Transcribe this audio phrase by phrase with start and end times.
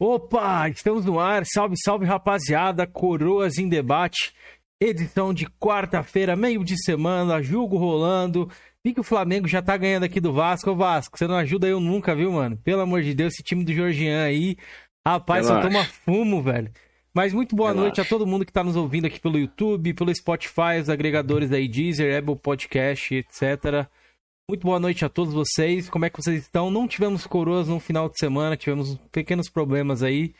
[0.00, 1.44] Opa, estamos no ar.
[1.44, 2.86] Salve, salve, rapaziada.
[2.86, 4.32] Coroas em debate.
[4.80, 8.48] Edição de quarta-feira, meio de semana, julgo rolando.
[8.84, 10.70] Vi que o Flamengo já tá ganhando aqui do Vasco.
[10.70, 12.56] Ô Vasco, você não ajuda eu nunca, viu, mano?
[12.58, 14.56] Pelo amor de Deus, esse time do Georgian aí.
[15.04, 16.70] Rapaz, só toma fumo, velho.
[17.12, 17.84] Mas muito boa Relaxa.
[17.84, 21.50] noite a todo mundo que tá nos ouvindo aqui pelo YouTube, pelo Spotify, os agregadores
[21.50, 23.88] aí, Deezer, Apple Podcast, etc.
[24.50, 25.90] Muito boa noite a todos vocês.
[25.90, 26.70] Como é que vocês estão?
[26.70, 30.32] Não tivemos coroas no final de semana, tivemos pequenos problemas aí.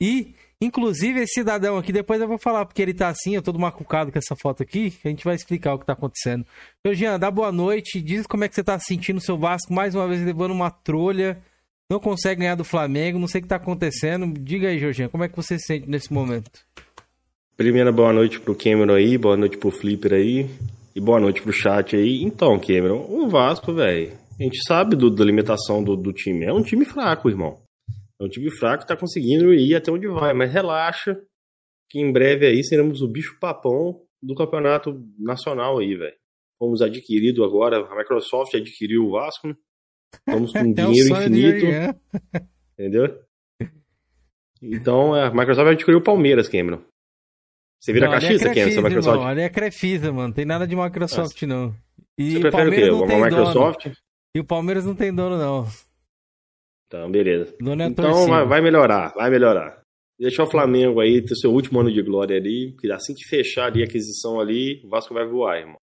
[0.00, 3.52] E, inclusive, esse cidadão aqui, depois eu vou falar porque ele tá assim, eu tô
[3.52, 6.46] macucado com essa foto aqui, a gente vai explicar o que tá acontecendo.
[6.82, 9.74] Meu Jean, dá boa noite, diz como é que você tá sentindo o seu Vasco,
[9.74, 11.38] mais uma vez levando uma trolha,
[11.90, 14.26] não consegue ganhar do Flamengo, não sei o que tá acontecendo.
[14.40, 16.64] Diga aí, Jorginho, como é que você se sente nesse momento?
[17.58, 20.48] Primeira boa noite pro Cameron aí, boa noite pro Flipper aí.
[20.94, 22.22] E boa noite pro chat aí.
[22.22, 26.44] Então, Cameron, o Vasco, velho, a gente sabe do, da limitação do, do, time.
[26.44, 27.62] É um time fraco, irmão.
[28.20, 30.34] É um time fraco que tá conseguindo ir até onde vai.
[30.34, 31.16] Mas relaxa,
[31.88, 36.16] que em breve aí seremos o bicho papão do campeonato nacional aí, velho.
[36.58, 39.54] Fomos adquirido agora, a Microsoft adquiriu o Vasco, né?
[40.12, 41.66] Estamos com é dinheiro infinito.
[41.66, 41.94] É.
[42.72, 43.20] Entendeu?
[44.60, 46.82] Então, a Microsoft adquiriu o Palmeiras, Cameron.
[47.80, 49.20] Você vira não, caixista, quem é essa Microsoft?
[49.20, 50.34] Não, ali é Crefisa, mano.
[50.34, 51.46] Tem nada de Microsoft, Nossa.
[51.46, 51.74] não.
[52.18, 53.14] E Você prefere o quê?
[53.14, 53.84] Uma Microsoft?
[53.84, 53.96] Dono.
[54.36, 55.66] E o Palmeiras não tem dono, não.
[56.86, 57.54] Então, beleza.
[57.58, 59.80] É então vai, vai, melhorar, vai melhorar.
[60.18, 63.66] Deixa o Flamengo aí ter seu último ano de glória ali, porque assim que fechar
[63.66, 65.76] ali a aquisição ali, o Vasco vai voar, irmão.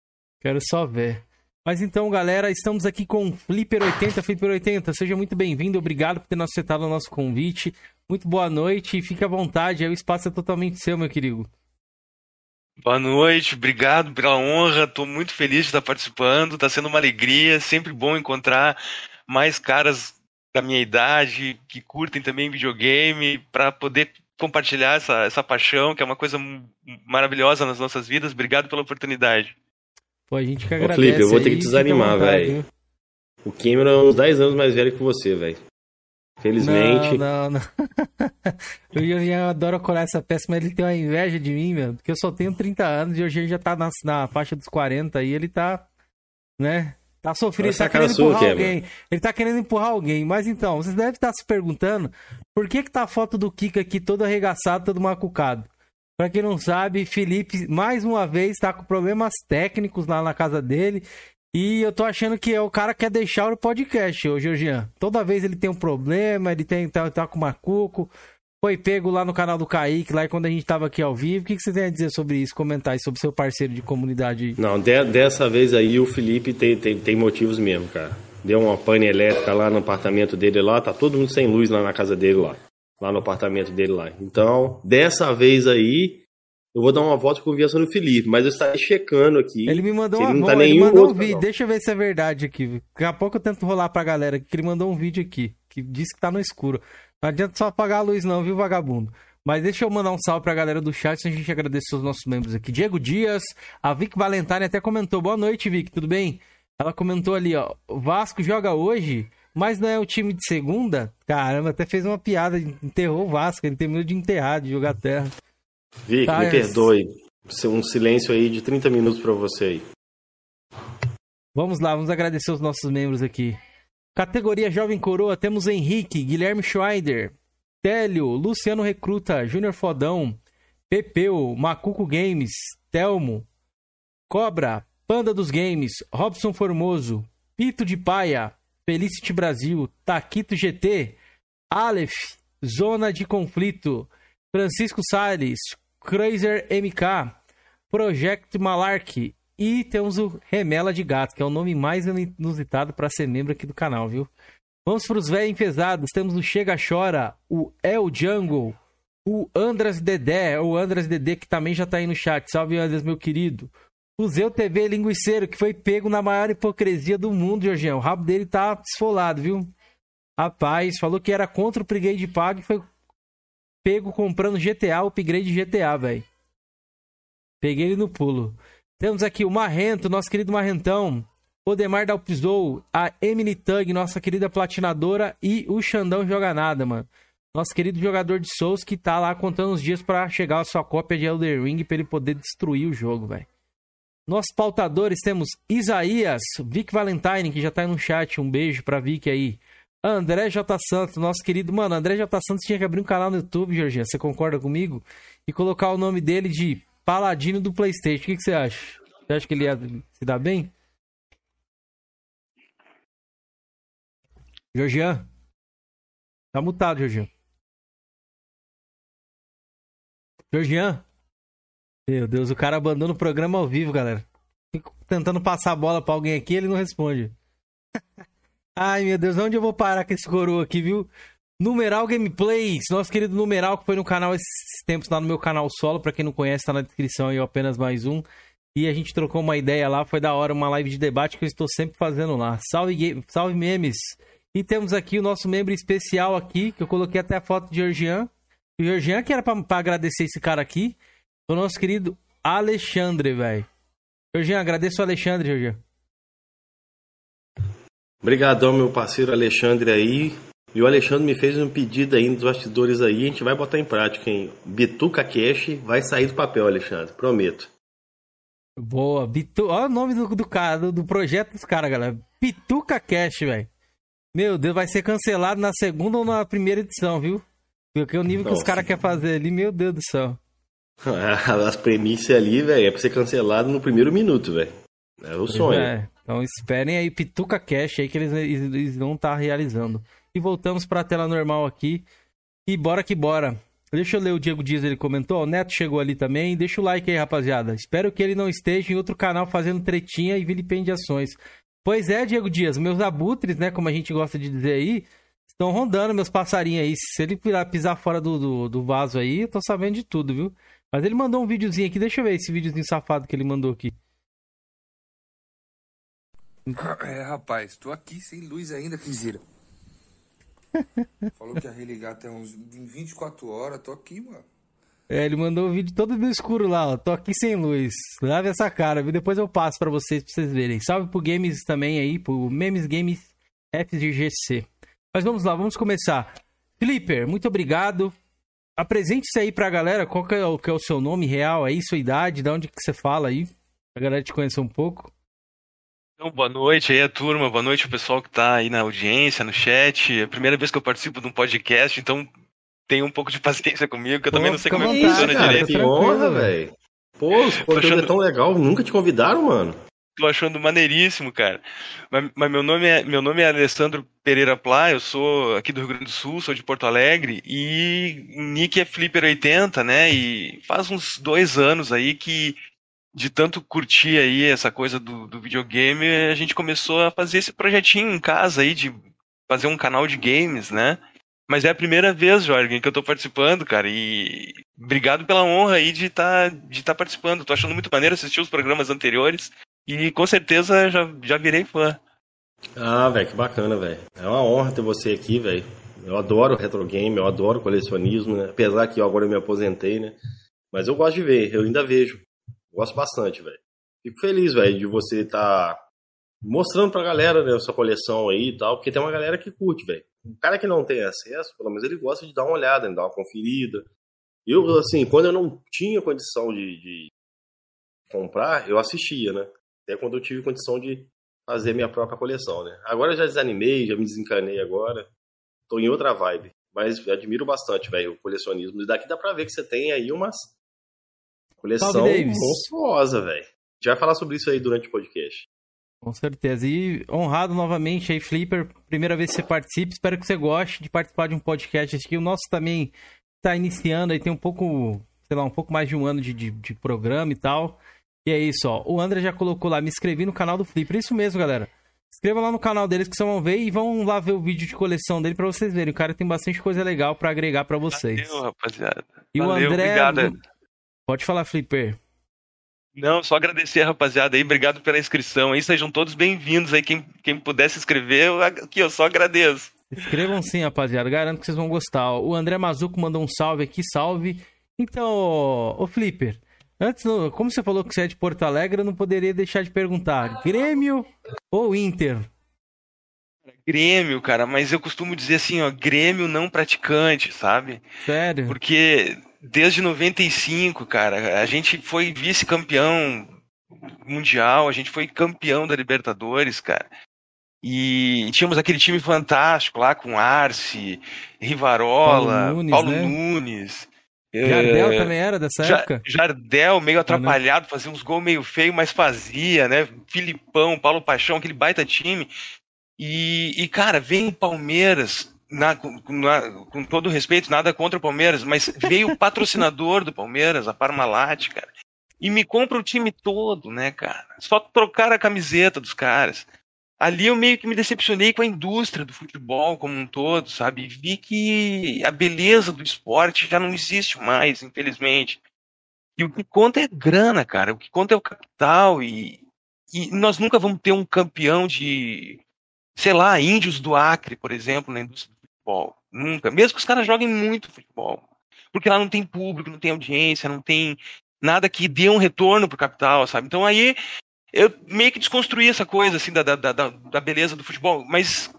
[0.42, 1.22] Quero só ver.
[1.64, 4.22] Mas então, galera, estamos aqui com Flipper 80.
[4.22, 5.78] Flipper 80, seja muito bem-vindo.
[5.78, 7.72] Obrigado por ter aceitado o nosso convite.
[8.08, 9.86] Muito boa noite e fique à vontade.
[9.86, 11.48] O espaço é totalmente seu, meu querido.
[12.82, 14.84] Boa noite, obrigado pela honra.
[14.84, 16.54] Estou muito feliz de estar participando.
[16.54, 17.58] Está sendo uma alegria.
[17.58, 18.76] Sempre bom encontrar
[19.26, 20.14] mais caras
[20.54, 26.06] da minha idade que curtem também videogame para poder compartilhar essa, essa paixão, que é
[26.06, 26.38] uma coisa
[27.06, 28.32] maravilhosa nas nossas vidas.
[28.32, 29.56] Obrigado pela oportunidade.
[30.28, 31.00] Pô, a gente que agradece.
[31.00, 32.64] Ô, Felipe, eu vou ter que te desanimar, velho.
[33.44, 35.56] O Cameron é uns 10 anos mais velho que você, velho.
[36.38, 37.16] Felizmente.
[37.16, 37.60] Não, não, não.
[38.94, 41.94] o Jorginho adora colar essa peça, mas ele tem uma inveja de mim, meu.
[41.94, 44.68] Porque eu só tenho 30 anos e o Jorginho já tá na, na faixa dos
[44.68, 45.86] 40 e ele tá.
[46.60, 46.94] Né?
[47.22, 48.84] Tá sofrendo, ele tá querendo empurrar é, alguém.
[49.10, 50.24] Ele tá querendo empurrar alguém.
[50.24, 52.12] Mas então, vocês devem estar se perguntando
[52.54, 55.68] por que que tá a foto do Kika aqui todo arregaçado, todo macucado.
[56.16, 60.62] Pra quem não sabe, Felipe, mais uma vez, tá com problemas técnicos lá na casa
[60.62, 61.02] dele.
[61.58, 64.90] E eu tô achando que é o cara quer deixar o podcast, ô Georgian.
[65.00, 68.10] Toda vez ele tem um problema, ele tem tá, tá com macuco.
[68.62, 71.44] Foi pego lá no canal do Kaique, lá quando a gente tava aqui ao vivo.
[71.44, 72.54] O que, que você tem a dizer sobre isso?
[72.54, 74.54] Comentar aí sobre seu parceiro de comunidade?
[74.58, 78.10] Não, de, dessa vez aí o Felipe tem, tem, tem motivos mesmo, cara.
[78.44, 81.82] Deu uma pane elétrica lá no apartamento dele lá, tá todo mundo sem luz lá
[81.82, 82.54] na casa dele lá.
[83.00, 84.12] Lá no apartamento dele lá.
[84.20, 86.25] Então, dessa vez aí,
[86.76, 89.66] eu vou dar uma volta com o no Felipe, mas eu estarei checando aqui.
[89.66, 91.38] Ele me mandou uma volta, tá ele mandou um vídeo.
[91.38, 92.82] Deixa eu ver se é verdade aqui.
[92.92, 95.80] Daqui a pouco eu tento rolar pra galera que ele mandou um vídeo aqui, que
[95.80, 96.78] diz que tá no escuro.
[97.22, 99.10] Não adianta só apagar a luz não, viu, vagabundo?
[99.42, 102.26] Mas deixa eu mandar um salve pra galera do chat, a gente agradece os nossos
[102.26, 102.70] membros aqui.
[102.70, 103.42] Diego Dias,
[103.82, 105.22] a Vic Valentine até comentou.
[105.22, 106.40] Boa noite, Vic, tudo bem?
[106.78, 111.10] Ela comentou ali, ó, Vasco joga hoje, mas não é o time de segunda?
[111.26, 115.30] Caramba, até fez uma piada, enterrou o Vasco, ele terminou de enterrar, de jogar terra.
[116.06, 117.08] Vic, me perdoe.
[117.66, 119.82] Um silêncio aí de 30 minutos para você aí.
[121.54, 123.56] Vamos lá, vamos agradecer os nossos membros aqui.
[124.14, 127.32] Categoria Jovem Coroa, temos Henrique, Guilherme Schweider,
[127.82, 130.38] Télio, Luciano Recruta, Júnior Fodão,
[130.88, 132.50] Pepeu, Macuco Games,
[132.90, 133.46] Telmo,
[134.28, 137.24] Cobra, Panda dos Games, Robson Formoso,
[137.56, 138.52] Pito de Paia,
[138.84, 141.16] Felicity Brasil, Taquito GT,
[141.70, 144.08] Aleph, Zona de Conflito,
[144.50, 145.58] Francisco Salles,
[146.06, 147.34] Crazer MK,
[147.90, 153.10] Project Malark e temos o Remela de Gato, que é o nome mais inusitado para
[153.10, 154.28] ser membro aqui do canal, viu?
[154.86, 156.10] Vamos para os velhos enfesados.
[156.14, 158.72] Temos o Chega Chora, o El Jungle,
[159.26, 162.48] o Andras Dedé, o Andras Dedé que também já tá aí no chat.
[162.52, 163.68] Salve, Andras, meu querido.
[164.16, 167.96] O Zeu TV Linguiceiro, que foi pego na maior hipocrisia do mundo, Jorginho.
[167.96, 169.68] O rabo dele tá esfolado, viu?
[170.38, 172.80] Rapaz, falou que era contra o Brigade Pago e foi
[173.86, 176.24] pego comprando GTA, upgrade GTA, velho.
[177.60, 178.52] Peguei ele no pulo.
[178.98, 181.24] Temos aqui o Marrento, nosso querido Marrentão.
[181.64, 185.36] O Demar Dalpizou, a Emily Tug, nossa querida platinadora.
[185.40, 187.08] E o Xandão Joga Nada, mano.
[187.54, 190.82] Nosso querido jogador de Souls que tá lá contando os dias para chegar a sua
[190.82, 193.46] cópia de Elder Ring para ele poder destruir o jogo, velho.
[194.26, 198.40] Nossos pautadores temos Isaías, Vic Valentine, que já tá aí no chat.
[198.40, 199.60] Um beijo pra Vic aí.
[200.08, 200.78] André J.
[200.88, 201.72] Santos, nosso querido.
[201.72, 202.40] Mano, André J.
[202.46, 204.04] Santos tinha que abrir um canal no YouTube, Jorginho.
[204.06, 205.02] Você concorda comigo?
[205.46, 208.22] E colocar o nome dele de Paladino do PlayStation.
[208.22, 209.00] O que, que você acha?
[209.26, 209.76] Você acha que ele ia
[210.12, 210.72] se dar bem?
[214.74, 215.26] Georgian?
[216.52, 217.28] Tá mutado, Georgian.
[220.52, 221.04] Georgian?
[222.08, 224.24] Meu Deus, o cara abandona o programa ao vivo, galera.
[224.74, 227.32] Fico tentando passar a bola pra alguém aqui, ele não responde.
[228.78, 231.08] Ai, meu Deus, onde eu vou parar com esse coroa aqui, viu?
[231.58, 234.46] Numeral Gameplays, nosso querido Numeral, que foi no canal esses
[234.84, 237.78] tempos lá no meu canal solo, pra quem não conhece, tá na descrição aí, apenas
[237.78, 238.22] mais um.
[238.76, 241.44] E a gente trocou uma ideia lá, foi da hora, uma live de debate que
[241.44, 242.58] eu estou sempre fazendo lá.
[242.70, 243.96] Salve, salve memes!
[244.54, 247.76] E temos aqui o nosso membro especial aqui, que eu coloquei até a foto de
[247.76, 248.28] Georgian.
[248.78, 250.94] O Georgian que era pra, pra agradecer esse cara aqui,
[251.50, 252.14] o nosso querido
[252.44, 253.66] Alexandre, velho.
[254.34, 255.85] Georgian, agradeço o Alexandre, Georgian.
[258.22, 260.34] Obrigadão, meu parceiro Alexandre aí.
[260.74, 263.78] E o Alexandre me fez um pedido aí nos bastidores aí, a gente vai botar
[263.78, 264.52] em prática, hein?
[264.64, 267.70] Bituca Cash vai sair do papel, Alexandre, prometo.
[268.78, 269.68] Boa, Bitu...
[269.68, 272.18] Olha o nome do, do cara, do, do projeto dos caras, galera.
[272.40, 273.66] Bituca Cash, velho.
[274.34, 277.40] Meu Deus, vai ser cancelado na segunda ou na primeira edição, viu?
[277.94, 278.56] Porque o nível Nossa.
[278.56, 280.38] que os caras querem fazer ali, meu Deus do céu.
[281.66, 284.72] As premissas ali, velho, é pra ser cancelado no primeiro minuto, velho.
[285.24, 285.80] É o sonho.
[285.80, 286.06] É.
[286.26, 290.02] Então esperem aí Pituca Cash aí que eles, eles vão estar tá realizando.
[290.34, 292.02] E voltamos para a tela normal aqui.
[292.66, 293.56] E bora que bora.
[293.92, 295.44] Deixa eu ler o Diego Dias, ele comentou.
[295.44, 296.56] O Neto chegou ali também.
[296.56, 297.74] Deixa o like aí, rapaziada.
[297.74, 301.30] Espero que ele não esteja em outro canal fazendo tretinha e vilipendiações.
[301.84, 305.04] Pois é, Diego Dias, meus abutres, né, como a gente gosta de dizer aí,
[305.48, 306.94] estão rondando meus passarinhos aí.
[306.96, 307.38] Se ele
[307.70, 310.52] pisar fora do, do, do vaso aí, eu tô sabendo de tudo, viu?
[310.92, 312.00] Mas ele mandou um videozinho aqui.
[312.00, 313.92] Deixa eu ver esse videozinho safado que ele mandou aqui.
[317.04, 319.40] É, rapaz, tô aqui sem luz ainda, Fizira.
[321.38, 324.44] Falou que ia religar até uns 24 horas, tô aqui, mano.
[325.08, 326.96] É, ele mandou um vídeo todo no escuro lá, ó.
[326.96, 327.94] Tô aqui sem luz.
[328.20, 329.12] Lave essa cara, viu?
[329.12, 330.80] Depois eu passo para vocês, pra vocês verem.
[330.80, 333.20] Salve pro Games também aí, pro Memes Games
[333.72, 334.66] FGC.
[335.14, 336.34] Mas vamos lá, vamos começar.
[336.78, 338.12] Flipper, muito obrigado.
[338.76, 341.80] Apresente-se aí pra galera, qual que é, o, que é o seu nome real aí,
[341.80, 343.46] sua idade, de onde que você fala aí.
[343.94, 345.12] Pra galera te conhecer um pouco.
[346.18, 349.44] Então, boa noite aí a turma, boa noite o pessoal que está aí na audiência,
[349.44, 350.18] no chat.
[350.18, 352.26] É a primeira vez que eu participo de um podcast, então
[352.88, 355.06] tenha um pouco de paciência comigo, que eu Pô, também não sei como é que
[355.06, 355.66] funciona cara, direito.
[355.66, 356.72] Que honra, velho.
[357.18, 358.02] Pô, o conteúdo achando...
[358.02, 359.74] é tão legal, nunca te convidaram, mano.
[360.16, 361.60] Tô achando maneiríssimo, cara.
[362.10, 365.80] Mas, mas, meu, nome é, meu nome é Alessandro Pereira Plá, eu sou aqui do
[365.80, 370.10] Rio Grande do Sul, sou de Porto Alegre, e nick é Flipper80, né?
[370.10, 372.56] E faz uns dois anos aí que
[373.16, 377.50] de tanto curtir aí essa coisa do, do videogame, a gente começou a fazer esse
[377.50, 378.94] projetinho em casa aí de
[379.50, 380.98] fazer um canal de games, né?
[381.48, 385.76] Mas é a primeira vez, Jorge, que eu tô participando, cara, e obrigado pela honra
[385.76, 387.42] aí de estar tá, de tá participando.
[387.42, 389.50] Tô achando muito maneiro assistir os programas anteriores
[389.88, 391.98] e com certeza já, já virei fã.
[392.76, 394.00] Ah, velho, que bacana, velho.
[394.14, 395.64] É uma honra ter você aqui, velho.
[396.04, 398.50] Eu adoro retro game, eu adoro colecionismo, né?
[398.50, 400.12] Apesar que eu agora eu me aposentei, né?
[400.70, 402.25] Mas eu gosto de ver, eu ainda vejo.
[402.76, 403.58] Gosto bastante, velho.
[404.02, 405.88] Fico feliz, velho, de você estar tá
[406.42, 409.86] mostrando pra galera né, sua coleção aí e tal, porque tem uma galera que curte,
[409.86, 410.04] velho.
[410.22, 412.94] O cara que não tem acesso, pelo menos ele gosta de dar uma olhada, de
[412.94, 413.82] dar uma conferida.
[414.46, 417.08] Eu, assim, quando eu não tinha condição de, de
[418.12, 419.50] comprar, eu assistia, né?
[419.82, 421.08] Até quando eu tive condição de
[421.48, 422.78] fazer minha própria coleção, né?
[422.84, 425.08] Agora eu já desanimei, já me desencanei agora.
[425.66, 426.52] Tô em outra vibe.
[426.74, 428.82] Mas admiro bastante, velho, o colecionismo.
[428.82, 430.36] E daqui dá pra ver que você tem aí umas
[431.56, 433.42] Coleção monstruosa, velho.
[433.42, 435.48] A gente vai falar sobre isso aí durante o podcast.
[436.00, 436.66] Com certeza.
[436.66, 438.68] E honrado novamente aí, Flipper.
[438.88, 439.92] Primeira vez que você participa.
[439.92, 442.16] Espero que você goste de participar de um podcast aqui.
[442.16, 442.92] O nosso também
[443.36, 446.32] está iniciando aí, tem um pouco, sei lá, um pouco mais de um ano de,
[446.32, 447.78] de, de, programa e tal.
[448.26, 448.82] E é isso, ó.
[448.86, 450.96] O André já colocou lá, me inscrevi no canal do Flipper.
[450.96, 451.68] Isso mesmo, galera.
[452.12, 454.66] Inscreva lá no canal deles que vocês vão ver e vão lá ver o vídeo
[454.66, 455.92] de coleção dele para vocês verem.
[455.92, 458.26] O cara tem bastante coisa legal para agregar para vocês.
[458.28, 459.04] Valeu, rapaziada.
[459.34, 460.02] E Valeu, o André.
[460.02, 460.38] Obrigado.
[461.06, 461.96] Pode falar, Flipper.
[462.92, 467.38] Não, só agradecer rapaziada aí, obrigado pela inscrição aí, sejam todos bem-vindos aí, quem, quem
[467.38, 469.70] puder se inscrever, eu, aqui eu só agradeço.
[469.92, 472.18] Escrevam sim, rapaziada, garanto que vocês vão gostar.
[472.18, 474.42] O André Mazuco mandou um salve aqui, salve.
[474.78, 476.40] Então, ô Flipper,
[476.80, 479.70] antes, como você falou que você é de Porto Alegre, eu não poderia deixar de
[479.70, 481.06] perguntar, Grêmio
[481.52, 482.18] ou Inter?
[483.64, 487.80] Grêmio, cara, mas eu costumo dizer assim, ó, Grêmio não praticante, sabe?
[488.04, 488.46] Sério?
[488.46, 489.18] Porque
[489.50, 491.40] desde 95, cara.
[491.40, 493.28] A gente foi vice-campeão
[494.06, 496.86] mundial, a gente foi campeão da Libertadores, cara.
[497.62, 501.00] E tínhamos aquele time fantástico lá com Arce,
[501.40, 502.70] Rivarola, Paulo Nunes.
[502.70, 503.02] Paulo né?
[503.02, 503.88] Nunes
[504.44, 506.02] Jardel é, também era dessa ja, época?
[506.06, 509.88] Jardel, meio atrapalhado, fazia uns gols meio feio, mas fazia, né?
[510.06, 512.28] Filipão, Paulo Paixão, aquele baita time.
[512.98, 515.74] E, e cara, vem o Palmeiras, na,
[516.08, 520.74] na, com todo respeito, nada contra o Palmeiras, mas veio o patrocinador do Palmeiras, a
[520.74, 521.68] Parmalat, cara,
[522.20, 524.26] e me compra o time todo, né, cara?
[524.38, 526.46] Só trocar a camiseta dos caras
[526.98, 530.88] ali eu meio que me decepcionei com a indústria do futebol como um todo, sabe?
[530.88, 535.40] Vi que a beleza do esporte já não existe mais, infelizmente.
[536.18, 537.72] E o que conta é grana, cara.
[537.72, 539.02] O que conta é o capital.
[539.02, 539.40] E,
[539.92, 542.40] e nós nunca vamos ter um campeão de,
[542.96, 545.35] sei lá, índios do Acre, por exemplo, na indústria
[545.66, 545.96] futebol.
[546.12, 546.50] Nunca.
[546.50, 548.22] Mesmo que os caras joguem muito futebol.
[548.72, 550.96] Porque lá não tem público, não tem audiência, não tem
[551.42, 553.46] nada que dê um retorno pro capital, sabe?
[553.46, 553.96] Então aí
[554.52, 558.50] eu meio que desconstruí essa coisa, assim, da, da, da, da beleza do futebol, mas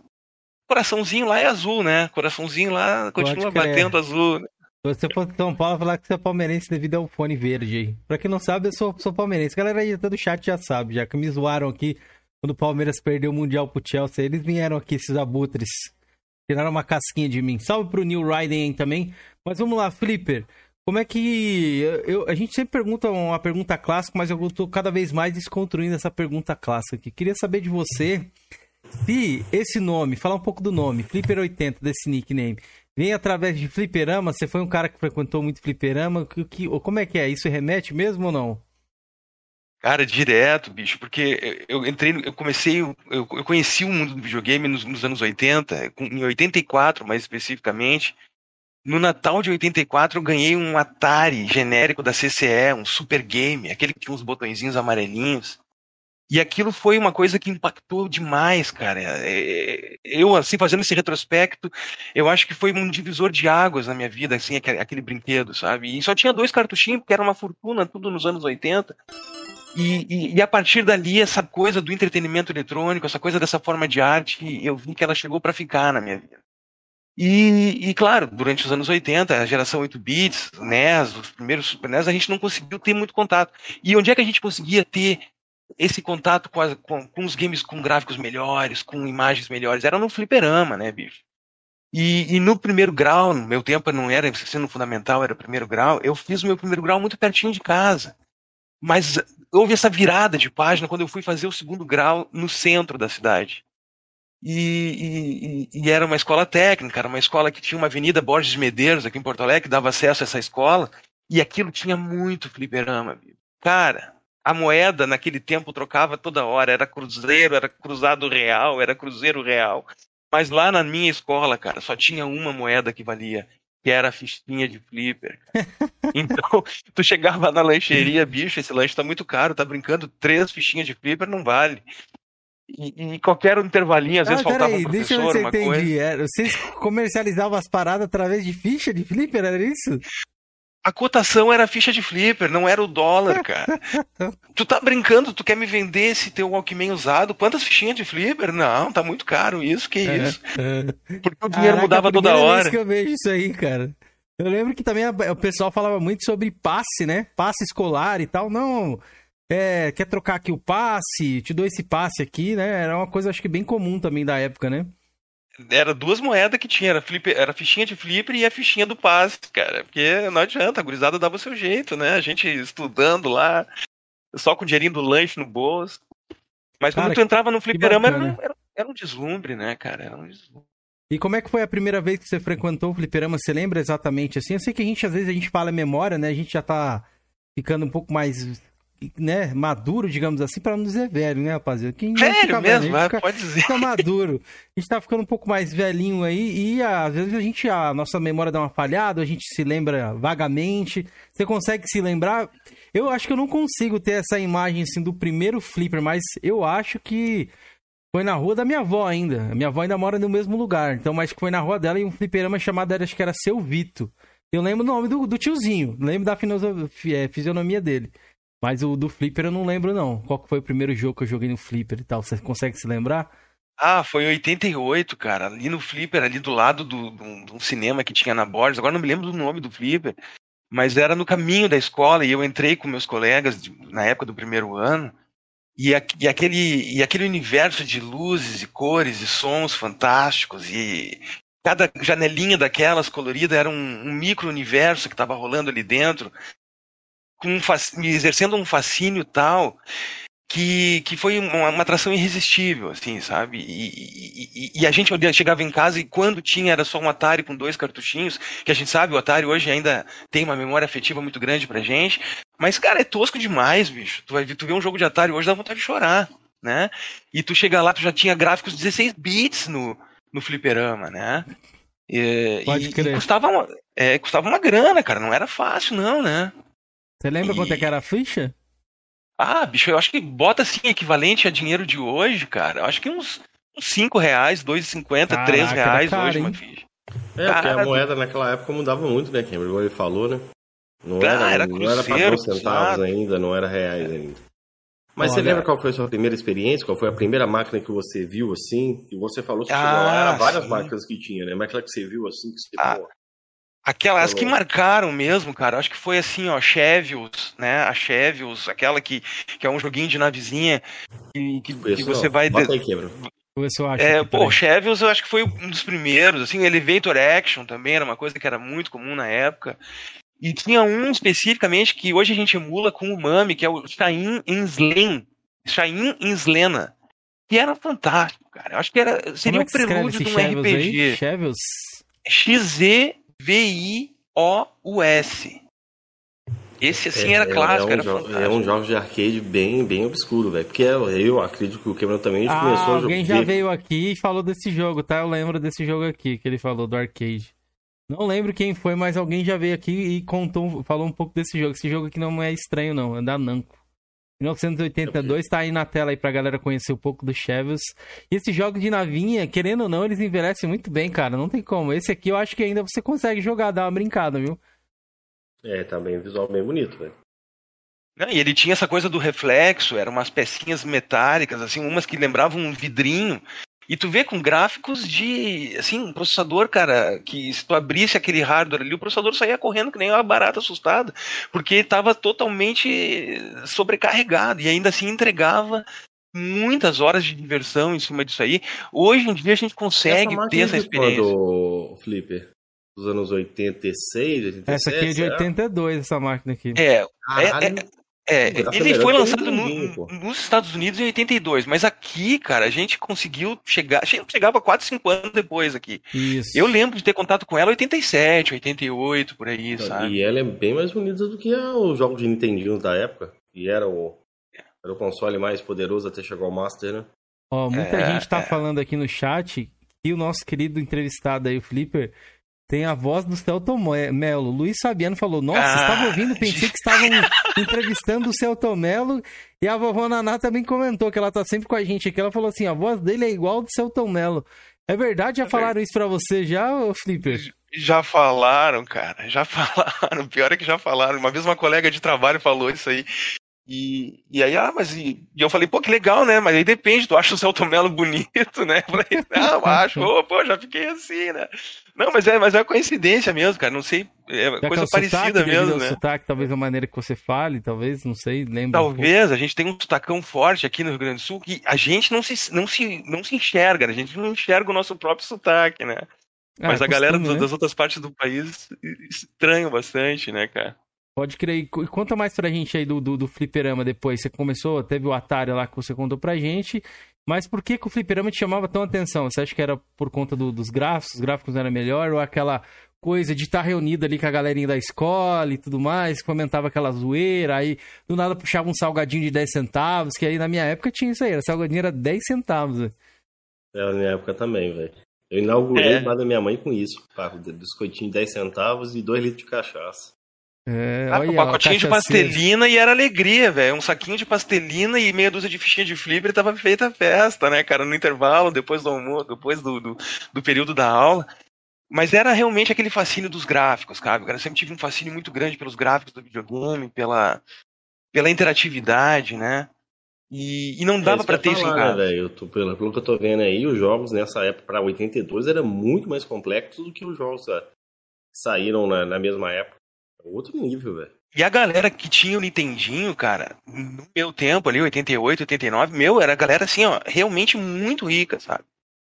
[0.67, 2.09] coraçãozinho lá é azul, né?
[2.09, 4.39] Coraçãozinho lá continua batendo azul.
[4.39, 4.47] Né?
[4.85, 7.77] Se você for de São Paulo, falar que você é palmeirense devido ao fone verde
[7.77, 7.95] aí.
[8.07, 9.55] Pra quem não sabe, eu sou, sou palmeirense.
[9.55, 11.97] A galera aí até do chat já sabe, já que me zoaram aqui
[12.41, 14.23] quando o Palmeiras perdeu o Mundial pro Chelsea.
[14.23, 15.69] Eles vieram aqui, esses abutres.
[16.49, 17.59] Tiraram uma casquinha de mim.
[17.59, 19.13] Salve pro Neil aí também.
[19.45, 20.45] Mas vamos lá, Flipper.
[20.85, 21.81] Como é que.
[22.05, 25.93] Eu, a gente sempre pergunta uma pergunta clássica, mas eu estou cada vez mais desconstruindo
[25.93, 27.11] essa pergunta clássica aqui.
[27.11, 28.25] Queria saber de você
[29.05, 32.57] se esse nome, falar um pouco do nome, Flipper80, desse nickname,
[32.95, 34.31] vem através de fliperama?
[34.31, 36.25] Você foi um cara que frequentou muito fliperama?
[36.25, 37.27] Que, que, como é que é?
[37.27, 38.61] Isso remete mesmo ou não?
[39.79, 44.67] Cara, direto, bicho, porque eu entrei, eu comecei, eu, eu conheci o mundo do videogame
[44.67, 48.15] nos, nos anos 80, em 84 mais especificamente.
[48.83, 53.93] No Natal de 84 eu ganhei um Atari genérico da CCE, um Super Game, aquele
[53.93, 55.59] que tinha uns botõezinhos amarelinhos.
[56.29, 58.99] E aquilo foi uma coisa que impactou demais, cara.
[59.01, 61.71] É, eu, assim, fazendo esse retrospecto,
[62.13, 65.97] eu acho que foi um divisor de águas na minha vida, assim, aquele brinquedo, sabe?
[65.97, 68.95] E só tinha dois cartuchinhos, porque era uma fortuna, tudo nos anos 80.
[69.77, 73.87] E, e, e, a partir dali, essa coisa do entretenimento eletrônico, essa coisa dessa forma
[73.87, 76.39] de arte, eu vi que ela chegou para ficar na minha vida.
[77.15, 81.89] E, e, claro, durante os anos 80, a geração 8 bits, NES, os primeiros Super
[81.91, 83.53] NES, a gente não conseguiu ter muito contato.
[83.83, 85.19] E onde é que a gente conseguia ter
[85.77, 89.83] esse contato com, com, com os games com gráficos melhores, com imagens melhores?
[89.83, 91.21] Era no fliperama, né, bicho?
[91.93, 95.99] E, e, no primeiro grau, no meu tempo não era ensino fundamental, era primeiro grau,
[96.03, 98.15] eu fiz o meu primeiro grau muito pertinho de casa.
[98.81, 99.17] Mas
[99.51, 103.09] houve essa virada de página quando eu fui fazer o segundo grau no centro da
[103.09, 103.65] cidade.
[104.41, 108.55] E, e, e, era uma escola técnica, era uma escola que tinha uma avenida Borges
[108.55, 110.91] Medeiros aqui em Porto Alegre, que dava acesso a essa escola,
[111.29, 113.19] e aquilo tinha muito fliperama.
[113.59, 119.41] Cara, a moeda naquele tempo trocava toda hora, era cruzeiro, era cruzado real, era cruzeiro
[119.41, 119.85] real.
[120.31, 123.47] Mas lá na minha escola, cara, só tinha uma moeda que valia,
[123.87, 125.39] que era a fichinha de flipper.
[126.13, 126.61] então,
[126.93, 130.93] tu chegava na lancheria, bicho, esse lanche tá muito caro, tá brincando, três fichinhas de
[130.93, 131.81] flipper não vale.
[132.67, 135.47] E, e, qualquer intervalinho, às vezes ah, faltava aí, um deixa eu ver se eu
[135.47, 135.65] entendi.
[135.67, 136.01] Coisa.
[136.01, 139.97] Era, vocês comercializavam as paradas através de ficha de flipper, era isso?
[140.87, 143.77] A cotação era a ficha de flipper, não era o dólar, cara.
[144.55, 147.35] tu tá brincando, tu quer me vender esse teu Walkman usado?
[147.35, 148.53] Quantas fichinhas de flipper?
[148.53, 150.41] Não, tá muito caro isso, que é, isso.
[150.57, 151.19] É.
[151.19, 152.61] Porque o dinheiro Caraca, mudava toda hora.
[152.61, 153.91] Vez que eu vejo isso aí, cara.
[154.39, 157.27] Eu lembro que também o pessoal falava muito sobre passe, né?
[157.35, 158.49] Passe escolar e tal.
[158.49, 158.97] Não,
[159.51, 162.83] é, quer trocar aqui o passe, te dou esse passe aqui, né?
[162.83, 164.85] Era uma coisa, acho que bem comum também da época, né?
[165.69, 168.85] Era duas moedas que tinha, era, flip, era a fichinha de flipper e a fichinha
[168.85, 169.83] do passe, cara.
[169.83, 172.11] Porque não adianta, a gurizada dava o seu jeito, né?
[172.11, 173.65] A gente estudando lá,
[174.35, 175.99] só com o dinheirinho do lanche no bolso.
[176.79, 180.03] Mas cara, quando tu entrava no fliperama, era, era, era, um deslumbre, né, cara?
[180.03, 180.67] Era um deslumbre.
[181.09, 183.37] E como é que foi a primeira vez que você frequentou o fliperama?
[183.39, 184.53] Você lembra exatamente assim?
[184.53, 186.27] Eu sei que a gente, às vezes, a gente fala memória, né?
[186.27, 187.03] A gente já tá
[187.57, 188.61] ficando um pouco mais
[189.17, 191.93] né, maduro, digamos assim, para não dizer velho, né, rapaziada?
[191.93, 193.61] Quem velho mesmo, velho, fica, pode dizer.
[193.61, 194.41] Fica maduro.
[194.75, 197.93] A gente tá ficando um pouco mais velhinho aí e às vezes a gente, a
[197.93, 201.05] nossa memória dá uma falhada, a gente se lembra vagamente.
[201.31, 202.49] Você consegue se lembrar?
[202.93, 206.63] Eu acho que eu não consigo ter essa imagem assim do primeiro flipper, mas eu
[206.63, 207.49] acho que
[208.15, 209.43] foi na rua da minha avó ainda.
[209.51, 212.05] A minha avó ainda mora no mesmo lugar, então, mas foi na rua dela e
[212.05, 214.11] um fliperama chamado, acho que era Seu Vito.
[214.51, 216.37] Eu lembro o nome do, do tiozinho, lembro da
[217.13, 218.11] é, fisionomia dele.
[218.61, 220.21] Mas o do Flipper eu não lembro, não.
[220.21, 222.23] Qual foi o primeiro jogo que eu joguei no Flipper e tal?
[222.23, 223.29] Você consegue se lembrar?
[223.79, 225.47] Ah, foi em 88, cara.
[225.47, 228.79] Ali no Flipper, ali do lado do, do, do cinema que tinha na Borges.
[228.79, 230.15] Agora não me lembro do nome do Flipper.
[230.69, 234.25] Mas era no caminho da escola e eu entrei com meus colegas de, na época
[234.25, 235.13] do primeiro ano.
[235.77, 241.21] E, a, e, aquele, e aquele universo de luzes e cores e sons fantásticos e
[241.63, 246.31] cada janelinha daquelas colorida era um, um micro-universo que estava rolando ali dentro,
[247.37, 249.77] com um, exercendo um fascínio tal
[250.49, 253.59] que, que foi uma, uma, atração irresistível, assim, sabe?
[253.59, 253.89] E,
[254.55, 257.55] e, e, a gente chegava em casa e quando tinha era só um Atari com
[257.55, 261.39] dois cartuchinhos, que a gente sabe, o Atari hoje ainda tem uma memória afetiva muito
[261.39, 262.21] grande pra gente,
[262.57, 264.23] mas, cara, é tosco demais, bicho.
[264.25, 266.29] Tu vai tu vê um jogo de Atari hoje dá vontade de chorar,
[266.63, 266.89] né?
[267.33, 269.97] E tu chega lá, tu já tinha gráficos 16 bits no,
[270.33, 271.45] no fliperama, né?
[272.09, 273.07] E, Pode crer.
[273.07, 276.53] E custava, uma, é, custava uma grana, cara, não era fácil não, né?
[277.21, 277.57] Você lembra e...
[277.57, 278.53] quanto é que era a ficha?
[279.39, 282.81] Ah, bicho, eu acho que bota assim, equivalente a dinheiro de hoje, cara.
[282.81, 283.39] Eu acho que uns,
[283.77, 286.43] uns 5 reais, 2,50, 3 reais caro, hoje hein?
[286.45, 286.85] uma ficha.
[287.37, 289.67] É, porque a moeda naquela época mudava muito, né, Cameron?
[289.67, 290.39] Igual ele falou, né?
[291.03, 293.03] Não Ah, era, era não era cruzeiro, pra centavos sabe?
[293.03, 294.39] ainda, não era reais ainda.
[295.15, 296.85] Mas você Olha- lembra qual foi a sua primeira experiência?
[296.85, 299.07] Qual foi a primeira máquina que você viu assim?
[299.11, 300.69] E você falou que Ah, chegou lá, várias sim.
[300.69, 301.55] máquinas que tinha, né?
[301.55, 302.99] Mas aquela que você viu assim, que você Ah,
[303.87, 305.77] Aquelas as que marcaram mesmo, cara.
[305.77, 307.83] eu Acho que foi assim, ó, Chevios, né?
[307.83, 309.23] A Chevios, aquela que,
[309.57, 310.83] que é um joguinho de navezinha
[311.33, 312.49] que, que, que você vai.
[312.49, 314.03] Bota aí, se eu acho.
[314.03, 314.51] É, pô, peraí.
[314.51, 318.37] Chevios eu acho que foi um dos primeiros, assim, Elevator Action também era uma coisa
[318.37, 319.79] que era muito comum na época.
[320.41, 323.87] E tinha um especificamente que hoje a gente emula com o Mami, que é o
[323.87, 325.25] Shain Inslen.
[325.65, 326.93] Shain Inslena.
[327.47, 328.73] Que era fantástico, cara.
[328.73, 330.59] Eu acho que era, seria Como é o que escreve prelúdio de um?
[330.59, 331.15] RPG.
[331.15, 331.57] Chevels?
[334.35, 335.61] X-Z-V-I-O-U-S.
[336.79, 338.37] Esse assim era É- clássico, é um era fantástico.
[338.39, 340.65] É um jogo de arcade bem, bem obscuro, velho.
[340.65, 343.39] Porque eu, eu acredito que o Cameron também Ah, começou a alguém jogar.
[343.39, 345.21] já veio aqui e falou desse jogo, tá?
[345.21, 347.55] Eu lembro desse jogo aqui que ele falou do arcade.
[348.09, 351.59] Não lembro quem foi, mas alguém já veio aqui e contou, falou um pouco desse
[351.59, 351.71] jogo.
[351.73, 353.76] Esse jogo aqui não é estranho, não, é da Namco.
[354.39, 357.81] 1982 tá aí na tela aí pra galera conhecer um pouco do Chevels.
[358.31, 361.35] E esse jogo de navinha, querendo ou não, eles envelhecem muito bem, cara.
[361.35, 361.91] Não tem como.
[361.91, 364.59] Esse aqui eu acho que ainda você consegue jogar, dar uma brincada, viu?
[365.63, 367.13] É, tá bem visual bem bonito, velho.
[368.15, 372.17] Não, e ele tinha essa coisa do reflexo, eram umas pecinhas metálicas, assim, umas que
[372.17, 373.39] lembravam um vidrinho.
[373.89, 378.41] E tu vê com gráficos de, assim, um processador, cara, que se tu abrisse aquele
[378.41, 381.13] hardware ali, o processador saía correndo que nem uma barata assustada,
[381.51, 385.85] porque estava totalmente sobrecarregado e ainda assim entregava
[386.35, 388.61] muitas horas de diversão em cima disso aí.
[388.91, 391.23] Hoje em dia a gente consegue máquina ter essa experiência.
[391.23, 392.51] quando, Flipper?
[392.97, 394.71] Dos anos 86, 87?
[394.71, 395.33] Essa aqui é de será?
[395.33, 396.73] 82, essa máquina aqui.
[396.75, 397.85] É, Caralho, É,
[398.27, 402.69] Pô, essa ele foi lançado no- nos Estados Unidos em 82, mas aqui, cara, a
[402.69, 406.01] gente conseguiu chegar, che- chegava 4, 5 anos depois aqui.
[406.13, 406.51] Isso.
[406.57, 410.15] Eu lembro de ter contato com ela em 87, 88, por aí, sabe?
[410.15, 413.31] E ela é bem mais bonita do que a- o jogo de Nintendinho da época.
[413.53, 414.17] E era o,
[414.83, 417.05] era o console mais poderoso até chegar ao Master, né?
[417.51, 418.43] Ó, muita É, gente tá é.
[418.43, 419.71] falando aqui no chat
[420.03, 422.11] que o nosso querido entrevistado aí, o Flipper,
[422.67, 424.49] tem a voz do Celton Mo- Mello.
[424.51, 425.81] Luiz Fabiano falou: Nossa, Ah.
[425.81, 427.07] estava ouvindo, pensei que estavam
[427.57, 429.21] entrevistando o Celton Mello.
[429.61, 432.19] E a vovó Naná também comentou que ela tá sempre com a gente aqui.
[432.19, 434.45] Ela falou assim: a voz dele é igual do Celton Mello.
[434.89, 435.37] É verdade?
[435.37, 436.69] Já É falaram isso pra você já,
[437.03, 437.39] Flipper?
[437.73, 440.27] Já falaram, cara, já falaram.
[440.27, 441.19] Pior é que já falaram.
[441.19, 443.05] Uma vez uma colega de trabalho falou isso aí.
[443.69, 446.39] E, e aí, ah, mas e, e eu falei, pô, que legal, né?
[446.39, 448.77] Mas aí depende, tu acha o Celto Melo bonito, né?
[448.87, 451.45] Eu falei, não, acho, Ô, pô, já fiquei assim, né?
[451.97, 453.73] Não, mas é, mas é coincidência mesmo, cara.
[453.73, 455.89] Não sei, é Já é coisa sotaque, parecida mesmo, né?
[455.89, 458.79] sotaque, talvez a maneira que você fale, talvez, não sei, lembra.
[458.81, 458.83] um.
[458.83, 461.75] Talvez, a gente tem um sotacão forte aqui no Rio Grande do Sul que a
[461.75, 465.25] gente não se, não se, não se enxerga, a gente não enxerga o nosso próprio
[465.27, 465.97] sotaque, né?
[466.59, 467.39] Ah, Mas a galera costume, do- né?
[467.39, 468.69] das outras partes do país
[469.09, 470.75] estranham bastante, né, cara?
[471.15, 471.55] Pode crer.
[471.63, 474.21] E conta mais pra gente aí do, do, do fliperama depois.
[474.21, 476.83] Você começou, teve o Atari lá que você contou pra gente.
[477.27, 479.29] Mas por que, que o fliperama te chamava tão atenção?
[479.29, 481.15] Você acha que era por conta do- dos gráficos?
[481.15, 482.11] Os gráficos eram melhor?
[482.13, 482.61] Ou aquela
[483.01, 486.21] coisa de estar reunido ali com a galerinha da escola e tudo mais?
[486.23, 490.47] Fomentava aquela zoeira, aí do nada puxava um salgadinho de 10 centavos, que aí na
[490.47, 491.33] minha época tinha isso aí.
[491.33, 492.79] Era salgadinho era 10 centavos.
[492.79, 492.91] né?
[493.75, 494.93] É, na minha época também, velho.
[495.29, 495.99] Eu inaugurei É.
[495.99, 497.05] o bar da minha mãe com isso.
[497.13, 500.13] pá, Biscoitinho de 10 centavos e 2 litros de cachaça.
[500.69, 503.75] É, Ah, olha, um pacotinho de pastelina e era alegria, velho.
[503.75, 506.91] Um saquinho de pastelina e meia dúzia de fichinha de flipper e tava feita a
[506.91, 507.85] festa, né, cara?
[507.85, 509.97] No intervalo, depois do almoço, depois do, do,
[510.33, 511.25] do período da aula.
[511.89, 514.21] Mas era realmente aquele fascínio dos gráficos, cara.
[514.29, 517.41] Eu sempre tive um fascínio muito grande pelos gráficos do videogame, pela,
[518.11, 519.69] pela interatividade, né?
[520.29, 522.29] E, e não É dava que eu ter ia isso em falar, casa.
[522.35, 525.65] tô- Pelo, pelo que eu tô vendo aí, os jogos nessa época, pra 82, eram
[525.65, 527.51] muito mais complexos do que os jogos que
[528.35, 529.76] saíram na, na mesma época.
[530.23, 531.17] Outro nível, velho.
[531.35, 536.21] E a galera que tinha o Nintendinho, cara, no meu tempo ali, 88, 89, meu,
[536.21, 538.63] era a galera assim, ó, realmente muito rica, sabe?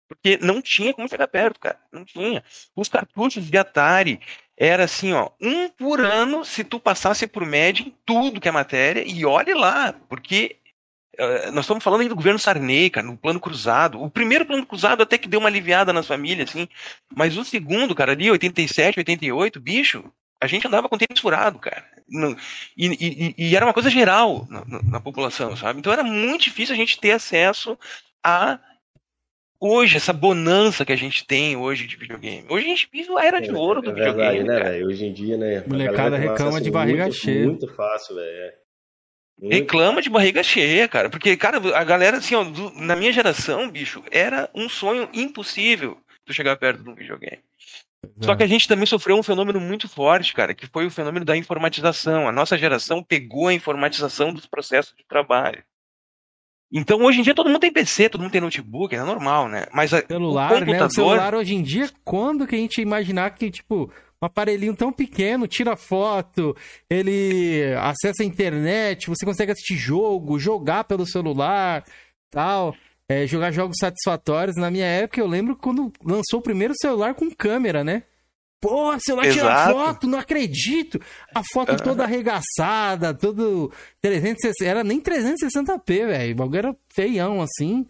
[0.08, 1.78] Porque não tinha como chegar perto, cara.
[1.92, 2.44] Não tinha.
[2.76, 4.20] Os cartuchos de Atari
[4.58, 8.52] era assim, ó, um por ano se tu passasse por média em tudo que é
[8.52, 10.56] matéria, e olhe lá, porque
[11.20, 14.02] uh, nós estamos falando aí do governo Sarney, cara, no plano cruzado.
[14.02, 16.68] O primeiro plano cruzado até que deu uma aliviada nas famílias, assim,
[17.16, 21.84] mas o segundo, cara, ali, 87, 88, bicho, a gente andava com tênis furado, cara.
[22.78, 25.80] E, e, e, era uma coisa geral na, na, população, sabe?
[25.80, 27.78] Então era muito difícil a gente ter acesso
[28.24, 28.60] a
[29.60, 32.46] hoje, essa bonança que a gente tem hoje de videogame.
[32.50, 34.80] Hoje a gente vive a era de é, ouro do é verdade, videogame.
[34.80, 34.86] né?
[34.86, 35.64] Hoje em dia, né?
[35.68, 37.46] Molecada reclama de barriga muito, cheia.
[37.46, 38.28] Muito fácil, velho.
[38.30, 38.54] É.
[39.42, 41.10] Reclama de barriga cheia, cara.
[41.10, 45.98] Porque, cara, a galera, assim, ó, do, na minha geração, bicho, era um sonho impossível
[46.28, 47.42] tu chegar perto de um videogame.
[48.22, 51.26] Só que a gente também sofreu um fenômeno muito forte, cara, que foi o fenômeno
[51.26, 52.28] da informatização.
[52.28, 55.64] A nossa geração pegou a informatização dos processos de trabalho.
[56.72, 59.66] Então, hoje em dia, todo mundo tem PC, todo mundo tem notebook, é normal, né?
[59.72, 60.80] Mas a, celular, o computador...
[60.80, 60.86] né?
[60.86, 64.92] O celular, hoje em dia, quando que a gente imaginar que, tipo, um aparelhinho tão
[64.92, 66.56] pequeno, tira foto,
[66.90, 71.86] ele acessa a internet, você consegue assistir jogo, jogar pelo celular,
[72.30, 72.76] tal,
[73.10, 74.58] é, jogar jogos satisfatórios.
[74.58, 78.04] Na minha época, eu lembro quando lançou o primeiro celular com câmera, né?
[78.60, 81.00] Pô, celular tira foto, não acredito.
[81.34, 81.78] A foto uhum.
[81.78, 86.34] toda arregaçada, tudo 360, era nem 360p, velho.
[86.34, 87.86] O bagulho era feião assim.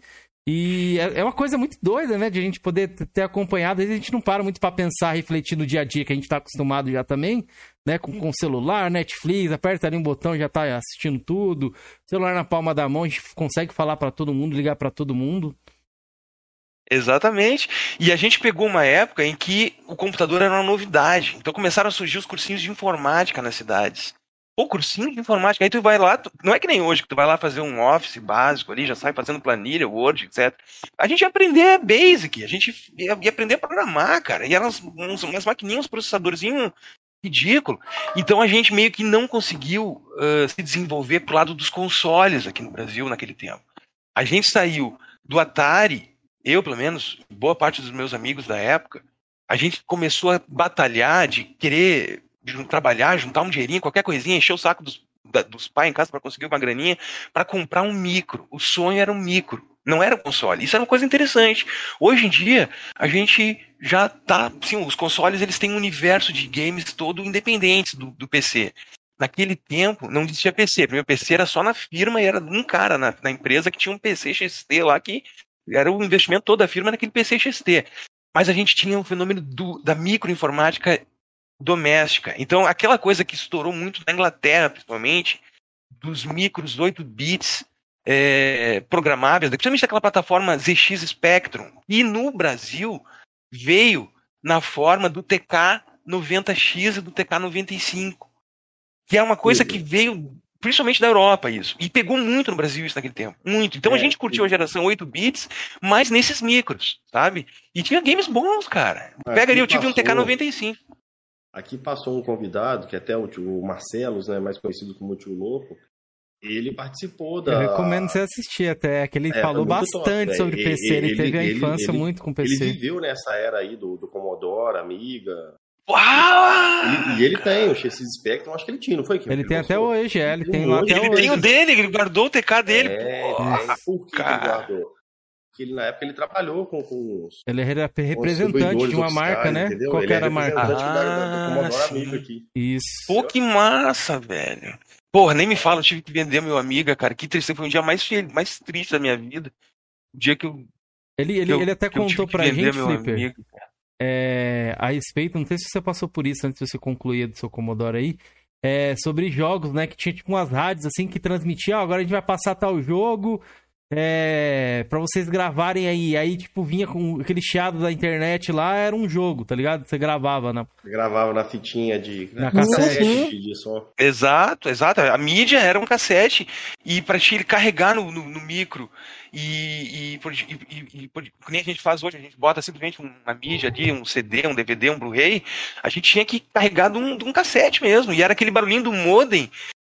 [0.50, 3.82] E é, é uma coisa muito doida, né, de a gente poder ter acompanhado.
[3.82, 6.12] Às vezes a gente não para muito para pensar, refletir no dia a dia que
[6.12, 7.46] a gente tá acostumado já também,
[7.86, 11.74] né, com, com celular, Netflix, aperta ali um botão, já tá assistindo tudo.
[12.06, 15.14] Celular na palma da mão, a gente consegue falar para todo mundo, ligar para todo
[15.14, 15.54] mundo.
[16.90, 17.68] Exatamente.
[18.00, 21.36] E a gente pegou uma época em que o computador era uma novidade.
[21.38, 24.14] Então começaram a surgir os cursinhos de informática nas cidades.
[24.58, 25.64] Pô, cursinho de informática.
[25.64, 27.60] Aí tu vai lá, tu, não é que nem hoje, que tu vai lá fazer
[27.60, 30.52] um office básico ali, já sai fazendo planilha, Word, etc.
[30.98, 34.44] A gente ia aprender Basic, a gente ia, ia aprender a programar, cara.
[34.44, 36.72] E eram uns, umas maquininhas, uns processadorzinhos
[37.24, 37.78] ridículo.
[38.16, 42.60] Então a gente meio que não conseguiu uh, se desenvolver pro lado dos consoles aqui
[42.60, 43.62] no Brasil naquele tempo.
[44.12, 49.04] A gente saiu do Atari eu, pelo menos, boa parte dos meus amigos da época,
[49.48, 52.22] a gente começou a batalhar de querer
[52.68, 55.02] trabalhar, juntar um dinheirinho, qualquer coisinha, encher o saco dos,
[55.48, 56.98] dos pais em casa para conseguir uma graninha,
[57.32, 58.46] para comprar um micro.
[58.50, 60.64] O sonho era um micro, não era um console.
[60.64, 61.66] Isso era uma coisa interessante.
[62.00, 66.46] Hoje em dia, a gente já tá, sim, os consoles eles têm um universo de
[66.46, 68.72] games todo independentes do, do PC.
[69.18, 70.84] Naquele tempo, não existia PC.
[70.84, 73.78] O meu PC era só na firma e era um cara na, na empresa que
[73.78, 75.24] tinha um PC XT lá que
[75.70, 77.84] era o investimento todo da firma naquele PC XT.
[78.34, 81.04] Mas a gente tinha um fenômeno do, da microinformática
[81.60, 82.34] doméstica.
[82.38, 85.40] Então, aquela coisa que estourou muito na Inglaterra, principalmente,
[85.90, 87.64] dos micros 8 bits
[88.06, 91.70] é, programáveis, principalmente daquela plataforma ZX Spectrum.
[91.88, 93.04] E no Brasil
[93.52, 94.10] veio
[94.42, 98.16] na forma do TK90X e do TK95.
[99.06, 101.76] Que é uma coisa que veio principalmente da Europa isso.
[101.78, 103.36] E pegou muito no Brasil isso naquele tempo.
[103.44, 103.78] Muito.
[103.78, 105.48] Então é, a gente curtiu a geração 8 bits,
[105.80, 107.46] mas nesses micros, sabe?
[107.74, 109.14] E tinha games bons, cara.
[109.24, 110.76] Pega ali, eu tive passou, um TK95.
[111.52, 115.34] Aqui passou um convidado, que até o, o Marcelos, né, mais conhecido como o Tio
[115.34, 115.76] Louco,
[116.42, 117.52] ele participou da.
[117.52, 121.16] Eu recomendo você assistir até, que ele é, falou bastante top, sobre PC, ele, ele
[121.16, 122.64] teve ele, a infância ele, muito com PC.
[122.64, 125.56] Ele viveu nessa era aí do, do Commodore, Amiga,
[125.88, 126.84] Uau!
[126.84, 129.18] Ele, e ele tem o XX Spectrum, acho que ele tinha, não foi?
[129.18, 131.22] Que ele tem até hoje, é, ele tem lá até ele hoje.
[131.22, 132.88] tem o dele, ele guardou o TK dele.
[132.90, 134.97] É, é por que ele guardou?
[135.58, 137.42] Porque ele, na época ele trabalhou com, com os.
[137.44, 139.66] Ele era representante de uma marca, né?
[139.66, 139.90] Entendeu?
[139.90, 140.60] Qual ele era a marca?
[140.60, 142.46] Ah, da, amigo aqui.
[142.54, 143.04] Isso.
[143.08, 144.78] Pô, que massa, velho.
[145.10, 147.12] Porra, nem me fala, eu tive que vender meu amiga, cara.
[147.12, 149.52] Que triste, foi um dia mais, mais triste da minha vida.
[150.14, 150.64] O dia que eu.
[151.18, 153.14] Ele, ele, eu, ele até contou pra gente, Flipper.
[153.14, 153.44] Amigo,
[154.00, 157.36] é, a respeito, não sei se você passou por isso antes de você concluir do
[157.36, 158.18] seu Commodore aí,
[158.62, 159.88] é, sobre jogos, né?
[159.88, 162.80] Que tinha tipo umas rádios assim que transmitiam, ah, agora a gente vai passar tal
[162.80, 163.42] jogo,
[163.90, 166.16] é, para vocês gravarem aí.
[166.16, 169.86] Aí, tipo, vinha com aquele chiado da internet lá, era um jogo, tá ligado?
[169.86, 170.66] Você gravava na.
[170.84, 172.28] Gravava na fitinha de.
[172.34, 173.02] Na cassete.
[173.02, 173.28] Uhum.
[173.30, 173.86] De som.
[173.98, 175.00] Exato, exato.
[175.00, 176.46] A mídia era um cassete.
[176.84, 178.90] E pra te carregar no, no, no micro.
[179.32, 180.20] E, e,
[180.70, 181.10] e, e,
[181.50, 184.54] nem a gente faz hoje, a gente bota simplesmente uma mídia ali, um CD, um
[184.54, 185.42] DVD, um Blu-ray.
[185.82, 188.12] A gente tinha que carregar de um, de um cassete mesmo.
[188.12, 189.50] E era aquele barulhinho do modem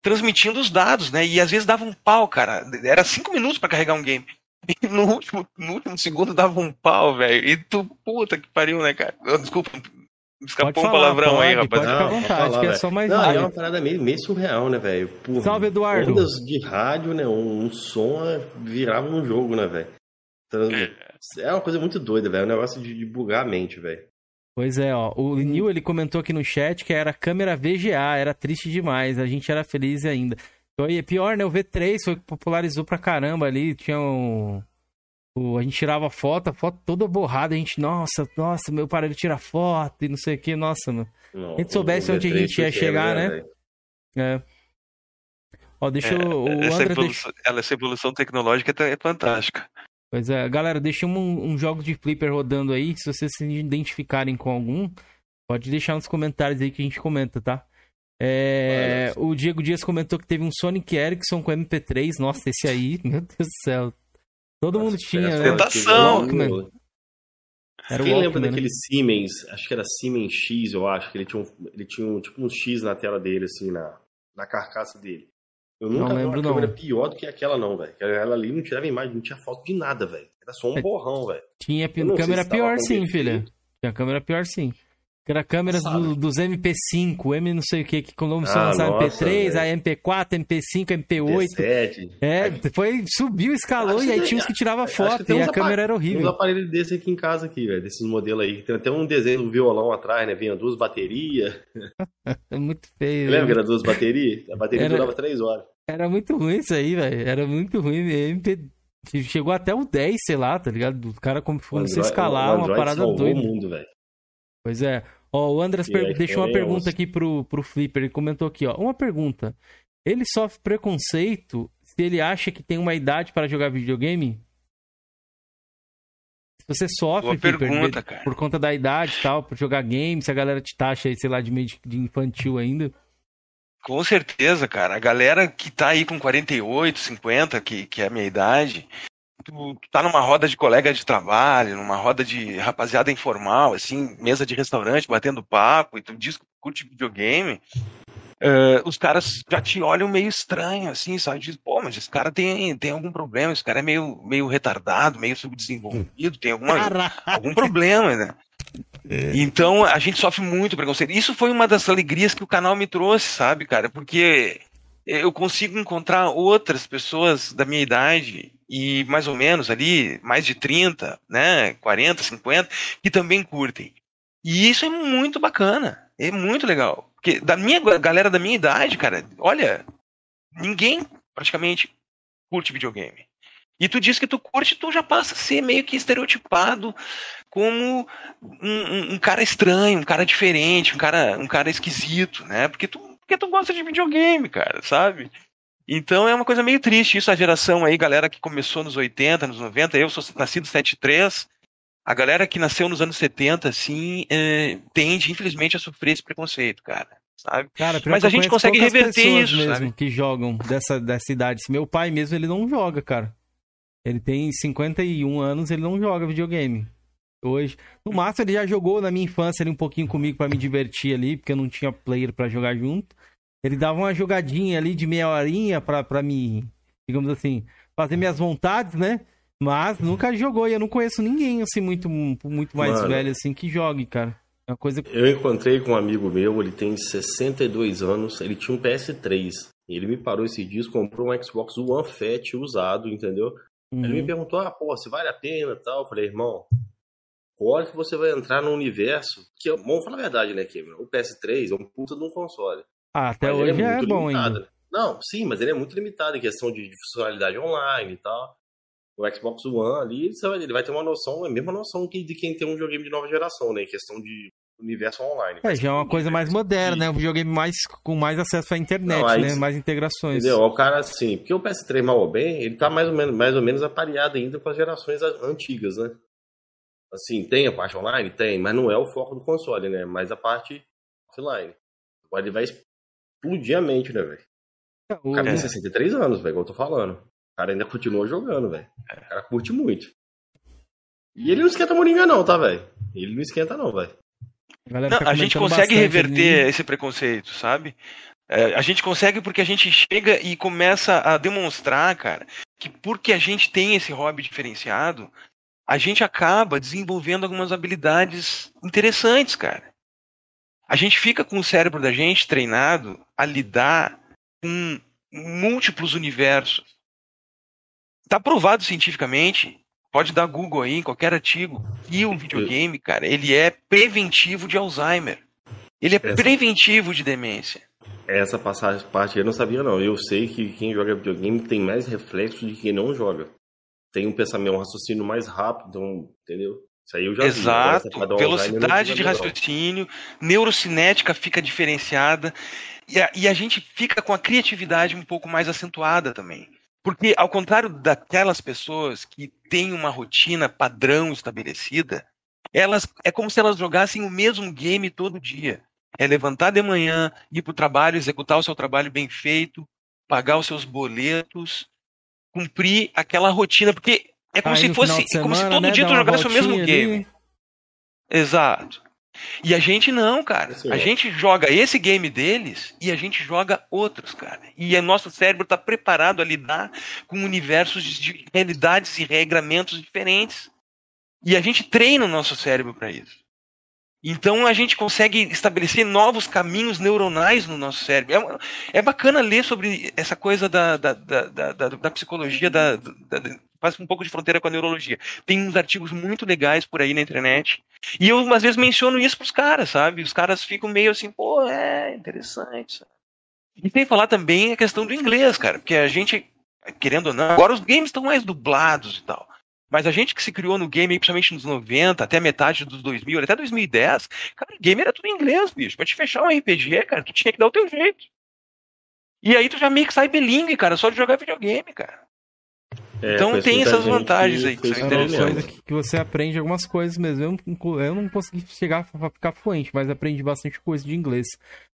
[0.01, 1.25] transmitindo os dados, né?
[1.25, 2.65] E às vezes dava um pau, cara.
[2.83, 4.25] Era cinco minutos para carregar um game.
[4.83, 7.47] E no último, no último segundo dava um pau, velho.
[7.47, 9.15] E tu, puta que pariu, né, cara?
[9.39, 9.71] Desculpa,
[10.45, 11.69] Escapou um palavrão pode, aí, rapaz.
[11.69, 13.81] Pode ficar à Não, vontade, pode falar, que é só mais Não, é uma parada
[13.81, 15.09] meio, meio surreal, né, velho?
[15.43, 16.11] Salve, Eduardo.
[16.11, 17.27] Ondas de rádio, né?
[17.27, 19.87] Um, um som é, virava um jogo, né, velho?
[20.47, 20.69] Então,
[21.39, 22.43] é uma coisa muito doida, velho.
[22.43, 24.01] É um negócio de, de bugar a mente, velho.
[24.59, 25.13] Pois é, ó.
[25.15, 29.17] O Nil, ele comentou aqui no chat que era câmera VGA, era triste demais.
[29.17, 30.35] A gente era feliz ainda.
[30.73, 31.45] Então, e pior, né?
[31.45, 33.73] O V3 foi que popularizou pra caramba ali.
[33.73, 34.61] Tinha um...
[35.33, 37.55] o- a gente tirava foto, a foto toda borrada.
[37.55, 40.57] A gente, nossa, nossa, meu aparelho tira foto e não sei o que.
[40.57, 41.07] Nossa, mano.
[41.33, 43.45] Não, A gente soubesse o onde a V3 gente ia chegar, né?
[44.17, 44.41] É.
[45.79, 46.43] Ó, deixa eu...
[46.43, 46.91] O essa, André deixa...
[46.91, 49.69] evolução, ela- essa evolução tecnológica é fantástica.
[50.11, 52.95] Pois é, galera, deixa um, um jogo de flipper rodando aí.
[52.97, 54.89] Se vocês se identificarem com algum,
[55.47, 57.65] pode deixar nos comentários aí que a gente comenta, tá?
[58.21, 62.19] É, o Diego Dias comentou que teve um Sonic Ericsson com MP3.
[62.19, 63.93] Nossa, esse aí, meu Deus do céu.
[64.61, 65.51] Todo mundo tinha, né?
[65.51, 66.19] Tentação.
[66.19, 66.69] Walkman.
[67.89, 68.49] Era o Quem lembra né?
[68.49, 72.07] daquele Siemens, acho que era Siemens X, eu acho, que ele tinha, um, ele tinha
[72.07, 73.97] um, tipo um X na tela dele, assim, na,
[74.35, 75.27] na carcaça dele.
[75.79, 76.73] Eu nunca Não vi lembro, uma câmera não.
[76.75, 77.93] pior do que aquela, não, velho.
[77.93, 80.27] Aquela ali não tirava imagem, não tinha foto de nada, velho.
[80.43, 80.79] Era só É.
[80.79, 81.41] um borrão, velho.
[81.59, 83.45] Tinha câmera pior sim, filha.
[83.81, 84.73] Tinha câmera pior sim.
[85.29, 88.67] Que era câmeras do- dos MP5, M não sei o que, que começou Ah, a
[88.69, 89.59] lançar nossa, MP3, velho.
[89.59, 91.47] aí MP4, MP5, MP8.
[91.55, 92.09] P7.
[92.19, 95.49] É, depois subiu, escalou Acho e aí tinha uns que tirava foto tem e uns
[95.49, 96.29] a câmera era Uns horrível.
[96.29, 97.79] aparelhos desses aqui em casa, aqui, velho.
[97.83, 98.63] Desses modelos aí.
[98.63, 100.33] Tem até um desenho do violão atrás, né?
[100.33, 101.53] Vinha duas baterias.
[102.51, 103.29] É muito feio.
[103.29, 103.59] Lembra que né?
[103.59, 104.49] era duas baterias?
[104.49, 105.63] A bateria Era- durava três horas.
[105.87, 107.27] Era muito ruim isso aí, velho.
[107.29, 107.97] Era muito ruim.
[108.11, 108.57] MP...
[109.25, 111.09] Chegou até o 10, sei lá, tá ligado?
[111.09, 113.39] O cara como- a escalar o uma parada doida.
[113.39, 113.85] o mundo, velho.
[114.63, 115.03] Pois é.
[115.31, 118.03] Ó, o Andras per- deixou uma pergunta aqui pro, pro Flipper.
[118.03, 118.75] Ele comentou aqui, ó.
[118.75, 119.55] Uma pergunta.
[120.05, 124.41] Ele sofre preconceito se ele acha que tem uma idade para jogar videogame?
[126.61, 128.23] Se você sofre, Flipper, pergunta, cara.
[128.23, 131.15] por conta da idade e tal, por jogar game, se a galera te taxa aí,
[131.17, 132.91] sei lá, de meio de, de infantil ainda.
[133.83, 134.95] Com certeza, cara.
[134.95, 138.87] A galera que tá aí com 48, 50, que, que é a minha idade,
[139.49, 144.15] tu, tu tá numa roda de colega de trabalho, numa roda de rapaziada informal, assim,
[144.19, 147.59] mesa de restaurante, batendo papo, e tu diz que curte videogame,
[148.41, 151.39] eh, os caras já te olham meio estranho, assim, sabe?
[151.39, 155.19] Diz, pô, mas esse cara tem, tem algum problema, esse cara é meio, meio retardado,
[155.19, 156.75] meio subdesenvolvido, tem alguma,
[157.25, 158.33] algum problema, né?
[159.33, 161.11] Então a gente sofre muito preconceito.
[161.11, 163.89] Isso foi uma das alegrias que o canal me trouxe, sabe, cara?
[163.89, 164.61] Porque
[165.09, 170.53] eu consigo encontrar outras pessoas da minha idade e mais ou menos ali, mais de
[170.55, 172.69] 30, né, 40, 50,
[173.01, 173.93] que também curtem.
[174.43, 177.09] E isso é muito bacana, é muito legal.
[177.15, 179.85] Porque da minha galera da minha idade, cara, olha,
[180.55, 181.93] ninguém praticamente
[182.49, 183.27] curte videogame.
[183.79, 186.93] E tu diz que tu curte, tu já passa a ser meio que estereotipado
[187.49, 188.07] como
[188.41, 192.67] um, um- um cara estranho, um cara diferente, um cara, um cara esquisito, né?
[192.67, 195.29] Porque tu, porque tu gosta de videogame, cara, sabe?
[195.87, 199.45] Então é uma coisa meio triste isso, a geração aí, galera que começou nos 80,
[199.45, 201.47] nos 90, eu sou nascido em 73,
[202.03, 206.81] a galera que nasceu nos anos 70, assim, é, tende, infelizmente, a sofrer esse preconceito,
[206.81, 207.69] cara, sabe?
[207.75, 209.91] Cara, Mas a gente consegue reverter isso, mesmo sabe?
[209.91, 211.61] que jogam dessa, dessa idade.
[211.69, 213.35] Meu pai mesmo, ele não joga, cara.
[214.03, 216.87] Ele tem 51 anos, ele não joga videogame.
[217.43, 217.77] Hoje.
[218.05, 221.13] No máximo, ele já jogou na minha infância ali um pouquinho comigo pra me divertir
[221.13, 223.15] ali, porque eu não tinha player pra jogar junto.
[223.63, 226.65] Ele dava uma jogadinha ali de meia horinha pra, pra me,
[227.07, 229.21] digamos assim, fazer minhas vontades, né?
[229.61, 233.09] Mas nunca jogou e eu não conheço ninguém, assim, muito, muito mais Mano.
[233.09, 234.39] velho, assim, que jogue, cara.
[234.65, 238.77] É uma coisa Eu encontrei com um amigo meu, ele tem 62 anos, ele tinha
[238.77, 239.51] um PS3.
[239.89, 243.53] Ele me parou esses dias, comprou um Xbox One Fat usado, entendeu?
[243.91, 244.25] Ele me Uhum.
[244.27, 246.03] perguntou, ah, pô, se vale a pena e tal.
[246.03, 246.63] Eu falei, irmão,
[247.59, 251.01] hora que você vai entrar num universo, que vamos falar a verdade, né, Cameron?
[251.01, 252.83] O PS3 é um puta de um console.
[253.13, 254.59] Ah, até Mas ele hoje é, muito bom limitado, ainda.
[254.59, 254.67] né?
[254.91, 258.57] Não, sim, mas ele é muito limitado em questão de, de funcionalidade online e tal.
[259.17, 262.55] O Xbox One ali, ele vai ter uma noção, a mesma noção que de quem
[262.55, 263.83] tem um videogame de nova geração, né?
[263.83, 265.59] Em questão de universo online.
[265.61, 267.09] É, já é uma coisa mais moderna, né?
[267.09, 269.55] Um videogame mais, com mais acesso à internet, Não, aí né?
[269.55, 270.37] Mais integrações.
[270.43, 270.61] Entendeu?
[270.61, 273.55] O cara, assim, porque o PS3, mal ou bem, ele tá mais ou menos, mais
[273.55, 276.15] ou menos apareado ainda com as gerações antigas, né?
[277.11, 278.29] Assim, tem a parte online?
[278.29, 280.05] Tem, mas não é o foco do console, né?
[280.05, 280.81] Mas a parte
[281.31, 281.75] offline.
[282.25, 282.63] Agora ele vai
[283.43, 284.41] explodir a mente, né, velho?
[285.23, 287.13] O- O cara tem 63 anos, velho, igual eu tô falando.
[287.13, 288.87] O cara ainda continua jogando, velho.
[288.99, 290.07] O cara curte muito.
[291.35, 292.87] E ele não esquenta moringa, não, tá, velho?
[293.15, 294.15] Ele não esquenta, não, velho.
[294.87, 296.69] a galera Não, tá a gente consegue reverter ali.
[296.69, 297.95] esse preconceito, sabe?
[298.47, 302.47] É, a gente consegue porque a gente chega e começa a demonstrar, cara,
[302.79, 305.31] que porque a gente tem esse hobby diferenciado,
[305.87, 309.83] a gente acaba desenvolvendo algumas habilidades interessantes, cara.
[310.89, 314.19] A gente fica com o cérebro da gente treinado a lidar
[314.63, 314.99] com
[315.31, 316.83] múltiplos universos.
[318.23, 319.79] Está provado cientificamente,
[320.11, 324.77] pode dar Google aí, em qualquer artigo, e o videogame, cara, ele é preventivo de
[324.77, 325.43] Alzheimer.
[326.01, 327.81] Ele é Essa- preventivo de demência.
[328.27, 329.99] Essa passagem, parte eu não sabia, não.
[329.99, 333.49] Eu sei que quem joga videogame tem mais reflexo de quem não joga.
[334.11, 336.79] Tem um pensamento, um raciocínio mais rápido, um- entendeu?
[337.09, 337.49] Isso aí eu já vi.
[337.49, 340.07] Exato, não velocidade de raciocínio,
[340.39, 342.53] neurocinética fica diferenciada
[343.07, 346.69] e a, e a gente fica com a criatividade um pouco mais acentuada também.
[347.03, 352.23] Porque, ao contrário daquelas pessoas que têm uma rotina padrão estabelecida,
[352.71, 355.81] elas é como se elas jogassem o mesmo game todo dia.
[356.19, 359.83] É levantar de manhã, ir para o trabalho, executar o seu trabalho bem feito,
[360.27, 361.87] pagar os seus boletos,
[362.51, 365.91] cumprir aquela rotina, porque é como Aí se fosse de como se semana, todo né,
[365.91, 367.13] dia tu jogasse o mesmo voltinha game.
[367.15, 367.27] ali.
[368.29, 369.01] Exato.
[369.63, 370.73] E a gente não, cara.
[370.75, 370.97] Sim, A ó.
[370.97, 374.61] gente joga esse game deles e a gente joga outros, cara.
[374.77, 376.91] E o nosso cérebro está preparado a lidar
[377.27, 380.69] com universos de realidades e regramentos diferentes.
[381.45, 383.37] E a gente treina o nosso cérebro para isso.
[384.21, 388.33] Então a gente consegue estabelecer novos caminhos neuronais no nosso cérebro.
[388.33, 388.59] É, uma-
[388.91, 392.97] é bacana ler sobre essa coisa da, da, da, da, da- psicologia, da-
[393.79, 395.17] faz um pouco de fronteira com a neurologia.
[395.45, 397.83] Tem uns artigos muito legais por aí na internet.
[398.19, 400.21] E eu, às vezes, menciono isso pros caras, sabe?
[400.21, 403.03] Os caras ficam meio assim, pô, é interessante.
[403.75, 406.45] E tem que falar também a questão do inglês, cara, porque a gente,
[406.99, 409.47] querendo ou não, agora os games estão mais dublados e tal.
[409.89, 413.39] Mas a gente que se criou no game, principalmente nos 90, até metade dos 2000,
[413.39, 415.97] até 2010, cara, game era tudo em inglês, bicho.
[415.97, 418.25] Pra te fechar um RPG, cara, tu tinha que dar o teu jeito.
[419.41, 422.28] E aí tu já meio que sai bilingue, cara, só de jogar videogame, cara.
[423.21, 425.37] É, Então tem essas vantagens aí que são É interessantes.
[425.53, 427.43] coisa que, que você aprende algumas coisas mesmo.
[427.43, 431.47] Eu não, eu não consegui chegar a ficar fluente, mas aprendi bastante coisa de inglês.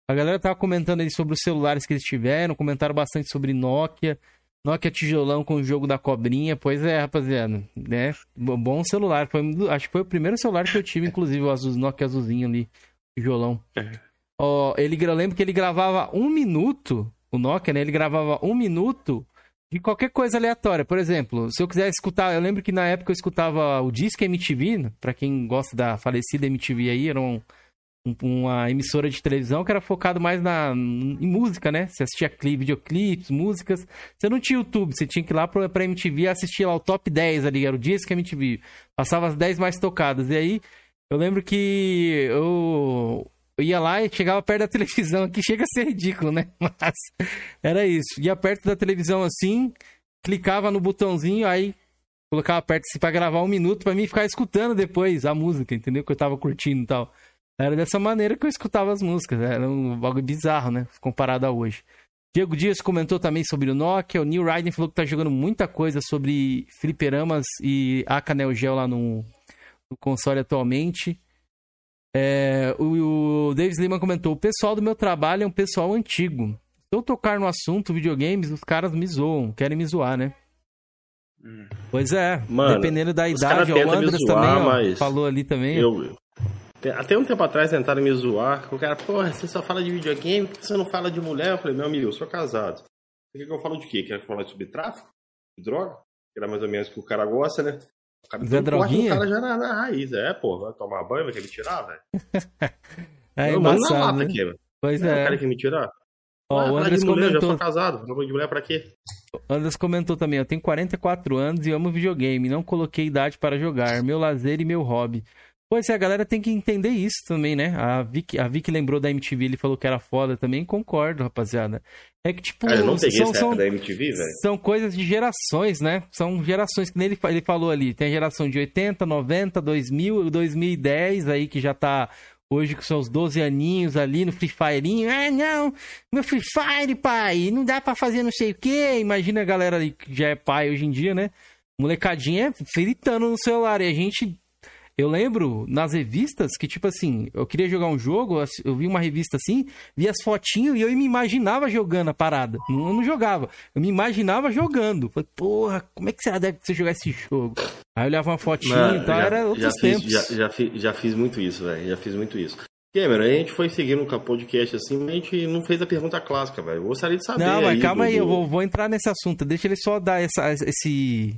[0.10, 4.20] A galera tava comentando aí sobre os celulares que eles tiveram, comentaram bastante sobre Nokia.
[4.66, 6.56] Nokia tijolão com o jogo da cobrinha.
[6.56, 7.64] Pois é, rapaziada.
[7.76, 8.14] Né?
[8.36, 9.28] Bo- Bom celular.
[9.28, 12.48] Foi, acho que foi o primeiro celular que eu tive, inclusive, o azul, Nokia azulzinho
[12.48, 12.68] ali.
[13.18, 13.62] Tijolão.
[13.76, 13.92] É.
[14.42, 17.82] Ó, ele, eu lembro que ele gravava um minuto, o Nokia, né?
[17.82, 19.26] Ele gravava um minuto
[19.74, 20.86] de qualquer coisa aleatória.
[20.86, 24.24] Por exemplo, se eu quiser escutar, eu lembro que na época eu escutava o Disque
[24.26, 27.42] MTV, pra quem gosta da falecida MTV aí, era um-
[28.06, 31.88] um- uma emissora de televisão que era focado mais na, em música, né?
[31.88, 33.88] Você assistia cli, videoclipes, músicas.
[34.18, 36.80] Você não tinha YouTube, você tinha que ir lá pra, pra MTV assistir lá o
[36.80, 38.62] top 10 ali, era o Disque MTV.
[38.96, 40.30] Passava as 10 mais tocadas.
[40.30, 40.62] E aí,
[41.12, 43.26] eu lembro que eu,
[43.58, 46.48] eu ia lá e chegava perto da televisão, que chega a ser ridículo, né?
[46.60, 46.94] Mas
[47.62, 48.20] era isso.
[48.20, 49.74] Ia perto da televisão assim,
[50.24, 51.76] clicava no botãozinho, aí
[52.32, 56.04] colocava perto assim pra gravar um minuto pra mim ficar escutando depois a música, entendeu?
[56.04, 57.13] Que eu tava curtindo e tal.
[57.60, 59.39] Era dessa maneira que eu escutava as músicas.
[59.39, 60.88] Era um bagulho bizarro, né?
[61.00, 61.84] Comparado a hoje.
[62.36, 64.20] Diego Dias comentou também sobre o Nokia.
[64.20, 68.74] O Neil Ryden falou que tá jogando muita coisa sobre fliperamas e Aka Neo Geo
[68.74, 69.24] lá no,
[69.92, 71.20] no console atualmente.
[72.15, 76.49] É, o, o Davis Lima comentou: o pessoal do meu trabalho é um pessoal antigo.
[76.49, 80.36] Se eu tocar no assunto videogames, os caras me zoam, querem me zoar, né?
[81.43, 81.67] Hum.
[81.89, 85.78] Pois é, Mano, dependendo da idade, o Andres zoar, também ó, mas falou ali também.
[85.78, 86.15] Eu,
[86.95, 88.73] até um tempo atrás tentaram me zoar.
[88.73, 91.52] O cara, porra, você só fala de videogame, por que você não fala de mulher?
[91.52, 92.78] Eu falei, meu amigo, eu sou casado.
[92.78, 94.04] Você quer que eu falo de quê?
[94.04, 95.10] Quer falar sobre tráfico?
[95.58, 95.95] De droga?
[96.34, 97.80] Que era mais ou menos o que o cara gosta, né?
[98.26, 99.14] O cara, Zé então, corta o Droguinha?
[99.14, 100.12] cara já na, na raiz.
[100.14, 102.00] É, pô, vai tomar banho, vai querer me tirar, velho?
[103.36, 104.26] É eu na embaçado, lata né?
[104.26, 104.60] aqui, velho.
[104.80, 105.06] Pois É.
[105.08, 105.24] O é.
[105.24, 105.90] cara quer me tirar?
[106.52, 108.06] Ó, Ah, o falar Andres mulher, eu já comentou, sou casado.
[108.08, 108.94] Falando de mulher pra quê?
[109.50, 114.04] Andres comentou também, eu tenho 44 anos e amo videogame, não coloquei idade para jogar,
[114.04, 115.24] meu lazer e meu hobby.
[115.74, 117.76] Pois é, a galera tem que entender isso também, né?
[117.76, 121.82] A Vicky, a Vicky lembrou da MTV, ele falou que era foda também, concordo, rapaziada.
[122.24, 124.32] É que, tipo, Cara, eu não peguei são, essa são, da MTV, velho.
[124.40, 126.04] são coisas de gerações, né?
[126.12, 130.30] São gerações, que nem ele, ele falou ali, tem a geração de 80, 90, 2000,
[130.30, 132.08] 2010 aí, que já tá
[132.52, 135.10] hoje com seus 12 aninhos ali no Free Fireinho.
[135.10, 135.74] Ah, não,
[136.14, 139.00] meu Free Fire, pai, não dá pra fazer não sei o quê.
[139.00, 141.32] Imagina a galera que já é pai hoje em dia, né?
[141.80, 143.82] Molecadinha fritando no celular.
[143.82, 144.38] E a gente.
[144.98, 149.00] Eu lembro nas revistas que, tipo assim, eu queria jogar um jogo, eu vi uma
[149.00, 149.65] revista assim,
[149.98, 152.60] vi as fotinhas e eu me imaginava jogando a parada.
[152.69, 155.10] Não, eu não jogava, eu me imaginava jogando.
[155.10, 157.56] Falei, porra, como é que será deve você jogar esse jogo?
[157.98, 160.12] Aí eu olhava uma fotinha Mano, e tal, já- era já outros fiz, tempos.
[160.12, 161.89] Já, já, fi- já fiz muito isso, velho.
[161.89, 162.58] Já fiz muito isso.
[162.96, 165.85] Cameron, a gente foi seguindo com o podcast assim, mas a gente não fez a
[165.87, 166.77] pergunta clássica, velho.
[166.77, 167.44] Eu gostaria de saber.
[167.44, 169.44] Não, mas calma do- aí, eu vou, vou entrar nesse assunto.
[169.44, 171.35] Deixa ele só dar essa, esse,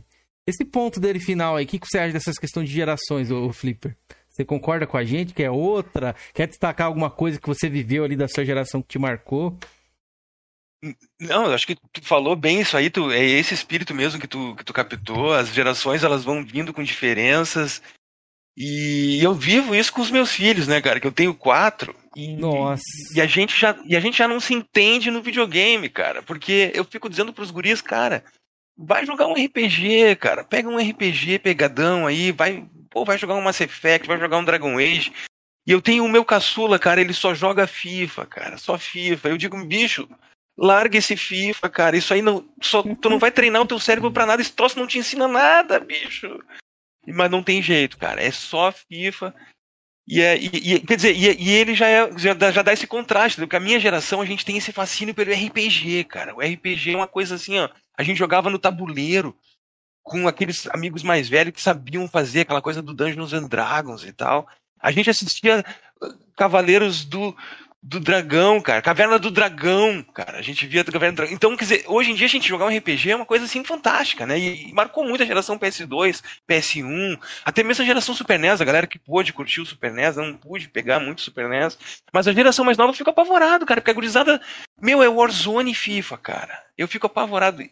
[0.48, 1.66] esse ponto dele final aí.
[1.66, 3.96] O que, que você acha dessas questões de gerações, ô Flipper?
[4.30, 6.16] Você concorda com a gente que é outra?
[6.34, 9.58] Quer destacar alguma coisa que você viveu ali da sua geração que te marcou?
[11.20, 14.56] Não, acho que tu falou bem isso aí, tu, é esse espírito mesmo que tu,
[14.56, 17.82] que tu captou, as gerações elas vão vindo com diferenças,
[18.56, 22.36] e eu vivo isso com os meus filhos, né, cara, que eu tenho quatro, e,
[22.36, 22.84] Nossa.
[23.16, 26.72] e a gente já, e a gente já não se entende no videogame, cara, porque
[26.76, 28.24] eu fico dizendo pros guris, cara,
[28.78, 33.42] vai jogar um RPG, cara, pega um RPG pegadão aí, vai, pô, vai jogar um
[33.42, 35.14] Mass Effect, vai jogar um Dragon Age,
[35.68, 39.30] e eu tenho o meu caçula, cara, ele só joga FIFA, cara, só FIFA.
[39.30, 40.08] Eu digo, bicho,
[40.58, 41.98] larga esse FIFA, cara.
[41.98, 42.48] Isso aí não.
[42.62, 44.42] Só, tu não vai treinar o teu cérebro pra nada.
[44.42, 46.40] Esse troço não te ensina nada, bicho.
[47.08, 48.22] Mas não tem jeito, cara.
[48.22, 49.34] É só FIFA.
[50.08, 52.72] E, é, e, e quer dizer, e, e, ele já, é, já, dá, já dá
[52.72, 56.36] esse contraste, porque a minha geração a gente tem esse fascínio pelo RPG, cara.
[56.36, 57.70] O RPG é uma coisa assim, ó.
[57.97, 59.36] A gente jogava no tabuleiro
[60.03, 64.14] com aqueles amigos mais velhos que sabiam fazer aquela coisa do Dungeons and Dragons e
[64.14, 64.47] tal.
[64.80, 65.66] A gente assistia
[66.36, 67.36] Cavaleiros do,
[67.88, 68.82] do Dragão, cara.
[68.82, 70.40] Caverna do Dragão, cara.
[70.40, 71.36] A gente via Caverna do Dragão.
[71.36, 73.64] Então, quer dizer, hoje em dia a gente jogar um RPG é uma coisa assim
[73.64, 74.40] fantástica, né?
[74.40, 78.66] E, e marcou muito a geração PS2, PS1, até mesmo a geração Super NES, a
[78.66, 81.78] galera que pôde curtir o Super NES, não pude pegar muito Super NES.
[82.12, 84.42] Mas a geração mais nova fica apavorado, cara, porque a gurizada,
[84.82, 86.66] meu, é Warzone e FIFA, cara.
[86.78, 87.62] Eu fico apavorado.
[87.62, 87.72] E,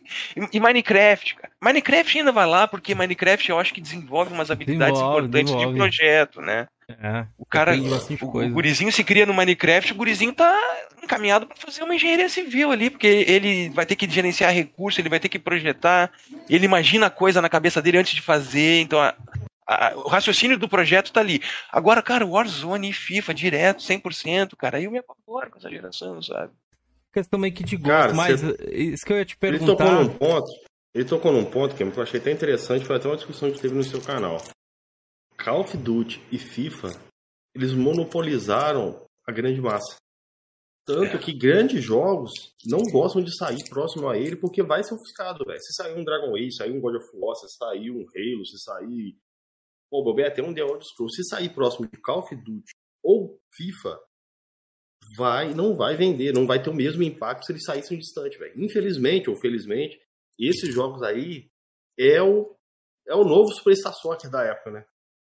[0.53, 1.53] e, Minecraft, cara.
[1.61, 5.73] Minecraft ainda vai lá, porque Minecraft eu acho que desenvolve umas habilidades desenvolve, importantes desenvolve.
[5.73, 6.67] de projeto, né?
[6.87, 10.57] É, o cara, o, o, gurizinho se cria no Minecraft, o gurizinho tá
[11.01, 15.09] encaminhado para fazer uma engenharia civil ali, porque ele vai ter que gerenciar recursos, ele
[15.09, 16.11] vai ter que projetar,
[16.49, 19.13] ele imagina a coisa na cabeça dele antes de fazer, então a,
[19.67, 21.41] a, o raciocínio do projeto tá ali.
[21.71, 26.21] Agora, cara, Warzone e FIFA direto, 100%, cara, aí eu me apavoro com essa geração,
[26.21, 26.51] sabe?
[27.13, 28.71] Questão meio que de gosto, cara, mas você...
[28.71, 29.65] isso que eu ia te perguntar...
[29.65, 30.51] Ele tocou num ponto,
[30.93, 33.75] ele tocou num ponto que eu achei até interessante, foi até uma discussão que teve
[33.75, 34.37] no seu canal.
[35.37, 36.89] Call of Duty e FIFA,
[37.55, 39.95] eles monopolizaram a grande massa.
[40.85, 41.17] Tanto é.
[41.17, 42.31] que grandes jogos
[42.65, 45.59] não gostam de sair próximo a ele porque vai ser ofuscado, velho.
[45.61, 48.57] Se sair um Dragon Age, sair um God of War, se sair um Halo, se
[48.57, 49.17] sair.
[49.89, 51.15] Pô, bobei até um The Elder Scrolls.
[51.15, 53.97] Se sair próximo de Call of Duty ou FIFA,
[55.15, 58.53] vai, não vai vender, não vai ter o mesmo impacto se eles saíssem distante, velho.
[58.55, 59.99] Infelizmente ou felizmente,
[60.39, 61.47] esses jogos aí
[61.97, 62.55] é o,
[63.07, 64.85] é o novo Superstar Soccer da época, né?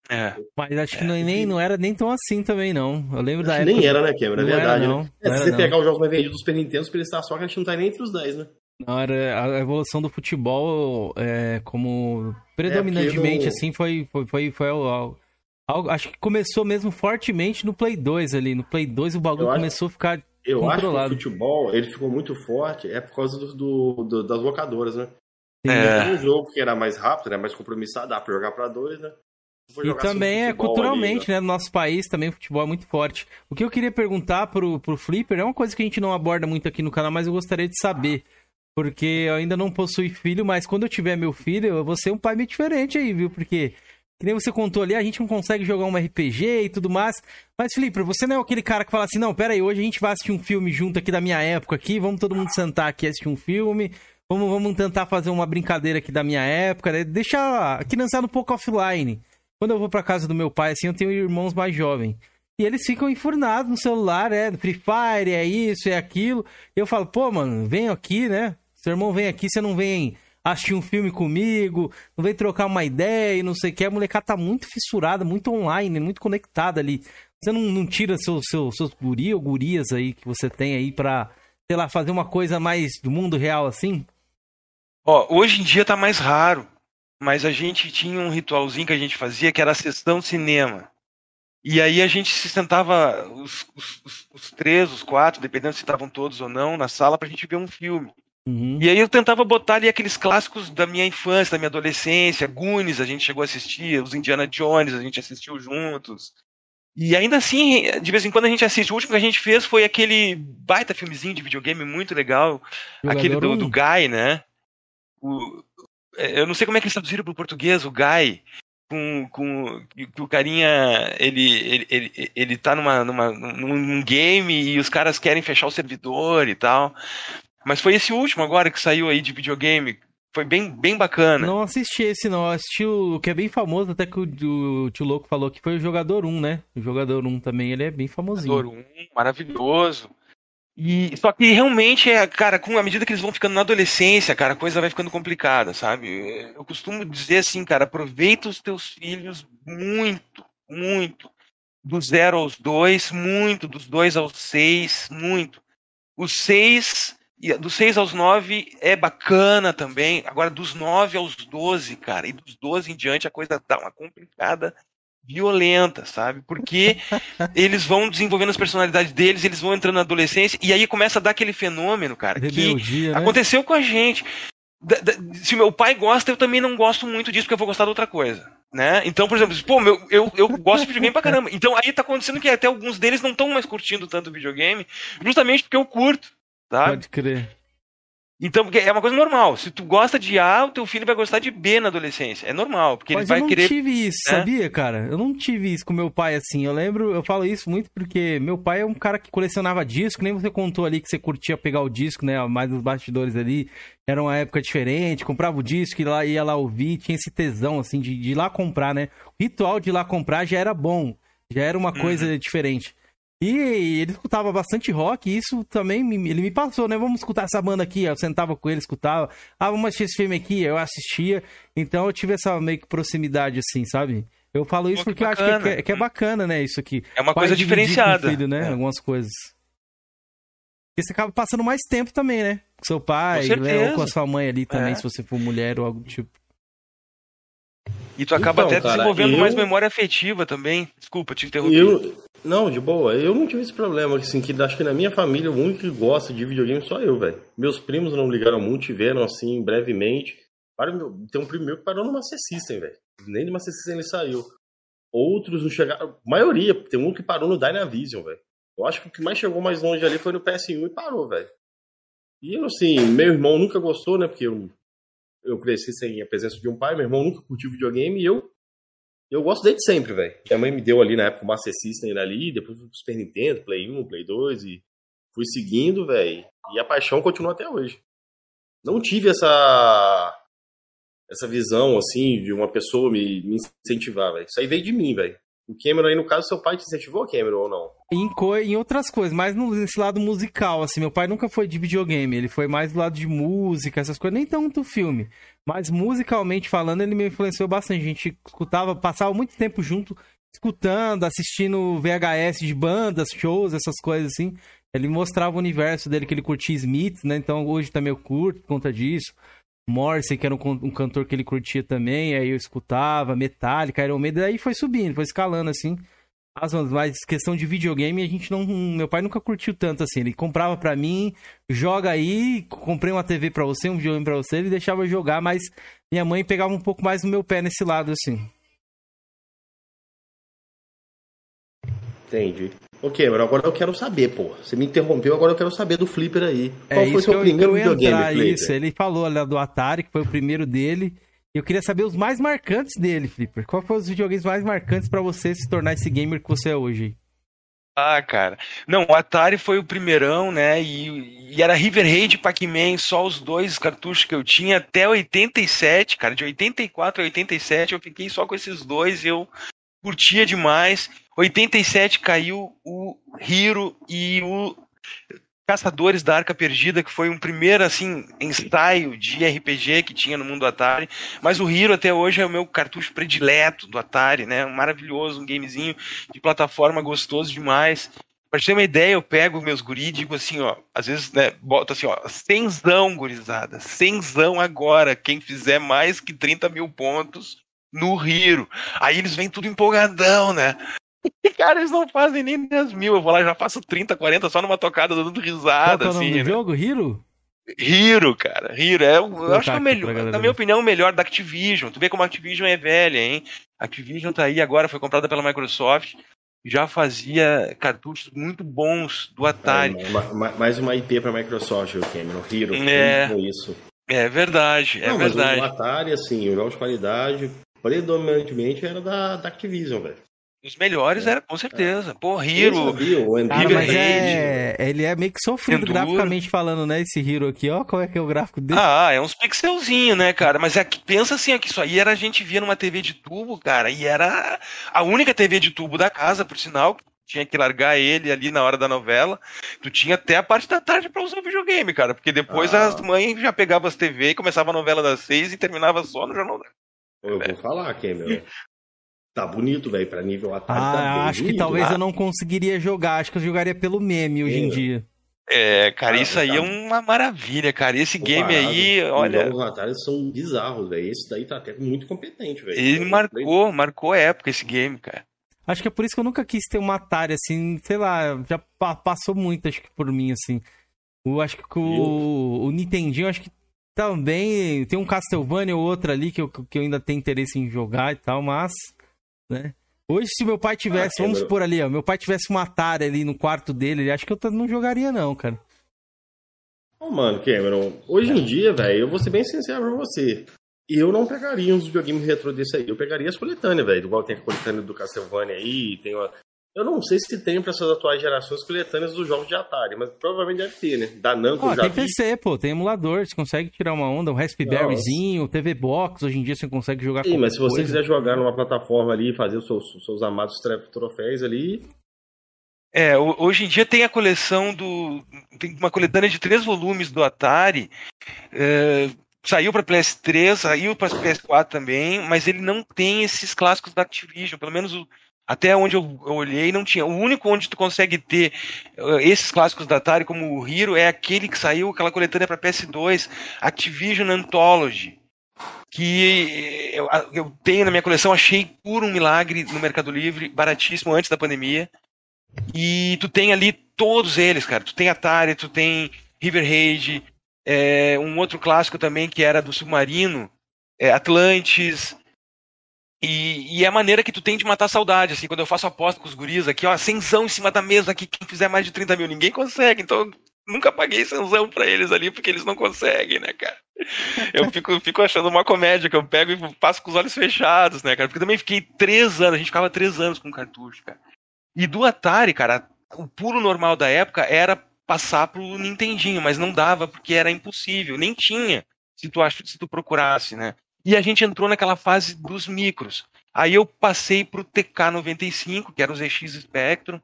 [0.10, 0.36] É.
[0.56, 3.04] Mas acho que é, não, nem, não era nem tão assim também, não.
[3.12, 3.72] Eu lembro da época.
[3.72, 4.42] Nem era, né, Cameron?
[4.42, 4.84] É verdade.
[4.84, 5.10] Era, né?
[5.22, 5.58] é, se você não.
[5.58, 7.64] pegar os jogos mais vendidos do Super Nintendo, o Super Star Soccer, a gente não
[7.64, 8.48] tá nem entre os 10, né?
[8.86, 14.70] Não, era a evolução do futebol é, como predominantemente, é, assim, foi, foi, foi, foi
[14.70, 15.18] algo,
[15.68, 18.56] algo, Acho que começou mesmo fortemente no Play 2 ali.
[18.56, 20.24] No Play 2 o bagulho eu começou acho, a ficar.
[20.44, 21.14] Eu controlado.
[21.14, 24.42] acho que o futebol ele ficou muito forte é por causa do, do, do das
[24.42, 25.10] locadoras, né?
[25.66, 26.12] É.
[26.12, 27.38] Um jogo que era mais rápido, né?
[27.38, 29.12] Mais compromissado, dá pra jogar pra dois, né?
[29.84, 31.40] E também é culturalmente, ali, né?
[31.40, 33.28] No nosso país também o futebol é muito forte.
[33.50, 36.14] O que eu queria perguntar pro, pro Flipper é uma coisa que a gente não
[36.14, 38.24] aborda muito aqui no canal, mas eu gostaria de saber.
[38.76, 42.12] Porque eu ainda não possuo filho, mas quando eu tiver meu filho, eu vou ser
[42.12, 43.30] um pai meio diferente aí, viu?
[43.30, 43.74] Porque,
[44.20, 47.16] que nem você contou ali, a gente não consegue jogar um RPG e tudo mais.
[47.58, 49.84] Mas, Flipper, você não é aquele cara que fala assim, não, pera aí, hoje a
[49.84, 52.88] gente vai assistir um filme junto aqui da minha época aqui, vamos todo mundo sentar
[52.88, 53.92] aqui e assistir um filme.
[54.30, 57.04] Vamos, vamos tentar fazer uma brincadeira aqui da minha época, né?
[57.04, 59.22] deixar a criançada um pouco offline.
[59.60, 62.16] Quando eu vou pra casa do meu pai, assim, eu tenho irmãos mais jovens.
[62.60, 66.44] E eles ficam enfurnados no celular, é Free Fire, é isso, é aquilo.
[66.76, 68.56] E eu falo, pô, mano, vem aqui, né?
[68.74, 70.16] Seu irmão vem aqui, você não vem
[70.54, 73.86] assistir um filme comigo, não vem trocar uma ideia e não sei o que.
[73.86, 77.04] A molecada tá muito fissurada, muito online, muito conectada ali.
[77.42, 80.92] Você não, não tira seus, seus, seus guri ou gurias aí que você tem aí
[80.92, 81.30] pra,
[81.70, 84.06] sei lá, fazer uma coisa mais do mundo real assim?
[85.06, 86.68] Ó, hoje em dia tá mais raro
[87.20, 90.90] mas a gente tinha um ritualzinho que a gente fazia que era a sessão cinema.
[91.64, 96.08] E aí a gente se sentava, os, os, os três, os quatro, dependendo se estavam
[96.08, 98.14] todos ou não, na sala pra gente ver um filme.
[98.48, 98.78] Uhum.
[98.80, 103.02] E aí eu tentava botar ali aqueles clássicos da minha infância, da minha adolescência, Goonies
[103.02, 106.34] a gente chegou a assistir, os Indiana Jones a gente assistiu juntos.
[106.96, 108.92] E ainda assim, de vez em quando a gente assiste.
[108.92, 112.62] O último que a gente fez foi aquele baita filmezinho de videogame muito legal,
[113.04, 114.44] Jogador aquele do, do Guy, né?
[115.20, 115.64] O,
[116.16, 118.42] é, eu não sei como é que eles traduziram para o português, o Guy,
[118.90, 124.80] com, com que o carinha ele, ele, ele, ele tá numa, numa, num game e
[124.80, 126.96] os caras querem fechar o servidor e tal.
[127.66, 129.98] Mas foi esse último agora que saiu aí de videogame.
[130.34, 131.48] Foi bem, bem bacana.
[131.48, 132.46] Não assisti esse, não.
[132.46, 135.78] Assisti o que é bem famoso, até que o, o Tio Louco falou que foi
[135.78, 136.62] o Jogador 1, né?
[136.76, 138.54] O Jogador 1 também, ele é bem famosinho.
[138.54, 138.84] Jogador 1,
[139.16, 140.10] maravilhoso.
[140.78, 144.36] E só que realmente é, cara, com a medida que eles vão ficando na adolescência,
[144.36, 146.52] cara, a coisa vai ficando complicada, sabe?
[146.54, 151.32] Eu costumo dizer assim, cara, aproveita os teus filhos muito, muito.
[151.82, 153.70] Do 0 aos 2, muito.
[153.70, 155.62] Dos 2 aos 6, muito.
[156.18, 156.34] Os
[157.42, 160.24] 6, dos 6 aos 9 é bacana também.
[160.26, 163.92] Agora, dos 9 aos 12, cara, e dos 12 em diante a coisa dá uma
[163.92, 164.74] complicada
[165.28, 166.42] violenta, sabe?
[166.48, 166.98] Porque
[167.56, 171.22] eles vão desenvolvendo as personalidades deles, eles vão entrando na adolescência, e aí começa a
[171.22, 173.18] dar aquele fenômeno, cara, Rebeldia, que né?
[173.18, 174.24] aconteceu com a gente.
[174.82, 177.68] Da, da, se meu pai gosta, eu também não gosto muito disso, porque eu vou
[177.68, 178.54] gostar de outra coisa.
[178.72, 179.02] Né?
[179.06, 181.50] Então, por exemplo, pô, meu, eu, eu gosto de videogame pra caramba.
[181.50, 184.86] Então aí tá acontecendo que até alguns deles não estão mais curtindo tanto videogame,
[185.24, 186.28] justamente porque eu curto.
[186.70, 186.90] Tá?
[186.90, 187.56] Pode crer.
[188.40, 189.56] Então, é uma coisa normal.
[189.56, 192.46] Se tu gosta de A, o teu filho vai gostar de B na adolescência.
[192.48, 193.68] É normal, porque Mas ele vai eu não querer.
[193.70, 194.40] tive isso, né?
[194.40, 195.08] sabia, cara?
[195.10, 196.66] Eu não tive isso com meu pai assim.
[196.66, 200.22] Eu lembro, eu falo isso muito porque meu pai é um cara que colecionava disco,
[200.22, 202.46] nem você contou ali que você curtia pegar o disco, né?
[202.46, 203.70] Mais nos bastidores ali.
[204.06, 207.80] Era uma época diferente, comprava o disco e lá ia lá ouvir, tinha esse tesão
[207.80, 209.08] assim de, de ir lá comprar, né?
[209.28, 211.16] O ritual de ir lá comprar já era bom,
[211.50, 212.38] já era uma coisa uhum.
[212.38, 212.94] diferente.
[213.42, 216.98] E ele escutava bastante rock, e isso também me, ele me passou, né?
[216.98, 218.04] Vamos escutar essa banda aqui.
[218.04, 219.30] Eu sentava com ele, escutava.
[219.60, 221.44] Ah, vamos assistir esse filme aqui, eu assistia.
[221.76, 224.26] Então eu tive essa meio que proximidade, assim, sabe?
[224.54, 226.64] Eu falo isso Pô, porque eu acho que é, que é, bacana, né?
[226.64, 227.04] Isso aqui.
[227.14, 228.30] É uma Pai coisa diferenciada.
[228.30, 228.68] filho, né?
[228.68, 228.70] É.
[228.70, 229.34] Algumas coisas.
[230.98, 232.62] E você acaba passando mais tempo também, né?
[232.78, 233.90] Com seu pai, com né?
[233.90, 234.96] ou com a sua mãe ali também, é.
[234.96, 236.30] se você for mulher ou algo do tipo.
[238.18, 239.40] E tu acaba então, até cara, desenvolvendo eu...
[239.40, 240.90] mais memória afetiva também.
[240.98, 241.76] Desculpa, te interromper.
[241.76, 242.26] Eu...
[242.46, 243.16] Não, de boa.
[243.16, 244.18] Eu não tive esse problema.
[244.18, 247.18] Assim, que acho que na minha família o único que gosta de videogame só eu,
[247.18, 247.42] velho.
[247.58, 250.38] Meus primos não ligaram muito, tiveram assim, brevemente.
[251.32, 252.98] Tem um primo meu que parou no Master System, velho.
[253.26, 254.46] Nem no Master System ele saiu.
[255.12, 256.16] Outros não chegaram.
[256.24, 258.40] Maioria, tem um que parou no Dynavision, velho.
[258.78, 261.28] Eu acho que o que mais chegou mais longe ali foi no PS1 e parou,
[261.28, 261.50] velho.
[262.44, 264.28] E assim, meu irmão nunca gostou, né?
[264.28, 264.70] Porque eu
[265.46, 268.52] eu cresci sem a presença de um pai, meu irmão nunca curtiu videogame e eu
[269.30, 270.36] eu gosto desde sempre, velho.
[270.48, 273.64] Minha mãe me deu ali na época o Master System ali, depois o Super Nintendo,
[273.64, 274.84] Play 1, Play 2 e
[275.34, 276.46] fui seguindo, velho.
[276.74, 278.00] E a paixão continua até hoje.
[278.84, 280.42] Não tive essa
[281.30, 284.46] essa visão assim de uma pessoa me, me incentivar, velho.
[284.46, 285.38] Isso aí veio de mim, velho.
[285.68, 287.92] O Cameron aí, no caso, seu pai te incentivou, Cameron, ou não?
[288.14, 291.00] Em, co em outras coisas, mas nesse lado musical, assim.
[291.00, 294.38] Meu pai nunca foi de videogame, ele foi mais do lado de música, essas coisas,
[294.38, 295.28] nem tanto filme.
[295.68, 298.02] Mas musicalmente falando, ele me influenciou bastante.
[298.02, 300.16] A gente escutava, passava muito tempo junto,
[300.54, 304.56] escutando, assistindo VHS de bandas, shows, essas coisas assim.
[304.94, 307.36] Ele mostrava o universo dele, que ele curtia Smith, né?
[307.38, 309.34] Então hoje também eu curto por conta disso.
[309.88, 314.18] Morrissey, que era um, um, cantor que ele curtia também, aí eu escutava, Metallica, Iron
[314.18, 315.98] Maiden, aí foi subindo, foi escalando assim.
[316.58, 318.66] As mas questão de videogame, a gente não.
[318.66, 320.22] Meu pai nunca curtiu tanto assim.
[320.22, 321.34] Ele comprava para mim,
[321.70, 325.62] joga aí, comprei uma TV para você, um videogame para você, ele deixava jogar, mas
[326.10, 328.50] minha mãe pegava um pouco mais no meu pé nesse lado assim.
[332.28, 332.72] Entendi.
[333.06, 334.56] Ok, mas agora eu quero saber, pô.
[334.64, 336.74] Você me interrompeu, agora eu quero saber do Flipper aí.
[336.90, 338.54] É Qual é foi seu primeiro videogame, Flipper?
[338.56, 341.14] Isso, ele falou lá do Atari, que foi o primeiro dele.
[341.54, 343.64] Eu queria saber os mais marcantes dele, Flipper.
[343.68, 346.76] Qual foi os videogames mais marcantes para você se tornar esse gamer que você é
[346.76, 347.16] hoje?
[347.96, 348.58] Ah, cara.
[348.88, 350.82] Não, o Atari foi o primeirão, né?
[350.82, 355.08] E, e era River Raid e Pac-Man, só os dois cartuchos que eu tinha até
[355.08, 356.34] 87, cara.
[356.34, 359.48] De 84 a 87 eu fiquei só com esses dois e eu
[360.04, 361.08] curtia demais.
[361.36, 364.76] 87 caiu o Hiro e o
[365.68, 370.46] Caçadores da Arca Perdida, que foi um primeiro assim ensaio de RPG que tinha no
[370.46, 371.10] mundo Atari.
[371.42, 374.66] Mas o Hiro até hoje é o meu cartucho predileto do Atari, né?
[374.66, 375.96] Um maravilhoso, um gamezinho
[376.32, 378.12] de plataforma gostoso demais.
[378.50, 381.52] Pra ter uma ideia, eu pego meus guri e digo assim, ó, às vezes, né,
[381.62, 387.58] boto assim, ó, cenzão, gurizada, cenzão agora, quem fizer mais que 30 mil pontos
[387.92, 388.70] no Hiro.
[389.02, 390.78] Aí eles vêm tudo empolgadão, né?
[391.58, 393.16] Cara, eles não fazem nem 10 mil.
[393.16, 396.06] Eu vou lá já faço 30, 40 só numa tocada dando risada.
[396.06, 396.46] Qual é o assim, né?
[396.46, 396.76] jogo?
[396.76, 397.24] Hiro?
[397.80, 398.80] Hiro, cara.
[398.80, 399.04] Hiro.
[399.04, 401.92] É, eu acho que é o melhor, na minha opinião, o melhor da Activision.
[401.92, 403.44] Tu vê como a Activision é velha, hein?
[403.80, 406.14] A Activision tá aí agora, foi comprada pela Microsoft.
[406.64, 409.96] Já fazia cartuchos muito bons do Atari.
[410.00, 412.42] É, mais uma IP pra Microsoft, o Cameron.
[412.52, 412.76] Hiro.
[412.76, 413.76] É, isso.
[414.08, 415.62] é verdade, é Não, verdade.
[415.62, 417.52] Mas o Atari, assim, o jogo de qualidade,
[417.84, 420.25] predominantemente era da, da Activision, velho.
[420.66, 421.32] Os melhores é.
[421.32, 422.16] era, com certeza.
[422.16, 422.92] Pô, Hero.
[423.48, 425.94] Cara, mas é, ele é meio que sofrido Enduro.
[425.94, 427.02] graficamente falando, né?
[427.02, 427.84] Esse Hero aqui, ó.
[427.84, 428.80] Qual é que é o gráfico dele?
[428.82, 430.58] Ah, é uns pixelzinhos, né, cara?
[430.58, 433.04] Mas é que pensa assim, ó, que isso aí era a gente via numa TV
[433.04, 433.92] de tubo, cara.
[433.92, 434.60] E era
[434.92, 436.98] a única TV de tubo da casa, por sinal.
[437.28, 439.40] Tinha que largar ele ali na hora da novela.
[439.84, 442.16] Tu tinha até a parte da tarde para usar o videogame, cara.
[442.16, 442.88] Porque depois ah.
[442.88, 446.26] as mães já pegavam as TV e começava a novela das seis e terminava só
[446.26, 446.60] no jornal.
[447.22, 448.42] Eu vou falar, Cameron.
[449.36, 451.60] Tá bonito, velho, pra nível Atari Ah, tá bem acho que bonito.
[451.60, 451.92] talvez Ah.
[451.92, 453.18] eu não conseguiria jogar.
[453.20, 454.70] Acho que eu jogaria pelo meme hoje em É.
[454.70, 455.06] dia.
[455.48, 456.56] É, cara, Ah, isso aí tá.
[456.56, 457.98] é uma maravilha, cara.
[457.98, 461.12] Esse game Comparado, aí, os olha, jogos Atari são bizarros, velho.
[461.12, 462.80] Esse daí tá até muito competente, velho.
[462.80, 465.24] ele Eu- marcou, marcou a época esse game, cara.
[465.68, 468.42] Acho que é por isso que eu nunca quis ter uma Atari, assim, sei lá,
[468.50, 470.62] já pa- passou muito, acho que por mim, assim.
[471.26, 473.52] Eu acho que o, o Nintendinho, acho que
[473.96, 477.70] também tem um Castlevania ou outro ali que eu, que eu ainda tenho interesse em
[477.70, 478.72] jogar e tal, mas,
[479.50, 479.74] né?
[480.08, 481.50] Hoje, se meu pai tivesse, Ah, vamos Cameron.
[481.50, 484.52] por ali, ó, meu pai tivesse uma Atari ali no quarto dele, acho que eu
[484.52, 485.60] não jogaria não, cara.
[487.00, 490.46] Ô, mano, Cameron, hoje em dia, velho, eu vou ser bem sincero pra você.
[490.88, 492.88] Eu não pegaria uns videogames retrô desse aí.
[492.88, 494.06] Eu pegaria as coletâneas, velho.
[494.06, 496.32] Igual tem a coletânea do Castlevania aí, tem uma...
[496.76, 500.10] Eu não sei se tem pra essas atuais gerações coletâneas dos jogos de Atari, mas
[500.10, 501.06] provavelmente deve ter, né?
[501.22, 502.02] Da Namco eu já tem vi.
[502.02, 506.44] PC, pô, tem emulador, você consegue tirar uma onda, um Raspberryzinho, TV Box, hoje em
[506.44, 507.84] dia você consegue jogar Sim, mas se você coisa.
[507.86, 510.56] quiser jogar numa plataforma ali, fazer os seus, seus amados
[510.92, 511.82] troféus ali,
[512.94, 515.22] É, ho- hoje em dia tem a coleção do.
[515.60, 517.90] Tem uma coletânea de três volumes do Atari.
[518.52, 519.10] é,
[519.46, 524.58] saiu para PS3, saiu para PS4 também, mas ele não tem esses clássicos da Activision.
[524.60, 525.08] Pelo menos o-
[525.48, 527.06] até onde eu, eu olhei, não tinha.
[527.06, 528.52] O único onde tu consegue ter
[528.98, 532.58] eh, esses clássicos da Atari, como o Hero, é aquele que saiu, aquela coletânea para
[532.58, 533.30] PS2,
[533.62, 535.20] Activision Anthology.
[535.90, 541.14] Que eu, eu tenho na minha coleção, achei por um milagre no Mercado Livre, baratíssimo
[541.14, 541.90] antes da pandemia.
[542.74, 544.84] E tu tem ali todos eles, cara.
[544.84, 547.24] Tu tem Atari, tu tem River Raid,
[547.66, 550.50] é, um outro clássico também que era do Submarino,
[551.00, 552.16] é, Atlantis.
[553.22, 555.66] E, e é a maneira que tu tem de matar a saudade, assim, quando eu
[555.66, 558.68] faço aposta com os guris aqui, ó, cenzão em cima da mesa aqui, quem fizer
[558.68, 560.32] mais de 30 mil, ninguém consegue, então eu
[560.68, 563.78] nunca paguei cenzão pra eles ali, porque eles não conseguem, né, cara?
[564.54, 568.04] Eu fico, fico achando uma comédia que eu pego e passo com os olhos fechados,
[568.04, 568.28] né, cara?
[568.28, 571.20] Porque também fiquei três anos, a gente ficava três anos com cartucho, cara.
[571.76, 574.76] E do Atari, cara, o puro normal da época era
[575.08, 578.86] passar pro Nintendinho, mas não dava porque era impossível, nem tinha,
[579.16, 580.76] se tu, ach- se tu procurasse, né?
[581.06, 583.26] E a gente entrou naquela fase dos micros.
[583.54, 587.22] Aí eu passei pro TK95, que era o ZX Spectrum,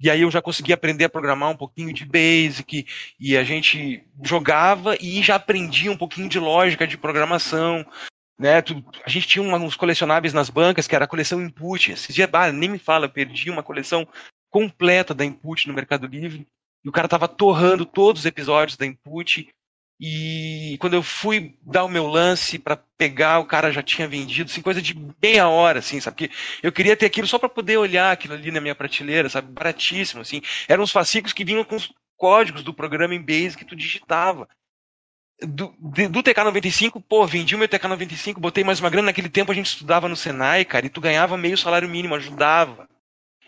[0.00, 2.86] e aí eu já consegui aprender a programar um pouquinho de Basic,
[3.18, 7.84] e a gente jogava e já aprendia um pouquinho de lógica de programação,
[8.38, 8.62] né?
[9.04, 11.90] A gente tinha uns colecionáveis nas bancas, que era a coleção Input.
[11.90, 14.06] Esses dias, ah, nem me fala, perdi uma coleção
[14.48, 16.46] completa da Input no Mercado Livre,
[16.84, 19.48] e o cara tava torrando todos os episódios da Input,
[20.00, 24.48] e quando eu fui dar o meu lance pra pegar, o cara já tinha vendido,
[24.48, 26.16] assim, coisa de meia hora, assim, sabe?
[26.16, 29.50] Porque eu queria ter aquilo só pra poder olhar aquilo ali na minha prateleira, sabe?
[29.50, 30.40] Baratíssimo, assim.
[30.68, 34.48] Eram uns fascículos que vinham com os códigos do programa em Basic que tu digitava.
[35.40, 39.06] Do, do TK95, pô, vendi o meu TK95, botei mais uma grana.
[39.06, 42.88] Naquele tempo a gente estudava no Senai, cara, e tu ganhava meio salário mínimo, ajudava.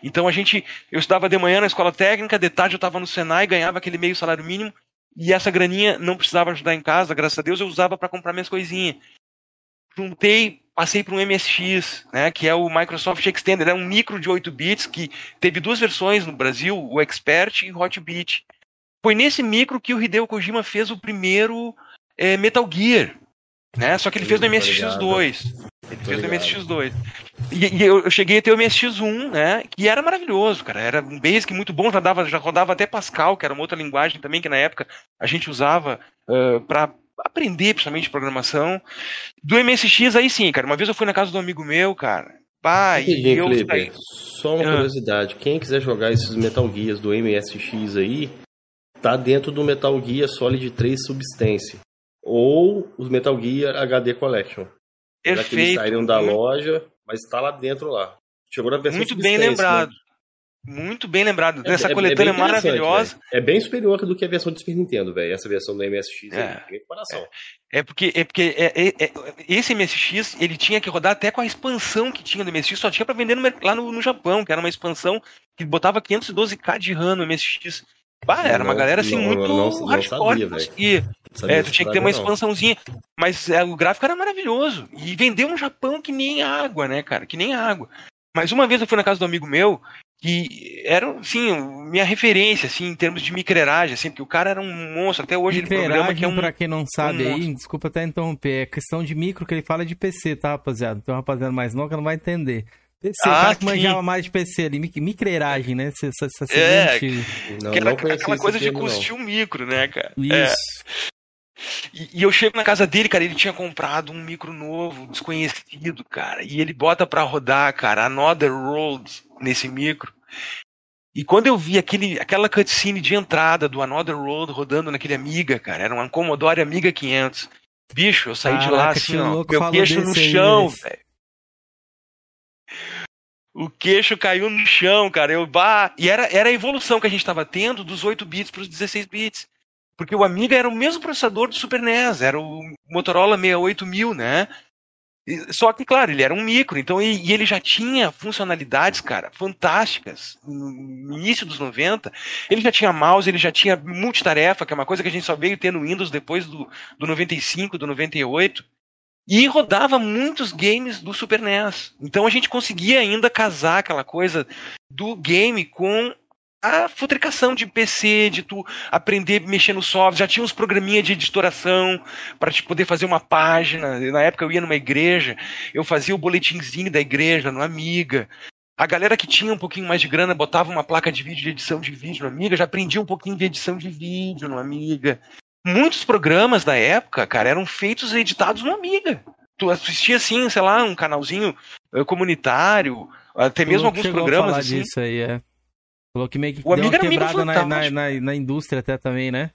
[0.03, 3.07] Então a gente, eu estudava de manhã na escola técnica, de tarde eu estava no
[3.07, 4.73] Senai, ganhava aquele meio salário mínimo,
[5.15, 8.33] e essa graninha não precisava ajudar em casa, graças a Deus eu usava para comprar
[8.33, 8.95] minhas coisinhas.
[9.97, 14.29] Juntei, passei para um MSX, né, que é o Microsoft Extender, é um micro de
[14.29, 18.45] 8 bits que teve duas versões no Brasil, o Expert e o Hot Bit.
[19.03, 21.75] Foi nesse micro que o Hideo Kojima fez o primeiro
[22.17, 23.17] eh, Metal Gear,
[23.75, 23.97] né?
[23.97, 25.70] Só que ele fez no tô MSX2.
[25.91, 26.41] Ele fez ligado.
[26.41, 26.93] MSX2.
[27.51, 29.63] E, e eu, cheguei a ter o MSX1, né?
[29.69, 30.79] Que era maravilhoso, cara.
[30.79, 33.77] Era um Basic muito bom, já, dava, já rodava até Pascal, que era uma outra
[33.77, 34.87] linguagem também que na época
[35.19, 35.99] a gente usava
[36.67, 36.93] para
[37.25, 38.81] aprender, principalmente programação.
[39.43, 40.65] Do MSX, aí sim, cara.
[40.65, 42.33] Uma vez eu fui na casa do amigo meu, cara.
[42.63, 43.91] Rapidinho, eu saí.
[44.39, 44.71] só uma Ah.
[44.73, 45.35] curiosidade.
[45.35, 48.29] Quem quiser jogar esses Metal Gears do MSX aí,
[49.01, 51.79] tá dentro do Metal Gear Solid 3 Substance.
[52.23, 54.65] Ou os Metal Gear HD Collection.
[55.25, 55.75] Já que eles Perfeito.
[55.75, 58.17] saíram da loja, mas tá lá dentro lá.
[58.53, 59.89] Chegou na versão muito bem Substance, lembrado.
[59.89, 59.95] né?
[60.63, 61.63] Muito bem lembrado.
[61.65, 63.19] É- Essa é- é coletânea interessante, maravilhosa.
[63.33, 65.33] É bem superior do que a versão do Super Nintendo, velho.
[65.33, 66.63] Essa versão do MSX É.
[66.69, 67.25] aí, comparação.
[67.73, 69.11] É porque, é porque é- é- é-
[69.49, 72.91] esse MSX ele tinha que rodar até com a expansão que tinha do MSX, só
[72.91, 75.19] tinha pra vender no lá no, no Japão, que era uma expansão
[75.57, 77.83] que botava 512k de RAM no MSX.
[78.25, 81.05] Bah, era uma galera assim não, muito não, não hardcore sabia, conseguia.
[81.33, 82.17] Sabia É, tu tinha que ter uma não.
[82.17, 82.77] expansãozinha.
[83.19, 84.87] Mas é, o gráfico era maravilhoso.
[84.95, 87.25] E vendeu no Japão que nem água, né, cara?
[87.25, 87.89] Que nem água.
[88.35, 89.81] Mas uma vez eu fui na casa do amigo meu,
[90.21, 91.51] que era, assim,
[91.89, 95.25] minha referência, assim, em termos de micreragem, assim, porque o cara era um monstro.
[95.25, 96.39] Até hoje ele programa que é Micreragem, um.
[96.39, 99.63] pra quem não sabe um aí, desculpa até interromper, é questão de micro que ele
[99.63, 100.99] fala de PC, tá, rapaziada?
[101.01, 102.65] Então, rapaziada mais nova não vai entender.
[103.01, 103.65] PC, Ah, cara que sim.
[103.65, 105.85] manjava mais de PC ali, mic- micreragem, né?
[105.87, 107.27] Essa, essa, essa É, seguinte...
[107.63, 110.13] Não, que era não aquela coisa de custear um micro, né, cara?
[110.17, 110.45] É.
[110.45, 110.55] Isso.
[111.93, 116.03] E, e, eu chego na casa dele, cara, ele tinha comprado um micro novo, desconhecido,
[116.03, 116.43] cara.
[116.43, 120.13] E ele bota pra rodar, cara, Another Road nesse micro.
[121.13, 125.59] E quando eu vi aquele, aquela cutscene de entrada do Another Road rodando naquele Amiga,
[125.59, 127.49] cara, era um Commodore Amiga 500.
[127.93, 130.99] Bicho, eu saí Caraca, de lá assim, ó, meu queixo no chão, velho.
[133.53, 135.33] O queixo caiu no chão, cara.
[135.33, 138.51] Eu, bah, e era, era a evolução que a gente estava tendo dos 8 bits
[138.51, 139.47] para os 16 bits.
[139.97, 144.47] Porque o Amiga era o mesmo processador do Super NES, era o Motorola 68000, né?
[145.51, 150.39] Só que, claro, ele era um micro, então e, ele já tinha funcionalidades, cara, fantásticas.
[150.43, 152.11] No início dos 90,
[152.49, 155.25] ele já tinha mouse, ele já tinha multitarefa, que é uma coisa que a gente
[155.25, 158.65] só veio ter no Windows depois do, do 95, do 98.
[159.33, 161.95] E rodava muitos games do Super NES.
[162.01, 164.45] Então a gente conseguia ainda casar aquela coisa
[164.89, 166.13] do game com
[166.61, 168.61] a futricação de PC, de tu
[168.91, 172.03] aprender a mexer no software, já tinha uns programinha de editoração
[172.37, 174.01] para te poder fazer uma página.
[174.11, 175.37] Na época eu ia numa igreja,
[175.73, 178.27] eu fazia o boletimzinho da igreja no Amiga.
[178.77, 181.49] A galera que tinha um pouquinho mais de grana botava uma placa de vídeo de
[181.51, 185.21] edição de vídeo no Amiga, já aprendia um pouquinho de edição de vídeo no Amiga.
[185.65, 189.23] Muitos programas da época, cara, eram feitos e editados no Amiga.
[189.57, 191.55] Tu assistia assim, sei lá, um canalzinho
[191.93, 194.81] uh, comunitário, até mesmo alguns programas assim.
[194.81, 195.41] Disso aí, é.
[196.13, 199.31] Falou que meio que o deu uma quebrada na, na, na, na, indústria até também,
[199.31, 199.51] né?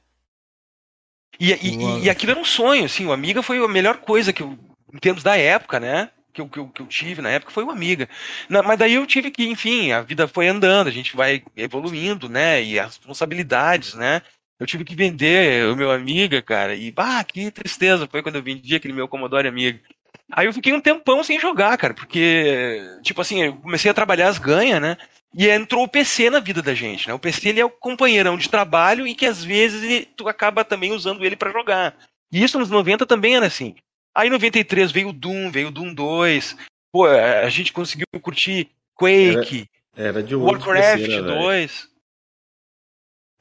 [1.38, 4.42] E, e, e, aquilo era um sonho, assim, o Amiga foi a melhor coisa que
[4.42, 4.58] eu,
[4.92, 6.10] em termos da época, né?
[6.32, 8.08] Que eu, que eu, que eu tive na época foi o Amiga.
[8.48, 12.28] Na, mas daí eu tive que, enfim, a vida foi andando, a gente vai evoluindo,
[12.28, 12.62] né?
[12.62, 14.22] E as responsabilidades, né?
[14.58, 18.42] Eu tive que vender o meu Amiga, cara, e, bah, que tristeza foi quando eu
[18.42, 19.80] vendi aquele meu Commodore Amiga.
[20.32, 24.28] Aí eu fiquei um tempão sem jogar, cara, porque, tipo assim, eu comecei a trabalhar
[24.28, 24.96] as ganhas, né?
[25.34, 27.14] E entrou o PC na vida da gente, né?
[27.14, 30.64] O PC ele é o companheirão de trabalho e que às vezes ele, tu acaba
[30.64, 31.94] também usando ele para jogar.
[32.32, 33.76] E isso nos 90 também era assim.
[34.14, 36.56] Aí em 93 veio o Doom, veio o Doom 2.
[36.90, 41.88] Pô, a gente conseguiu curtir Quake, era, era de Warcraft PC, né, 2.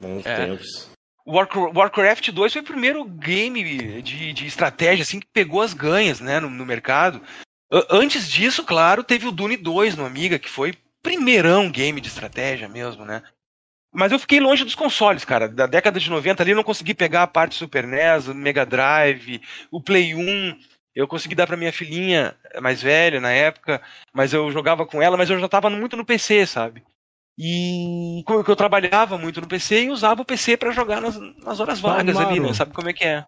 [0.02, 0.46] Bons é.
[0.46, 0.95] tempos.
[1.28, 6.40] Warcraft 2 foi o primeiro game de, de estratégia assim que pegou as ganhas né,
[6.40, 7.22] no, no mercado.
[7.90, 12.70] Antes disso, claro, teve o Dune 2 no Amiga, que foi primeirão game de estratégia
[12.70, 13.24] mesmo, né?
[13.92, 15.48] Mas eu fiquei longe dos consoles, cara.
[15.48, 18.66] Da década de 90 ali eu não consegui pegar a parte Super NES, o Mega
[18.66, 20.60] Drive, o Play 1.
[20.94, 23.82] Eu consegui dar para minha filhinha mais velha na época,
[24.14, 26.84] mas eu jogava com ela, mas eu já tava muito no PC, sabe?
[27.38, 31.60] E como eu trabalhava muito no PC e usava o PC para jogar nas, nas
[31.60, 32.54] horas vagas ali, né?
[32.54, 33.26] Sabe como é que é?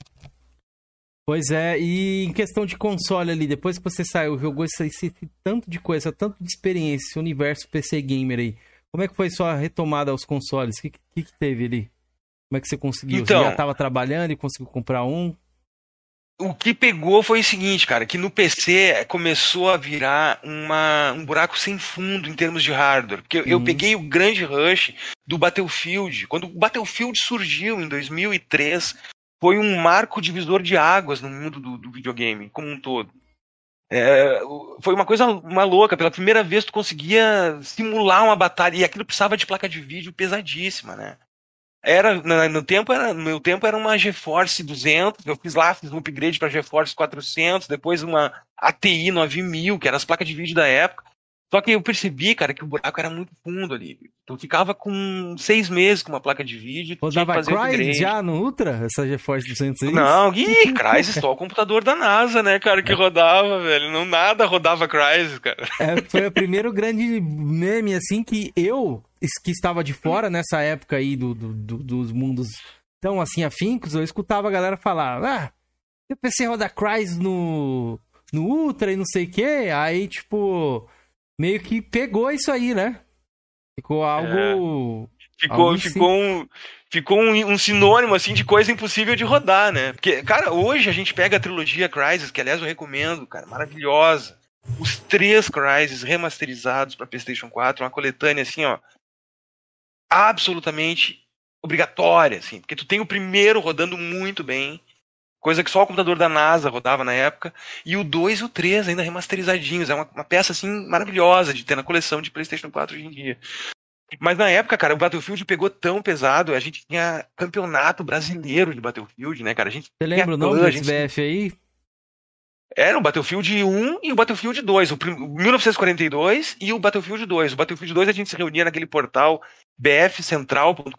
[1.30, 5.14] Pois é, e em questão de console ali, depois que você saiu, jogou esse, esse
[5.44, 8.58] tanto de coisa, tanto de experiência, esse universo PC Gamer aí,
[8.94, 10.78] como é que foi sua retomada aos consoles?
[10.78, 11.92] O que, que, que teve ali?
[12.50, 13.20] Como é que você conseguiu?
[13.20, 15.36] Então, você já estava trabalhando e conseguiu comprar um?
[16.40, 21.26] O que pegou foi o seguinte, cara, que no PC começou a virar uma, um
[21.26, 23.24] buraco sem fundo em termos de hardware.
[23.24, 23.48] Porque uhum.
[23.48, 24.94] eu peguei o grande rush
[25.26, 26.28] do Battlefield.
[26.28, 28.96] Quando o Battlefield surgiu em 2003,
[29.42, 33.12] foi um marco divisor de águas no mundo do, do videogame como um todo.
[33.90, 34.40] É,
[34.82, 35.98] foi uma coisa uma louca.
[35.98, 40.14] Pela primeira vez tu conseguia simular uma batalha e aquilo precisava de placa de vídeo
[40.14, 41.18] pesadíssima, né?
[41.84, 42.16] Era
[42.50, 45.26] no tempo era no meu tempo era uma GeForce 200.
[45.26, 49.96] Eu fiz lá fiz um upgrade para GeForce 400, depois uma ATI 9000, que eram
[49.96, 51.07] as placas de vídeo da época.
[51.50, 53.98] Só que eu percebi, cara, que o buraco era muito fundo ali.
[54.26, 56.98] Tu ficava com seis meses com uma placa de vídeo.
[57.02, 58.86] Rodava Crysis já no Ultra?
[58.86, 59.94] Essa GeForce 206?
[59.94, 63.90] Não, ih, Crysis só o computador da NASA, né, cara, que rodava, velho.
[63.92, 65.66] Não nada rodava Crysis, cara.
[65.80, 69.02] É, foi o primeiro grande meme, assim, que eu,
[69.42, 72.48] que estava de fora nessa época aí do, do, do dos mundos
[73.00, 75.52] tão, assim, afincos, eu escutava a galera falar, ah,
[76.10, 77.98] eu pensei em rodar Crysis no,
[78.34, 79.70] no Ultra e não sei o quê.
[79.74, 80.90] Aí, tipo
[81.40, 83.02] meio que pegou isso aí, né?
[83.76, 85.10] Ficou algo.
[85.14, 85.18] É.
[85.40, 86.50] Ficou, algo ficou, um,
[86.90, 89.94] ficou um, um, sinônimo assim de coisa impossível de rodar, né?
[89.94, 94.38] Porque, cara, hoje a gente pega a trilogia Crysis, que aliás eu recomendo, cara, maravilhosa.
[94.80, 98.80] Os três Crysis remasterizados para PlayStation 4, uma coletânea assim, ó,
[100.10, 101.24] absolutamente
[101.62, 104.82] obrigatória, assim, porque tu tem o primeiro rodando muito bem,
[105.48, 107.54] Coisa que só o computador da NASA rodava na época.
[107.86, 109.90] E o 2 e o 3 ainda remasterizadinhos.
[109.90, 113.10] É uma, uma peça assim maravilhosa de ter na coleção de PlayStation 4 hoje em
[113.10, 113.40] dia.
[114.20, 118.82] Mas na época, cara, o Battlefield pegou tão pesado, a gente tinha campeonato brasileiro de
[118.82, 119.70] Battlefield, né, cara?
[119.70, 120.84] A gente Você lembra o nome do gente...
[120.86, 121.54] BF aí?
[122.76, 125.16] Era o Battlefield 1 e o Battlefield 2, o, prim...
[125.16, 127.54] 1942 e o Battlefield 2.
[127.54, 129.42] O Battlefield 2 a gente se reunia naquele portal
[129.78, 130.92] bfcentral.com.br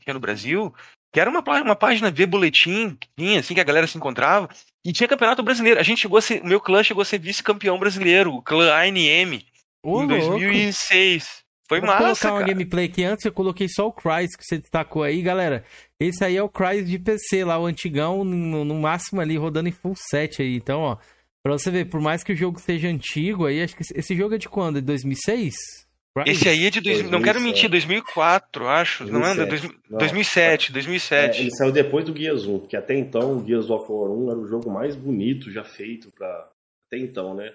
[0.00, 0.72] que é no Brasil,
[1.12, 4.48] que era uma, uma página V boletim, que tinha, assim, que a galera se encontrava,
[4.84, 5.78] e tinha campeonato brasileiro.
[5.78, 8.72] A gente chegou a ser, o meu clã chegou a ser vice-campeão brasileiro, o clã
[8.74, 9.44] ANM,
[9.84, 10.08] Ô, em louco.
[10.08, 11.42] 2006.
[11.68, 12.52] Foi Vou massa, colocar uma cara.
[12.52, 15.64] gameplay aqui antes, eu coloquei só o Crysis que você destacou aí, galera.
[15.98, 19.68] Esse aí é o Crysis de PC lá, o antigão, no, no máximo ali, rodando
[19.68, 20.54] em full set aí.
[20.56, 20.96] Então, ó,
[21.42, 24.14] pra você ver, por mais que o jogo seja antigo aí, acho que esse- esse
[24.16, 24.76] jogo é de quando?
[24.80, 25.54] De 2006?
[26.26, 26.80] Esse aí é de.
[26.80, 29.04] Dois, não quero mentir, 2004, acho.
[29.06, 29.34] Não é?
[29.34, 29.48] 2007.
[29.68, 29.98] Dois- Não.
[29.98, 31.40] 2007, É, 2007.
[31.40, 34.38] ele saiu depois do Gears 1, porque até então o Gears of War 1 era
[34.38, 36.50] o jogo mais bonito já feito pra.
[36.86, 37.54] Até então, né?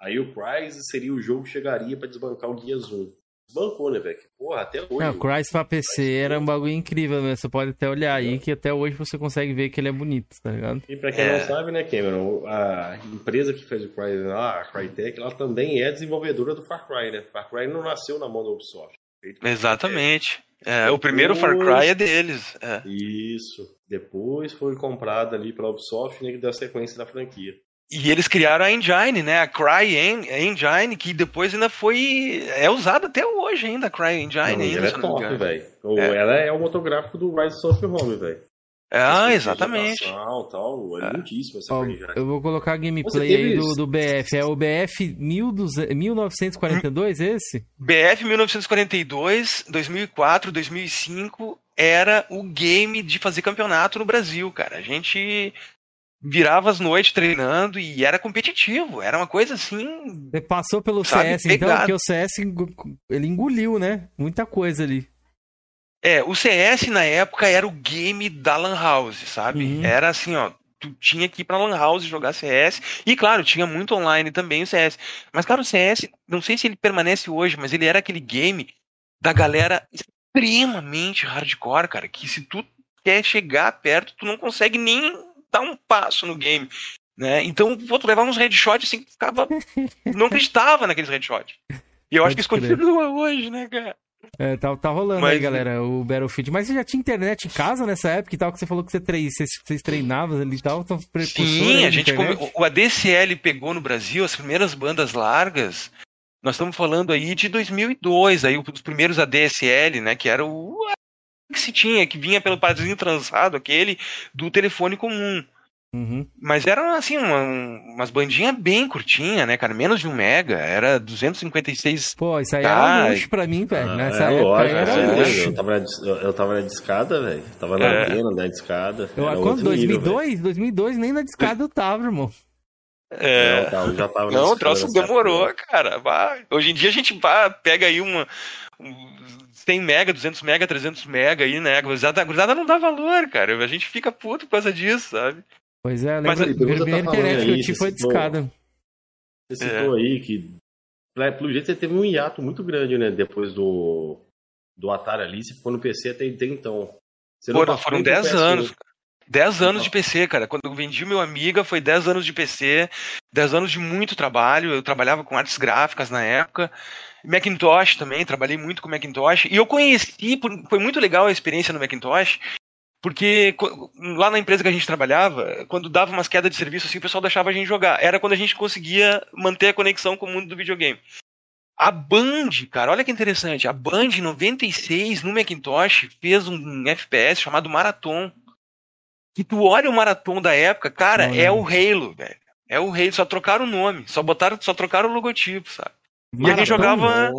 [0.00, 3.12] Aí o Crysis seria o jogo que chegaria pra desbancar o Gears 1.
[3.48, 4.18] Desbancou, né, velho?
[4.38, 4.94] Porra, até hoje.
[4.98, 7.36] Não, o Crysis pra PC era um bagulho incrível mesmo.
[7.36, 10.36] Você pode até olhar aí que até hoje você consegue ver que ele é bonito,
[10.42, 10.82] tá ligado?
[10.88, 11.38] E pra quem É.
[11.38, 15.82] não sabe, né, Cameron, a empresa que fez o Crysis lá, a Crytek, ela também
[15.82, 17.24] é desenvolvedora do Far Cry, né?
[17.32, 18.94] Far Cry não nasceu na mão da Ubisoft.
[19.42, 20.42] Exatamente.
[20.64, 22.56] É, o primeiro Far Cry é deles.
[22.60, 22.82] é.
[22.86, 23.62] Isso.
[23.88, 27.52] Depois foi comprada ali pela Ubisoft, né, que deu a sequência da franquia.
[27.90, 29.40] E eles criaram a engine, né?
[29.40, 32.44] A Cry En- Engine, que depois ainda foi.
[32.56, 34.56] É usada até hoje ainda, a Cry Engine.
[34.56, 35.66] Não, ainda, ela é top, velho.
[35.82, 36.16] O- É.
[36.16, 38.38] Ela é o motográfico do Rise of Home, velho.
[38.90, 40.02] Ah, Essa exatamente.
[40.04, 42.06] Tal, é lindíssima essa Ó, engine.
[42.16, 44.34] eu vou colocar a gameplay aí do, do BF.
[44.36, 47.66] É o BF 1200 1942, esse?
[47.78, 54.78] BF 1942, 2004, 2005 era o game de fazer campeonato no Brasil, cara.
[54.78, 55.52] A gente
[56.20, 59.00] virava as noites treinando e era competitivo.
[59.00, 59.86] Era uma coisa assim.
[60.30, 61.78] Você passou pelo Sabe, CS, então, pegado.
[61.80, 62.32] porque o CS
[63.10, 64.08] ele engoliu, né?
[64.16, 65.08] Muita coisa ali.
[66.02, 69.64] É, o CS na época era o game da Lan House, sabe?
[69.64, 69.84] Uhum.
[69.84, 70.52] Era assim, ó.
[70.80, 72.80] Tu tinha que ir pra Lan House jogar CS.
[73.04, 74.96] E claro, tinha muito online também o CS.
[75.32, 78.68] Mas, cara, o CS, não sei se ele permanece hoje, mas ele era aquele game
[79.20, 82.06] da galera extremamente hardcore, cara.
[82.06, 82.64] Que se tu
[83.04, 85.12] quer chegar perto, tu não consegue nem
[85.52, 86.68] dar um passo no game.
[87.16, 87.42] Né?
[87.44, 89.48] Então, pô, tu levava uns headshots assim que ficava.
[90.14, 91.54] não acreditava naqueles headshots.
[92.10, 92.60] E eu acho que isso crer.
[92.70, 93.96] continua hoje, né, cara?
[94.38, 96.50] É, tá, tá rolando aí, Mas- galera, o Battlefield.
[96.50, 98.90] Mas você já tinha internet em casa nessa época e tal, que você falou que
[98.90, 99.30] você tre...
[99.30, 103.72] vocês, vocês treinavam ali e tal, então Sim, aí a gente come- o ADCL pegou
[103.74, 105.90] no Brasil as primeiras bandas largas.
[106.42, 110.76] Nós estamos falando aí de 2002, aí os primeiros ADSL, né, que era o
[111.52, 113.98] que se tinha, que vinha pelo padrinho trançado, aquele
[114.34, 115.42] do telefone comum.
[115.94, 116.26] Uhum.
[116.38, 117.40] Mas eram assim, uma,
[117.94, 122.62] umas bandinhas bem curtinhas, né, cara, menos de um mega, era 256 Pô, isso aí
[122.62, 122.68] Tá.
[122.68, 123.94] era um luxo pra mim, velho.
[123.96, 125.40] Nessa é, lógico, era é, luxo.
[125.40, 127.42] eu, tava na, eu, tava na discada, velho.
[127.58, 128.02] Tava na É.
[128.04, 129.08] antena, na discada.
[129.16, 129.48] Eu, Era quando?
[129.66, 130.40] outro nível, 2002?
[130.40, 132.30] 2002 nem na discada eu tava, irmão.
[133.10, 135.96] É, Não, tá, eu já tava Não, o troço demorou, cara.
[135.98, 136.44] Vai.
[136.50, 137.18] Hoje em dia a gente
[137.62, 138.28] pega aí uma.
[138.78, 138.92] um
[139.68, 141.76] 100 mega, 200 mega, 300 mega aí, né?
[141.76, 143.62] A gurizada, a gurizada não dá valor, cara.
[143.62, 145.44] A gente fica puto por causa disso, sabe?
[145.82, 148.50] Pois é, eu Mas a primeira tá internet que eu tive você foi citou- discada.
[149.50, 149.80] Você É.
[149.80, 150.50] citou aí que,
[151.18, 153.10] né, pelo jeito, você teve um hiato muito grande, né?
[153.10, 154.18] Depois do,
[154.76, 156.94] do Atari ali, você ficou no PC até, até então.
[157.38, 158.38] Você não Foram, passou foram nem pro 10 PS1.
[158.38, 158.74] anos.
[159.30, 160.46] 10 anos de PC, cara.
[160.46, 162.88] Quando eu vendi meu Amiga, foi 10 anos de PC,
[163.30, 164.70] 10 anos de muito trabalho.
[164.72, 166.70] Eu trabalhava com artes gráficas na época.
[167.24, 169.46] Macintosh também, trabalhei muito com Macintosh.
[169.46, 172.38] E eu conheci, foi muito legal a experiência no Macintosh,
[173.02, 173.54] porque
[174.16, 177.00] lá na empresa que a gente trabalhava, quando dava umas quedas de serviço, assim, o
[177.00, 178.02] pessoal deixava a gente jogar.
[178.02, 181.00] Era quando a gente conseguia manter a conexão com o mundo do videogame.
[181.76, 183.68] A Band, cara, olha que interessante.
[183.68, 188.32] A Band, em 96, no Macintosh, fez um FPS chamado Marathon.
[189.36, 192.36] E tu olha o Marathon da época, cara, Não é o Halo, velho.
[192.68, 195.92] É o Halo, só trocaram o nome, só botaram, só trocaram o logotipo, sabe?
[196.36, 197.32] E a gente jogava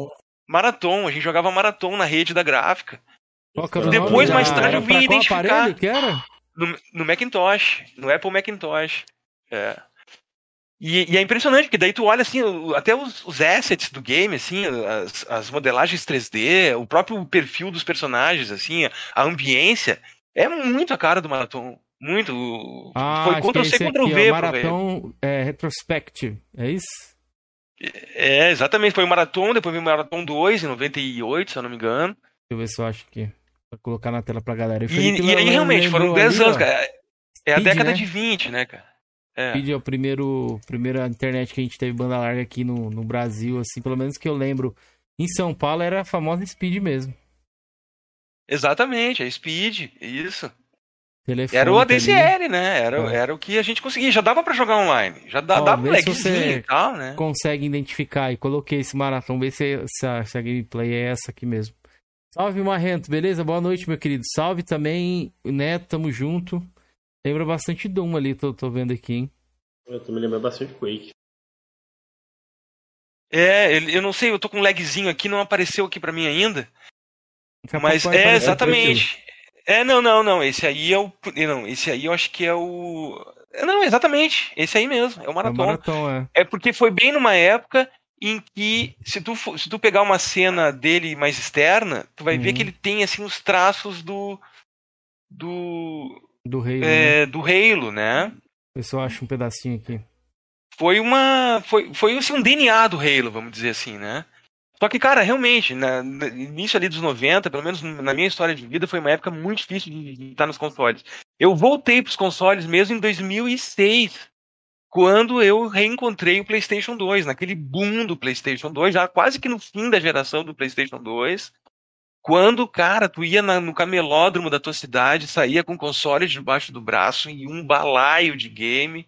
[0.48, 3.00] Marathon, a gente jogava Marathon na rede da gráfica.
[3.90, 5.40] Depois, mais da- tarde, eu vim identificar.
[5.40, 6.24] aparelho que era?
[6.56, 9.06] No, no Macintosh, no Apple Macintosh.
[9.52, 9.80] É.
[10.82, 12.42] E, e é impressionante, porque daí tu olha assim,
[12.74, 17.84] até os, os assets do game, assim, as, as modelagens 3D, o próprio perfil dos
[17.84, 20.02] personagens, assim, a ambiência,
[20.34, 21.78] é muito a cara do Marathon.
[22.02, 22.94] Muito.
[22.96, 24.32] Ah, Foi Ctrl é C, Ctrl V.
[24.32, 27.09] Marathon é, Retrospective, é isso?
[28.16, 28.94] É, exatamente.
[28.94, 32.14] Foi o Marathon, depois veio o Marathon 2, em 98, se eu não me engano.
[32.14, 33.32] Deixa eu ver se eu acho aqui.
[33.72, 34.86] Vou colocar na tela pra galera.
[34.86, 36.90] E, e aí, realmente, foram lembrou 10 ali, anos, ó, cara.
[37.46, 37.96] É a Speed, década né?
[37.96, 38.86] de 20, né, cara?
[39.36, 39.52] É.
[39.52, 43.04] Speed é o primeiro, primeira internet que a gente teve banda larga aqui no, no
[43.04, 44.76] Brasil, assim, pelo menos que eu lembro.
[45.18, 47.14] Em São Paulo era a famosa Speed mesmo.
[48.50, 50.52] Exatamente, a Speed, isso.
[51.26, 51.94] Telefone Era o ali.
[51.94, 52.80] ADSL, né?
[52.80, 53.16] Era, É.
[53.16, 54.12] era o que a gente conseguia.
[54.12, 55.22] Já dava pra jogar online.
[55.28, 57.14] Já dá, Ó, dava vê se lagzinho você e tal, né?
[57.16, 61.30] Consegue identificar e coloquei esse maratão, ver se, se, a, se a gameplay é essa
[61.32, 61.76] aqui mesmo.
[62.34, 63.44] Salve, Marrento, beleza?
[63.44, 64.24] Boa noite, meu querido.
[64.34, 66.64] Salve também, Neto, tamo junto.
[67.26, 69.32] Lembra bastante Doom ali, tô, tô vendo aqui, hein?
[69.88, 71.10] Eu me lembrando bastante Quake.
[73.32, 76.26] É, eu não sei, eu tô com um lagzinho aqui, não apareceu aqui pra mim
[76.26, 76.68] ainda.
[77.82, 79.24] Mas é, aparecer exatamente.
[79.70, 80.44] É, não, não, não.
[80.44, 81.12] Esse aí é o.
[81.36, 83.24] Não, esse aí eu acho que é o.
[83.54, 84.52] é, Não, exatamente.
[84.58, 85.22] Esse aí mesmo.
[85.22, 85.66] É o É o maratona.
[85.68, 86.28] maratão, é.
[86.34, 87.88] É porque foi bem numa época
[88.22, 92.38] em que, se tu, for- se tu pegar uma cena dele mais externa, tu vai
[92.38, 92.54] ver Uhum.
[92.56, 94.40] que ele tem assim os traços do.
[95.30, 96.20] do.
[96.46, 97.22] Do rei, né?
[97.22, 98.32] é, do Halo, né?
[98.76, 100.02] Ver eu acho um pedacinho aqui.
[100.78, 101.62] Foi uma.
[101.66, 104.26] Foi, foi assim, um DNA do Halo, vamos dizer assim, né?
[104.82, 108.56] Só que, cara, realmente, na, no início ali dos 90, pelo menos na minha história
[108.56, 111.04] de vida, foi uma época muito difícil de, estar nos consoles.
[111.38, 114.30] Eu voltei pros consoles mesmo em 2006,
[114.90, 119.60] quando eu reencontrei o PlayStation 2, naquele boom do PlayStation 2, já quase que no
[119.60, 121.52] fim da geração do PlayStation 2.
[122.22, 126.82] Quando, cara, tu ia na- no camelódromo da tua cidade, saía com console debaixo do
[126.82, 129.06] braço e um balaio de game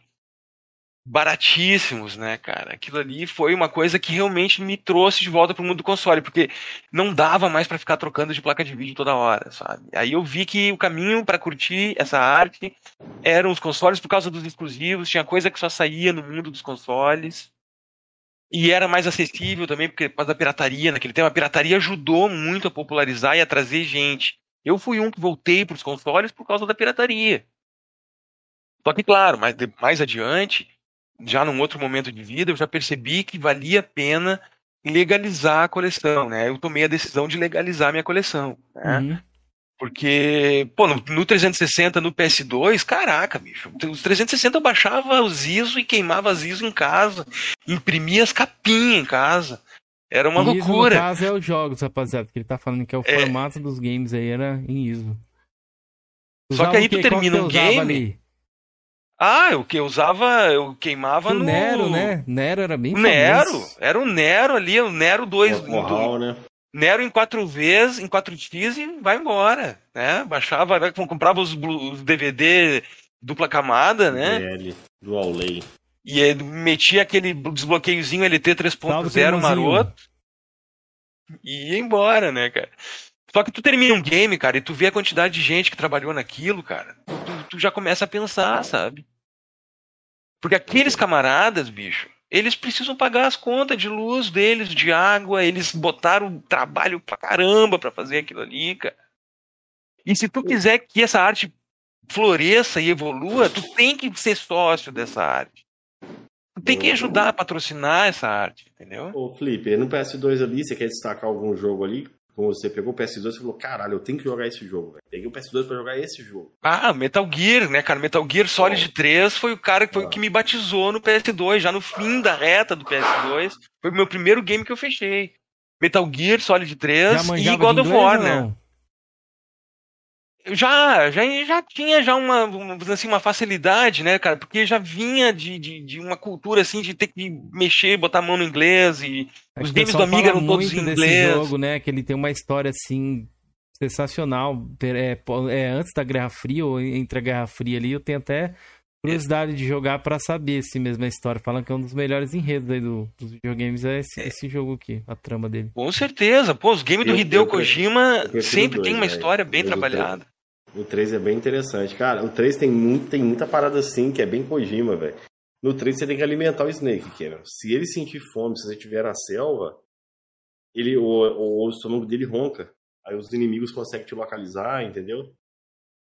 [1.05, 2.73] baratíssimos, né, cara?
[2.73, 6.21] Aquilo ali foi uma coisa que realmente me trouxe de volta pro mundo do console,
[6.21, 6.49] porque
[6.91, 9.89] não dava mais pra ficar trocando de placa de vídeo toda hora, sabe?
[9.95, 12.75] Aí eu vi que o caminho pra curtir essa arte
[13.23, 16.61] eram os consoles por causa dos exclusivos, tinha coisa que só saía no mundo dos
[16.61, 17.51] consoles.
[18.53, 21.27] E era mais acessível também, porque por causa da pirataria naquele tempo.
[21.27, 24.37] A pirataria ajudou muito a popularizar e a trazer gente.
[24.63, 27.45] Eu fui um que voltei para os consoles por causa da pirataria.
[28.85, 30.67] Só que, claro, mais, de- mais adiante,
[31.25, 34.41] já num outro momento de vida, eu já percebi que valia a pena
[34.85, 36.49] legalizar a coleção, né?
[36.49, 38.99] Eu tomei a decisão de legalizar minha coleção, né?
[38.99, 39.17] Uhum.
[39.79, 43.71] Porque, pô, no, no 360, no PS2, caraca, bicho.
[43.89, 47.25] Os 360 eu baixava os ISO e queimava as ISO em casa.
[47.67, 49.59] Imprimia as capinhas em casa.
[50.11, 50.95] Era uma ISO, loucura.
[50.95, 52.29] no caso, é os jogos, rapaziada.
[52.31, 53.19] Que ele tá falando que é o É.
[53.21, 55.17] formato dos games aí era em ISO.
[56.53, 58.20] Só que aí tu termina um usava game, ali?
[59.23, 61.43] Ah, o que eu usava, eu queimava O no.
[61.43, 62.23] Nero, né?
[62.25, 63.51] Nero era bem Nero.
[63.51, 63.75] famoso.
[63.79, 65.67] Era o Nero ali, o Nero 2.
[65.67, 66.35] Morral, né?
[66.73, 70.23] Nero em quatro vezes, em quatro X e vai embora, né?
[70.23, 71.53] Baixava, né, comprava os,
[72.01, 72.81] DVD
[73.21, 74.39] dupla camada, né?
[74.39, 75.61] DL, Dual Lay.
[76.03, 79.41] E aí metia aquele desbloqueiozinho LT Salve, 3.0 Clemozinho.
[79.41, 79.93] maroto
[81.43, 82.69] e ia embora, né, cara?
[83.33, 85.77] Só que tu termina um game, cara, e tu vê a quantidade de gente que
[85.77, 89.05] trabalhou naquilo, cara, tu, tu já começa a pensar, sabe?
[90.41, 95.73] Porque aqueles camaradas, bicho, eles precisam pagar as contas de luz deles, de água, eles
[95.73, 98.97] botaram trabalho pra caramba pra fazer aquilo ali, cara.
[100.05, 101.53] E se tu quiser que essa arte
[102.09, 105.65] floresça e evolua, tu tem que ser sócio dessa arte.
[106.55, 109.11] Tu tem que ajudar a patrocinar essa arte, entendeu?
[109.13, 112.09] Ô, Felipe, no PS2 ali, você quer destacar algum jogo ali?
[112.35, 115.03] Como você pegou o PS2 e falou, caralho, eu tenho que jogar esse jogo, velho.
[115.09, 116.53] Peguei o PS2 pra jogar esse jogo.
[116.61, 117.99] Ah, Metal Gear, né, cara?
[117.99, 121.59] Metal Gear Solid 3 foi o cara que, foi o que me batizou no PS2,
[121.59, 123.53] já no fim da reta do PS2.
[123.81, 125.33] Foi o meu primeiro game que eu fechei.
[125.81, 128.53] Metal Gear Solid 3 Já e God de of War, né?
[130.47, 132.49] Já, já, já tinha já uma,
[132.91, 134.37] assim, uma facilidade, né, cara?
[134.37, 138.21] Porque já vinha de, de, de uma cultura, assim, de ter que mexer, botar a
[138.21, 141.33] mão no inglês e É os games do Amiga eram todos em desse inglês.
[141.33, 141.79] jogo, né?
[141.79, 143.27] Que ele tem uma história assim
[143.81, 144.67] sensacional.
[144.83, 145.17] É,
[145.49, 148.53] é, antes da Guerra Fria ou entre a Guerra Fria ali, eu tenho até
[149.11, 151.41] curiosidade de jogar pra saber se mesmo a história.
[151.43, 154.73] Falam que é um dos melhores enredos aí do- dos videogames é esse, esse jogo
[154.73, 155.71] aqui, a trama dele.
[155.73, 156.53] Com certeza.
[156.53, 159.11] Pô, os games do Eu- Hideo eu Kojima eu sempre dois, tem uma velho.
[159.17, 160.25] história bem trabalhada.
[160.75, 161.95] O 3 é bem interessante.
[161.95, 165.15] Cara, o 3 tem, muito, tem muita parada assim que é bem Kojima, velho.
[165.63, 167.41] No 3 você tem que alimentar o Snake, Cameron.
[167.43, 169.77] Se ele sentir fome, se você estiver na selva,
[170.73, 172.71] ele, o, o, o estômago dele ronca.
[173.05, 175.23] Aí os inimigos conseguem te localizar, entendeu?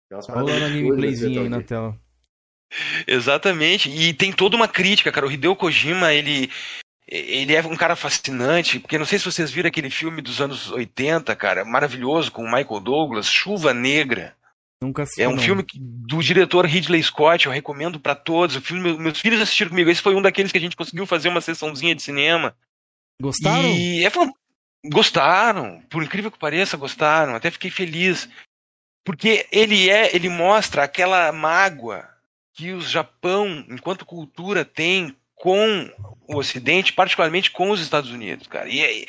[0.10, 2.00] Tem umas Tá paradas rolando a doidas gameplayzinha nesse aí na tela.
[3.07, 3.89] Exatamente.
[3.89, 5.28] E tem toda uma crítica, cara.
[5.28, 6.49] O Hideo Kojima, ele.
[7.11, 10.70] Ele é um cara fascinante, porque não sei se vocês viram aquele filme dos anos
[10.70, 14.36] 80, cara, maravilhoso, com o Michael Douglas, Chuva Negra.
[14.80, 15.41] Nunca assisti, É um não.
[15.41, 18.55] filme do diretor Ridley Scott, eu recomendo pra todos.
[18.55, 19.89] O filme, meus filhos assistiram comigo.
[19.89, 22.55] Esse foi um daqueles que a gente conseguiu fazer uma sessãozinha de cinema.
[23.20, 23.67] Gostaram?
[23.67, 24.11] E é,
[24.86, 27.34] gostaram, por incrível que pareça, gostaram.
[27.34, 28.30] Até fiquei feliz.
[29.03, 32.07] Porque ele é, ele mostra aquela mágoa
[32.60, 35.89] que o Japão, enquanto cultura, tem com
[36.28, 38.68] o Ocidente, particularmente com os Estados Unidos, cara.
[38.68, 39.05] E é,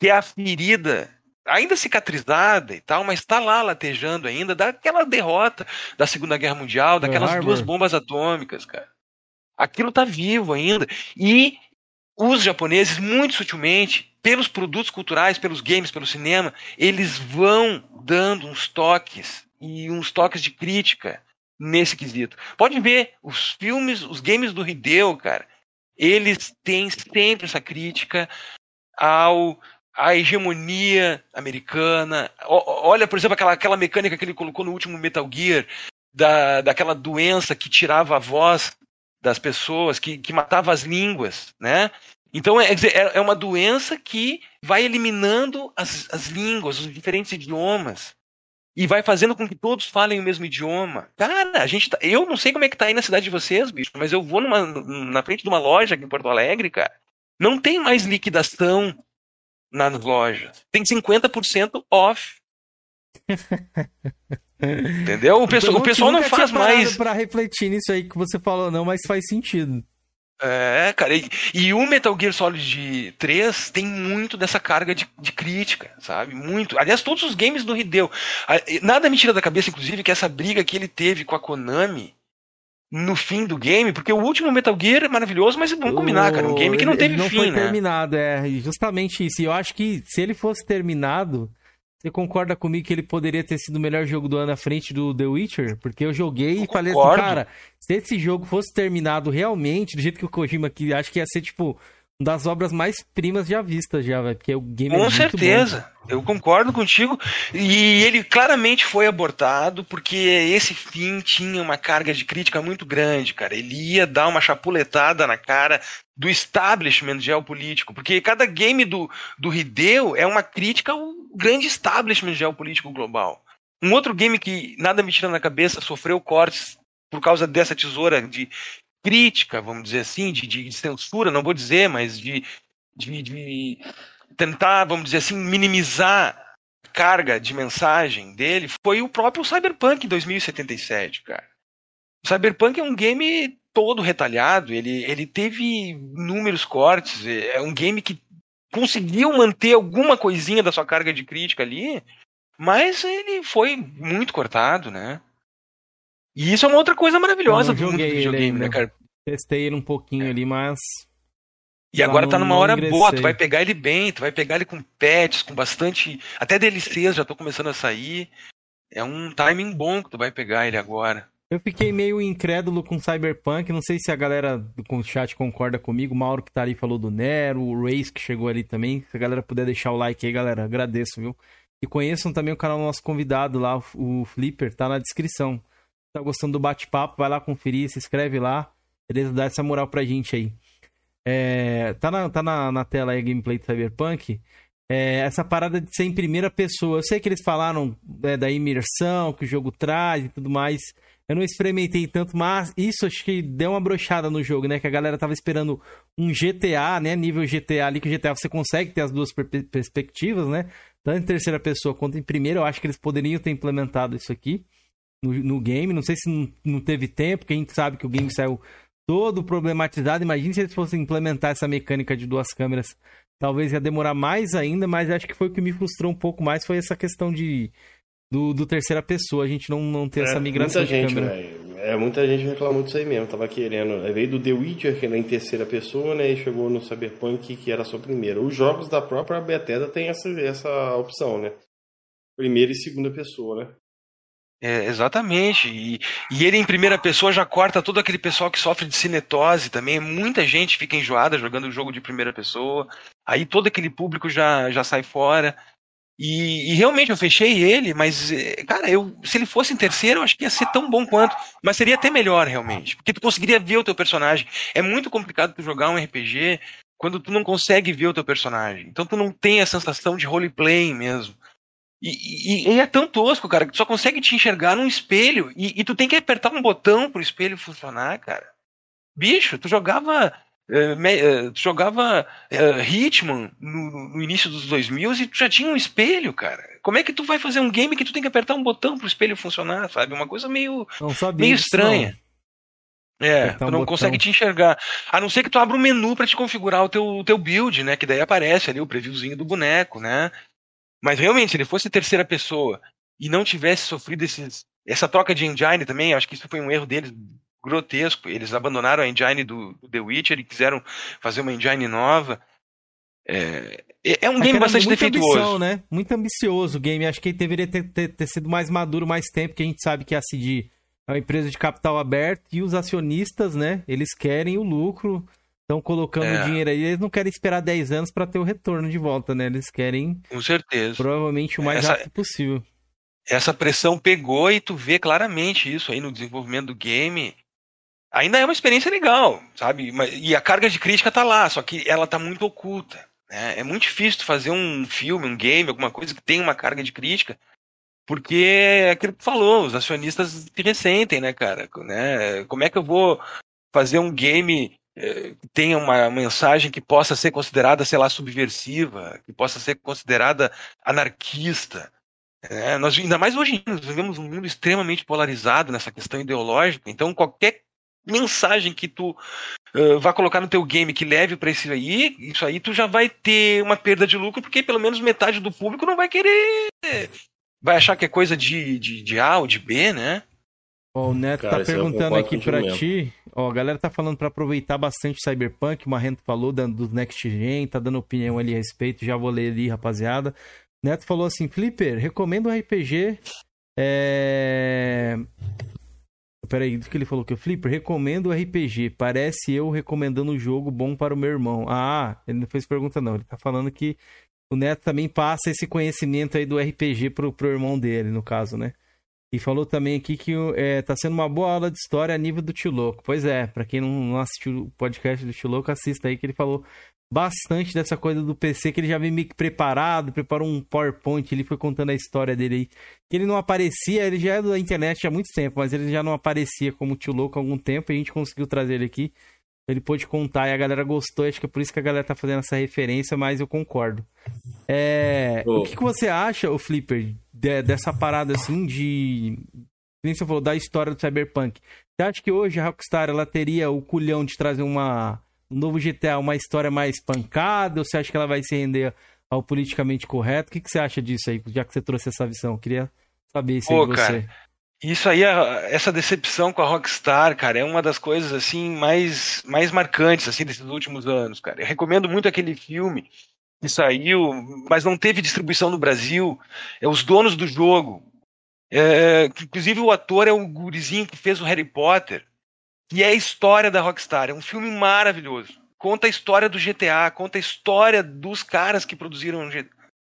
[0.00, 5.66] que é a ferida ainda cicatrizada e tal, mas está lá latejando ainda daquela derrota
[5.98, 7.44] da Segunda Guerra Mundial, daquelas Harbor.
[7.44, 8.88] duas bombas atômicas, cara.
[9.58, 10.86] Aquilo tá vivo ainda.
[11.14, 11.58] E
[12.16, 18.68] os japoneses, muito sutilmente, pelos produtos culturais, pelos games, pelo cinema, eles vão dando uns
[18.68, 21.22] toques e uns toques de crítica
[21.58, 22.36] nesse quesito.
[22.56, 25.46] Pode ver, os filmes, os games do Hideo, cara,
[25.96, 28.28] eles têm sempre essa crítica
[28.96, 29.58] ao
[29.96, 32.30] a hegemonia americana.
[32.46, 35.66] olha, por exemplo, aquela, aquela mecânica que ele colocou no último Metal Gear,
[36.12, 38.76] da, daquela doença que tirava a voz
[39.22, 41.90] das pessoas, que, que matava as línguas, né?
[42.32, 48.15] Então é, é, é uma doença que vai eliminando as, as línguas, os diferentes idiomas
[48.76, 51.08] e vai fazendo com que todos falem o mesmo idioma.
[51.16, 53.30] Cara, a gente tá, eu não sei como é que tá aí na cidade de
[53.30, 56.68] vocês, bicho, mas eu vou numa, na frente de uma loja aqui em Porto Alegre,
[56.68, 56.92] cara.
[57.40, 58.94] Não tem mais liquidação
[59.72, 60.62] nas lojas.
[60.70, 62.36] Tem 50% off.
[64.60, 65.42] Entendeu?
[65.42, 66.96] O pessoal, o pessoal não faz mais.
[66.96, 69.82] para refletir nisso aí que você falou, não, mas faz sentido.
[70.42, 75.32] É, cara, e, e, o Metal Gear Solid 3 tem muito dessa carga de, de,
[75.32, 76.34] crítica, sabe?
[76.34, 76.78] Muito.
[76.78, 78.10] Aliás, todos os games do Hideo.
[78.82, 82.14] Nada me tira da cabeça, inclusive, que essa briga que ele teve com a Konami
[82.92, 86.46] no fim do game, porque o último Metal Gear é maravilhoso, mas vamos combinar, cara,
[86.46, 87.62] um game que não teve ele não fim, foi né?
[87.62, 89.42] terminado, é justamente isso.
[89.42, 91.50] E eu acho que se ele fosse terminado,
[92.06, 94.94] você concorda comigo que ele poderia ter sido o melhor jogo do ano à frente
[94.94, 95.76] do The Witcher?
[95.78, 97.48] Porque eu joguei eu e falei assim, cara,
[97.80, 101.26] se esse jogo fosse terminado realmente, do jeito que o Kojima aqui, acho que ia
[101.26, 101.76] ser, tipo,
[102.20, 104.36] das obras mais primas já vistas já, velho.
[104.36, 105.92] Porque o game é Com é certeza.
[106.08, 107.18] Eu concordo contigo.
[107.52, 113.34] E ele claramente foi abortado porque esse fim tinha uma carga de crítica muito grande,
[113.34, 113.54] cara.
[113.54, 115.80] Ele ia dar uma chapuletada na cara
[116.16, 117.92] do establishment geopolítico.
[117.92, 123.42] Porque cada game do, do Hideo é uma crítica ao grande establishment geopolítico global.
[123.82, 126.78] Um outro game que nada me tira na cabeça sofreu cortes
[127.10, 128.48] por causa dessa tesoura de
[129.06, 132.44] crítica, vamos dizer assim, de, de, censura, não vou dizer, mas de,
[132.96, 133.78] de, de
[134.36, 136.36] tentar, vamos dizer assim, minimizar
[136.84, 141.48] a carga de mensagem dele, foi o próprio Cyberpunk 2077, cara.
[142.24, 147.72] O Cyberpunk é um game todo retalhado, ele, ele teve inúmeros cortes, é, é um
[147.72, 148.20] game que
[148.72, 152.02] conseguiu manter alguma coisinha da sua carga de crítica ali,
[152.58, 155.20] mas ele foi muito cortado, né?
[156.36, 158.92] E isso é uma outra coisa maravilhosa do mundo do videogame, né, cara?
[159.24, 160.30] Testei ele um pouquinho é.
[160.30, 160.78] ali, mas.
[161.94, 164.66] E agora tá numa hora boa, tu vai pegar ele bem, tu vai pegar ele
[164.66, 166.20] com patches, com bastante.
[166.38, 168.28] Até DLCs já tô começando a sair.
[168.92, 171.26] É um timing bom que tu vai pegar ele agora.
[171.50, 176.12] Eu fiquei meio incrédulo com Cyberpunk, não sei se a galera do chat concorda comigo.
[176.12, 179.04] O Mauro que tá ali falou do Nero, o Race que chegou ali também.
[179.10, 181.34] Se a galera puder deixar o like aí, galera, agradeço, viu?
[181.80, 185.62] E conheçam também o canal do nosso convidado lá, o Flipper, tá na descrição
[186.16, 188.70] tá gostando do bate-papo, vai lá conferir, se inscreve lá.
[189.08, 189.32] Beleza?
[189.32, 190.52] Dá essa moral pra gente aí.
[191.24, 194.40] É, tá na, tá na, na tela aí a gameplay do Cyberpunk.
[194.88, 196.98] É, essa parada de ser em primeira pessoa.
[196.98, 200.80] Eu sei que eles falaram é, da imersão que o jogo traz e tudo mais.
[201.28, 204.78] Eu não experimentei tanto, mas isso acho que deu uma brochada no jogo, né?
[204.78, 205.80] Que a galera tava esperando
[206.16, 207.16] um GTA, né?
[207.16, 210.70] Nível GTA ali, que o GTA você consegue ter as duas per perspectivas, né?
[211.02, 212.60] Tanto em terceira pessoa quanto em primeira.
[212.60, 214.64] Eu acho que eles poderiam ter implementado isso aqui
[215.22, 215.92] no, no game.
[215.92, 218.60] Não sei se não, não teve tempo, porque a gente sabe que o game saiu
[219.08, 220.24] todo problematizado.
[220.24, 222.96] Imagina se eles fossem implementar essa mecânica de duas câmeras.
[223.38, 226.42] Talvez ia demorar mais ainda, mas acho que foi o que me frustrou um pouco
[226.42, 227.70] mais, foi essa questão de
[228.32, 231.14] do, do terceira pessoa, a gente não, não ter é, essa migração muita gente.
[231.14, 234.02] Véio, é, muita gente reclamou disso aí mesmo, tava querendo.
[234.12, 236.32] Veio do The Witcher, que era em terceira pessoa, né?
[236.32, 238.40] E chegou no Cyberpunk, que era só primeira.
[238.40, 241.52] Os jogos da própria Bethesda tem essa, essa opção, né?
[242.36, 243.70] Primeira e segunda pessoa, né?
[244.60, 245.68] É, exatamente.
[245.68, 246.00] E,
[246.30, 250.00] e, ele em primeira pessoa já corta todo aquele pessoal que sofre de cinetose também.
[250.00, 252.88] Muita gente fica enjoada jogando o jogo de primeira pessoa.
[253.26, 255.56] Aí todo aquele público já, já sai fora.
[256.18, 260.20] E, e, realmente eu fechei ele, mas, é, cara, eu, se ele fosse em terceiro,
[260.20, 261.36] eu acho que ia ser tão bom quanto.
[261.62, 262.96] Mas seria até melhor, realmente.
[262.96, 264.46] Porque tu conseguiria ver o teu personagem.
[264.74, 266.58] É muito complicado tu jogar um RPG
[266.96, 268.86] quando tu não consegue ver o teu personagem.
[268.88, 271.34] Então tu não tem a sensação de roleplay mesmo.
[272.06, 275.52] E, e, e, é tão tosco, cara, que tu só consegue te enxergar num espelho.
[275.56, 278.46] E, e, tu tem que apertar um botão pro espelho funcionar, cara.
[279.16, 280.32] Bicho, tu jogava.
[280.68, 285.48] Uh, me, uh, tu jogava uh, Hitman no, no, início dos 2000 e tu já
[285.48, 286.62] tinha um espelho, cara.
[286.82, 288.98] Como é que tu vai fazer um game que tu tem que apertar um botão
[288.98, 290.12] pro espelho funcionar, sabe?
[290.12, 290.86] Uma coisa meio,
[291.36, 292.18] meio estranha.
[293.20, 293.28] Não.
[293.28, 294.78] É, tu não consegue te enxergar.
[295.10, 297.82] A não ser que tu abra um menu para te configurar o teu, teu build,
[297.82, 297.96] né?
[297.96, 300.30] Que daí aparece ali o previewzinho do boneco, né?
[301.02, 302.80] Mas realmente, se ele fosse terceira pessoa
[303.18, 306.70] e não tivesse sofrido esses, essa troca de engine também, acho que isso foi um
[306.70, 307.12] erro deles
[307.62, 308.28] grotesco.
[308.28, 310.82] Eles abandonaram a engine do, do The Witcher e quiseram
[311.20, 312.40] fazer uma engine nova.
[313.28, 313.84] É,
[314.20, 315.32] é um game bastante defeituoso.
[315.32, 315.82] Ambição, né?
[315.90, 317.04] Muito ambicioso o game.
[317.04, 319.82] Acho que ele deveria ter, ter, ter, sido mais maduro mais tempo, que a gente
[319.82, 320.70] sabe que a CD
[321.08, 323.82] é uma empresa de capital aberto e os acionistas, né?
[323.88, 325.26] Eles querem o lucro,
[325.66, 326.44] estão colocando é.
[326.44, 326.82] dinheiro aí.
[326.82, 329.46] Eles não querem esperar 10 anos para ter o retorno de volta, né?
[329.46, 330.20] Eles querem.
[330.28, 330.96] Com certeza.
[330.96, 331.92] Provavelmente o mais Essa...
[331.92, 332.62] rápido possível
[333.28, 337.36] essa pressão pegou e tu vê claramente isso aí no desenvolvimento do game.
[338.12, 339.92] Ainda é uma experiência legal, sabe?
[340.14, 343.04] E a carga de crítica tá lá, só que ela tá muito oculta.
[343.28, 343.58] Né?
[343.58, 346.92] É muito difícil fazer um filme, um game, alguma coisa que tenha uma carga de
[346.92, 347.36] crítica,
[348.06, 351.68] porque é aquilo que tu falou, os acionistas se ressentem, né, cara?
[351.78, 352.44] Né?
[352.44, 353.20] Como é que eu vou
[353.74, 354.78] fazer um game
[355.52, 360.50] tenha uma mensagem que possa ser considerada, sei lá, subversiva, que possa ser considerada
[360.84, 361.92] anarquista?
[362.42, 367.12] É, nós, ainda mais hoje, nós vivemos um mundo extremamente polarizado nessa questão ideológica, então
[367.12, 367.62] qualquer
[368.06, 369.16] mensagem que tu
[369.74, 372.86] uh, vá colocar no teu game que leve para isso aí, isso aí tu já
[372.86, 376.68] vai ter uma perda de lucro, porque pelo menos metade do público não vai querer.
[377.60, 380.22] Vai achar que é coisa de, de, de A ou de B, né?
[380.96, 383.12] Ó, o Neto Cara, tá perguntando aqui para ti.
[383.34, 385.86] Ó, a galera tá falando para aproveitar bastante Cyberpunk.
[385.86, 389.04] O Marrento falou do Next Gen, tá dando opinião ali a respeito.
[389.04, 390.34] Já vou ler ali, rapaziada.
[390.82, 393.18] Neto falou assim: Flipper, recomendo um RPG.
[393.78, 395.18] É.
[396.48, 398.88] Peraí, do que ele falou que o Flipper recomendo o RPG.
[398.96, 401.66] Parece eu recomendando um jogo bom para o meu irmão.
[401.68, 403.16] Ah, ele não fez pergunta, não.
[403.16, 403.98] Ele tá falando que
[404.50, 408.56] o Neto também passa esse conhecimento aí do RPG pro, pro irmão dele, no caso,
[408.56, 408.72] né?
[409.32, 412.40] E falou também aqui que é, tá sendo uma boa aula de história a nível
[412.40, 413.02] do Tio Louco.
[413.04, 416.32] Pois é, para quem não, assistiu o podcast do Tio Louco, assista aí que ele
[416.32, 416.64] falou
[417.12, 421.30] bastante dessa coisa do PC, que ele já vem meio que preparado, preparou um PowerPoint,
[421.32, 422.66] ele foi contando a história dele aí.
[423.08, 426.02] Que ele não aparecia, ele já é da internet há muito tempo, mas ele já
[426.02, 429.12] não aparecia como tio louco há algum tempo, e a gente conseguiu trazer ele aqui.
[429.68, 432.04] Ele pôde contar e a galera gostou, acho que é por isso que a galera
[432.04, 434.06] tá fazendo essa referência, mas eu concordo.
[434.68, 435.42] É...
[435.44, 435.60] Oh.
[435.60, 439.38] O que, que você acha, o Flipper, de, dessa parada assim de.
[440.04, 441.60] Nem você falou da história do Cyberpunk.
[441.60, 445.78] Você acha que hoje a Rockstar ela teria o culhão de trazer uma um novo
[445.78, 447.80] GTA uma história mais pancada?
[447.80, 448.94] Ou você acha que ela vai se render
[449.30, 450.50] ao politicamente correto?
[450.50, 452.52] O que, que você acha disso aí, já que você trouxe essa visão?
[452.52, 452.90] Eu queria
[453.32, 454.22] saber isso Pô, de você.
[454.22, 454.46] Cara,
[454.82, 459.72] isso aí, essa decepção com a Rockstar, cara, é uma das coisas assim mais, mais
[459.72, 461.62] marcantes assim desses últimos anos, cara.
[461.62, 463.08] Eu recomendo muito aquele filme
[463.60, 464.32] que saiu,
[464.68, 466.38] mas não teve distribuição no Brasil.
[466.80, 468.02] É Os Donos do Jogo.
[468.70, 472.26] É, inclusive o ator é o gurizinho que fez o Harry Potter
[472.88, 474.30] que é a história da Rockstar.
[474.30, 475.60] É um filme maravilhoso.
[475.78, 479.48] Conta a história do GTA, conta a história dos caras que produziram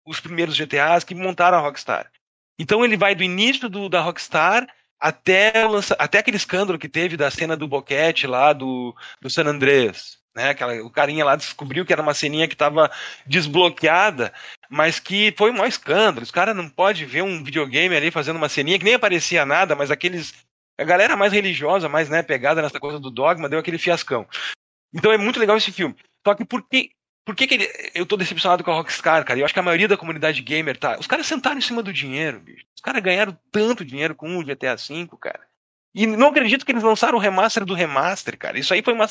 [0.05, 2.11] os primeiros GTAs, que montaram a Rockstar.
[2.59, 4.67] Então ele vai do início do, da Rockstar
[4.99, 5.51] até,
[5.97, 10.17] até aquele escândalo que teve da cena do boquete lá do, do San Andreas.
[10.35, 12.91] Né, aquela, o carinha lá descobriu que era uma ceninha que estava
[13.25, 14.33] desbloqueada,
[14.69, 16.23] mas que foi um maior escândalo.
[16.23, 19.75] Os caras não pode ver um videogame ali fazendo uma ceninha que nem aparecia nada,
[19.75, 20.33] mas aqueles
[20.77, 24.27] a galera mais religiosa, mais né, pegada nessa coisa do dogma, deu aquele fiascão.
[24.93, 25.95] Então é muito legal esse filme.
[26.25, 26.91] Só que por que,
[27.25, 29.39] por que, que ele, eu tô decepcionado com a Rockstar, cara?
[29.39, 30.99] Eu acho que a maioria da comunidade gamer tá.
[30.99, 32.65] Os caras sentaram em cima do dinheiro, bicho.
[32.75, 35.41] Os caras ganharam tanto dinheiro com o GTA V, cara.
[35.93, 38.59] E não acredito que eles lançaram o remaster do remaster, cara.
[38.59, 39.07] Isso aí foi uma.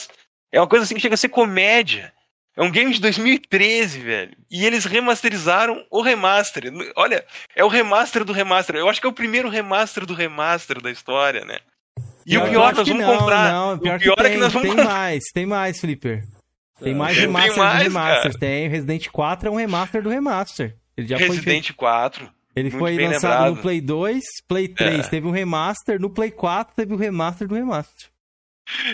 [0.55, 2.13] É uma coisa assim que chega a ser comédia.
[2.57, 4.37] É um game de 2013, velho.
[4.49, 6.73] E eles remasterizaram o remaster.
[6.95, 7.25] Olha,
[7.57, 8.77] é o remaster do remaster.
[8.77, 11.59] Eu acho que é o primeiro remaster do remaster da história, né?
[12.25, 13.53] E o pior, nós vamos não, comprar.
[13.53, 16.25] Não, pior o pior que é que nós vamos Tem mais, tem mais, Flipper.
[16.81, 18.23] Tem mais remaster tem mais, do remaster.
[18.23, 18.39] Cara.
[18.39, 20.77] Tem Resident 4 é um remaster do remaster.
[20.97, 22.33] Ele já Resident foi 4.
[22.55, 23.57] Ele foi lançado lembrado.
[23.57, 25.09] no Play 2, Play 3 é.
[25.09, 28.14] teve um remaster, no Play 4 teve o um remaster do remaster.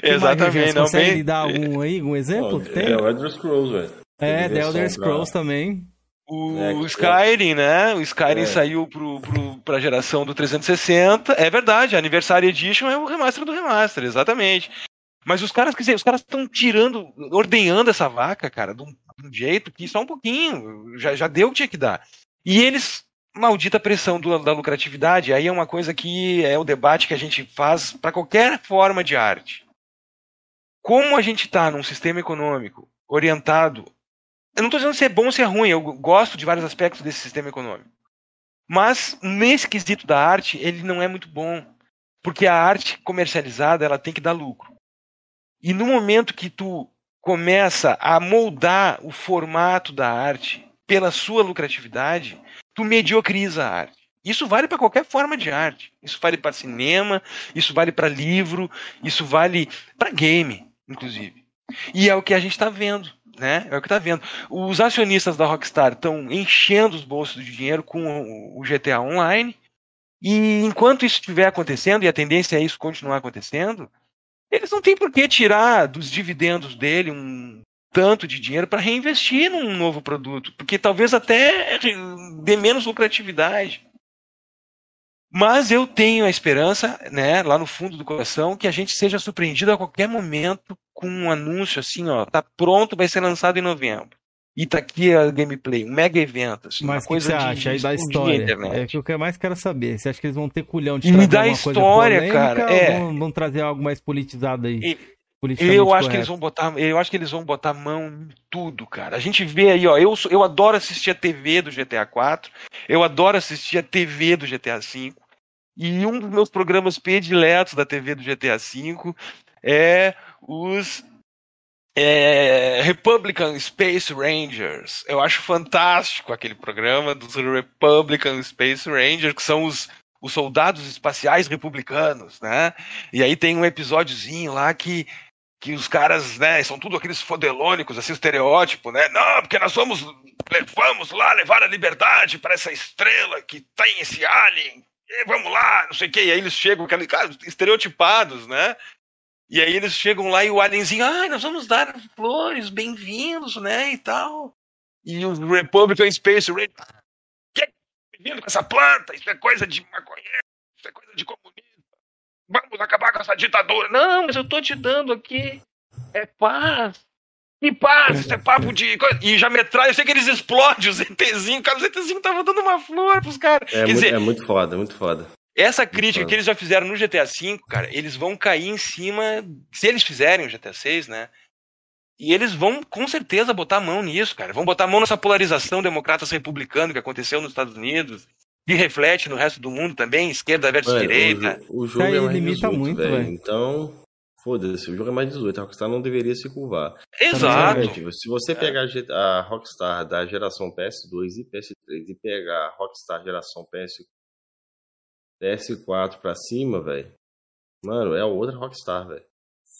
[0.02, 0.74] Exatamente.
[0.74, 1.24] Não, consegue bem...
[1.24, 2.60] dar algum aí, um exemplo?
[2.60, 2.92] tem?
[2.92, 3.90] É o Elder Scrolls, velho.
[4.18, 5.40] É, The Elder Scrolls pra...
[5.40, 5.86] também.
[6.28, 7.94] O, é, o Skyrim, né?
[7.94, 8.46] O Skyrim é.
[8.46, 11.32] saiu pro, pro, pra geração do 360.
[11.32, 14.70] É verdade, a Anniversary Edition é o remaster do remaster, exatamente.
[15.24, 19.32] Mas os caras, os caras estão tirando, ordenhando essa vaca, cara, de um, de um,
[19.32, 22.02] jeito que só um pouquinho, já, já deu o que tinha que dar.
[22.44, 23.04] E eles,
[23.34, 27.18] maldita pressão do, da lucratividade, aí é uma coisa que é o debate que a
[27.18, 29.66] gente faz para qualquer forma de arte.
[30.82, 33.84] Como a gente está num sistema econômico orientado.
[34.56, 36.64] Eu não estou dizendo se é bom ou se é ruim, eu gosto de vários
[36.64, 37.90] aspectos desse sistema econômico.
[38.68, 41.64] Mas nesse quesito da arte, ele não é muito bom.
[42.22, 44.74] Porque a arte comercializada ela tem que dar lucro.
[45.62, 46.88] E no momento que tu
[47.20, 52.40] começa a moldar o formato da arte pela sua lucratividade,
[52.74, 54.00] tu mediocriza a arte.
[54.24, 55.92] Isso vale para qualquer forma de arte.
[56.02, 57.22] Isso vale para cinema,
[57.54, 58.70] isso vale para livro,
[59.02, 59.68] isso vale
[59.98, 61.44] para game, inclusive.
[61.94, 63.66] E é o que a gente está vendo, né?
[63.70, 64.22] É o que está vendo.
[64.50, 69.56] Os acionistas da Rockstar estão enchendo os bolsos de dinheiro com o GTA Online.
[70.22, 73.90] E enquanto isso estiver acontecendo, e a tendência é isso continuar acontecendo,
[74.50, 77.62] eles não têm por que tirar dos dividendos dele um
[77.92, 81.78] tanto de dinheiro para reinvestir num novo produto, porque talvez até
[82.42, 83.86] dê menos lucratividade.
[85.32, 89.18] Mas eu tenho a esperança, né, lá no fundo do coração, que a gente seja
[89.18, 93.62] surpreendido a qualquer momento com um anúncio assim, ó, tá pronto, vai ser lançado em
[93.62, 94.18] novembro.
[94.56, 97.70] E tá aqui a gameplay, um mega evento, assim, Mas uma coisa que você acha
[97.70, 98.58] aí da história?
[98.72, 99.96] É que o que eu mais quero saber.
[99.96, 102.98] Você acha que eles vão ter culhão de trazer alguma coisa história, polêmica cara, é.
[102.98, 104.80] vão, vão trazer algo mais politizado aí?
[104.82, 104.98] E-
[105.58, 106.28] Eu acho que eles correto?
[106.28, 109.16] vão botar, eu acho que eles vão botar mão em tudo, cara.
[109.16, 112.52] A gente vê aí, ó, eu, sou- eu adoro assistir a TV do GTA 4,
[112.88, 115.20] eu adoro assistir a TV do GTA 5.
[115.76, 119.14] E um dos meus programas prediletos da TV do GTA V
[119.62, 121.02] é os
[121.96, 125.04] é, Republican Space Rangers.
[125.08, 129.88] Eu acho fantástico aquele programa dos Republican Space Rangers, que são os,
[130.20, 132.74] os soldados espaciais republicanos, né?
[133.12, 135.06] E aí tem um episódiozinho lá que
[135.60, 139.08] que os caras, né, são tudo aqueles fodelônicos, assim, estereótipo, né?
[139.10, 140.00] Não, porque nós vamos,
[140.74, 144.82] vamos lá levar a liberdade para essa estrela que tem esse alien.
[145.06, 146.24] E vamos lá, não sei o quê.
[146.24, 146.86] E aí eles chegam,
[147.46, 148.74] estereotipados, né?
[149.50, 153.92] E aí eles chegam lá e o alienzinho, ai, nós vamos dar flores, bem-vindos, né,
[153.92, 154.56] e tal.
[155.04, 156.72] E os Republican Space Rangers,
[157.52, 157.68] que
[158.12, 160.44] bem-vindo com essa planta, isso é coisa de maconheiro,
[160.78, 161.49] isso é coisa de comunista.
[162.50, 163.88] Vamos acabar com essa ditadura.
[163.90, 165.62] Não, mas eu tô te dando aqui.
[166.12, 166.98] É paz.
[167.62, 168.96] Que paz, isso é papo de.
[169.22, 171.62] E já metralha, eu sei que eles explodem os ETzinhos.
[171.62, 173.68] Cara, os ETzinhos estavam dando uma flor pros caras.
[173.68, 175.26] É, Quer muito, dizer, é muito foda, muito foda.
[175.54, 179.22] essa crítica que eles já fizeram no GTA V, cara, eles vão cair em cima.
[179.72, 181.28] Se eles fizerem o GTA VI, né?
[182.18, 184.52] E eles vão com certeza botar a mão nisso, cara.
[184.54, 188.26] Vão botar a mão nessa polarização democratas-republicano que aconteceu nos Estados Unidos,
[188.70, 191.60] que reflete no resto do mundo também, esquerda versus Mano, direita.
[191.68, 193.28] o, o jogo aí é mais limita 18, muito, velho.
[193.28, 194.04] Então,
[194.44, 195.58] foda-se, o jogo é mais 18.
[195.58, 196.94] A Rockstar não deveria se curvar.
[197.20, 198.12] Exato.
[198.12, 203.66] Se você pegar a Rockstar da geração PS2 e PS3 e pegar a Rockstar geração
[203.66, 204.04] PS,
[205.42, 207.12] PS4 pra cima, velho,
[207.84, 209.24] mano, é outra Rockstar, velho.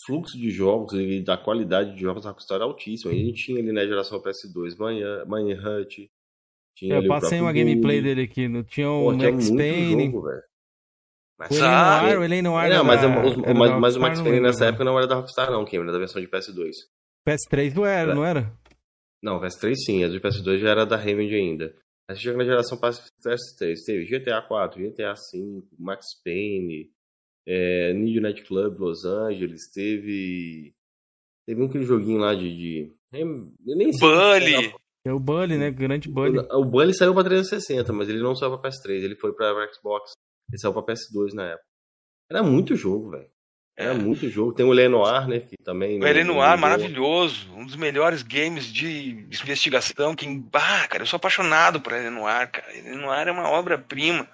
[0.07, 3.13] Fluxo de jogos e da qualidade de jogos da Rockstar é altíssimo.
[3.13, 6.09] A gente tinha ali na geração PS2 Manhã, Manhunt,
[6.81, 8.49] tinha Eu passei uma gameplay dele aqui.
[8.49, 10.07] No, tinha Pô, o tinha Max Payne.
[10.07, 10.43] jogo, velho.
[11.39, 12.05] Mas O Sabe?
[12.07, 12.69] Noir, o Alien Noir.
[12.71, 14.99] não, mas, era- é- os- era mas, mas o Max não Payne nessa época não
[14.99, 16.75] era da Rockstar, não, Cameron, era da versão de PS2.
[17.27, 18.15] PS3 não era, É.
[18.15, 18.53] não era?
[19.23, 21.75] Não, o PS3 sim, a do PS2 já era da Remedy ainda.
[22.09, 26.91] Aí você chega na geração PS3, teve GTA 4, GTA 5, Max Payne,
[27.47, 30.75] é, Need Night Club Los Angeles, teve.
[31.47, 32.55] Teve um aquele joguinho lá de.
[32.57, 34.75] de eu nem sei Bully.
[35.07, 35.71] É o Bully, né?
[35.71, 36.39] Grande Bully.
[36.53, 40.13] O Bully saiu pra 360, mas ele não saiu pra PS3, ele foi pra Xbox.
[40.51, 41.65] Ele saiu pra PS2 na época.
[42.31, 43.31] Era muito jogo, velho.
[43.79, 43.95] Era É.
[43.95, 44.53] muito jogo.
[44.53, 45.41] Tem o Lenoir, né?
[45.41, 45.99] Que também.
[46.03, 47.51] O Elenoir, não- maravilhoso.
[47.55, 49.11] Um dos melhores games de
[49.43, 50.15] investigação.
[50.15, 52.77] Que, ah, cara, eu sou apaixonado por Elenoir, cara.
[52.77, 54.29] Elenoir é uma obra-prima.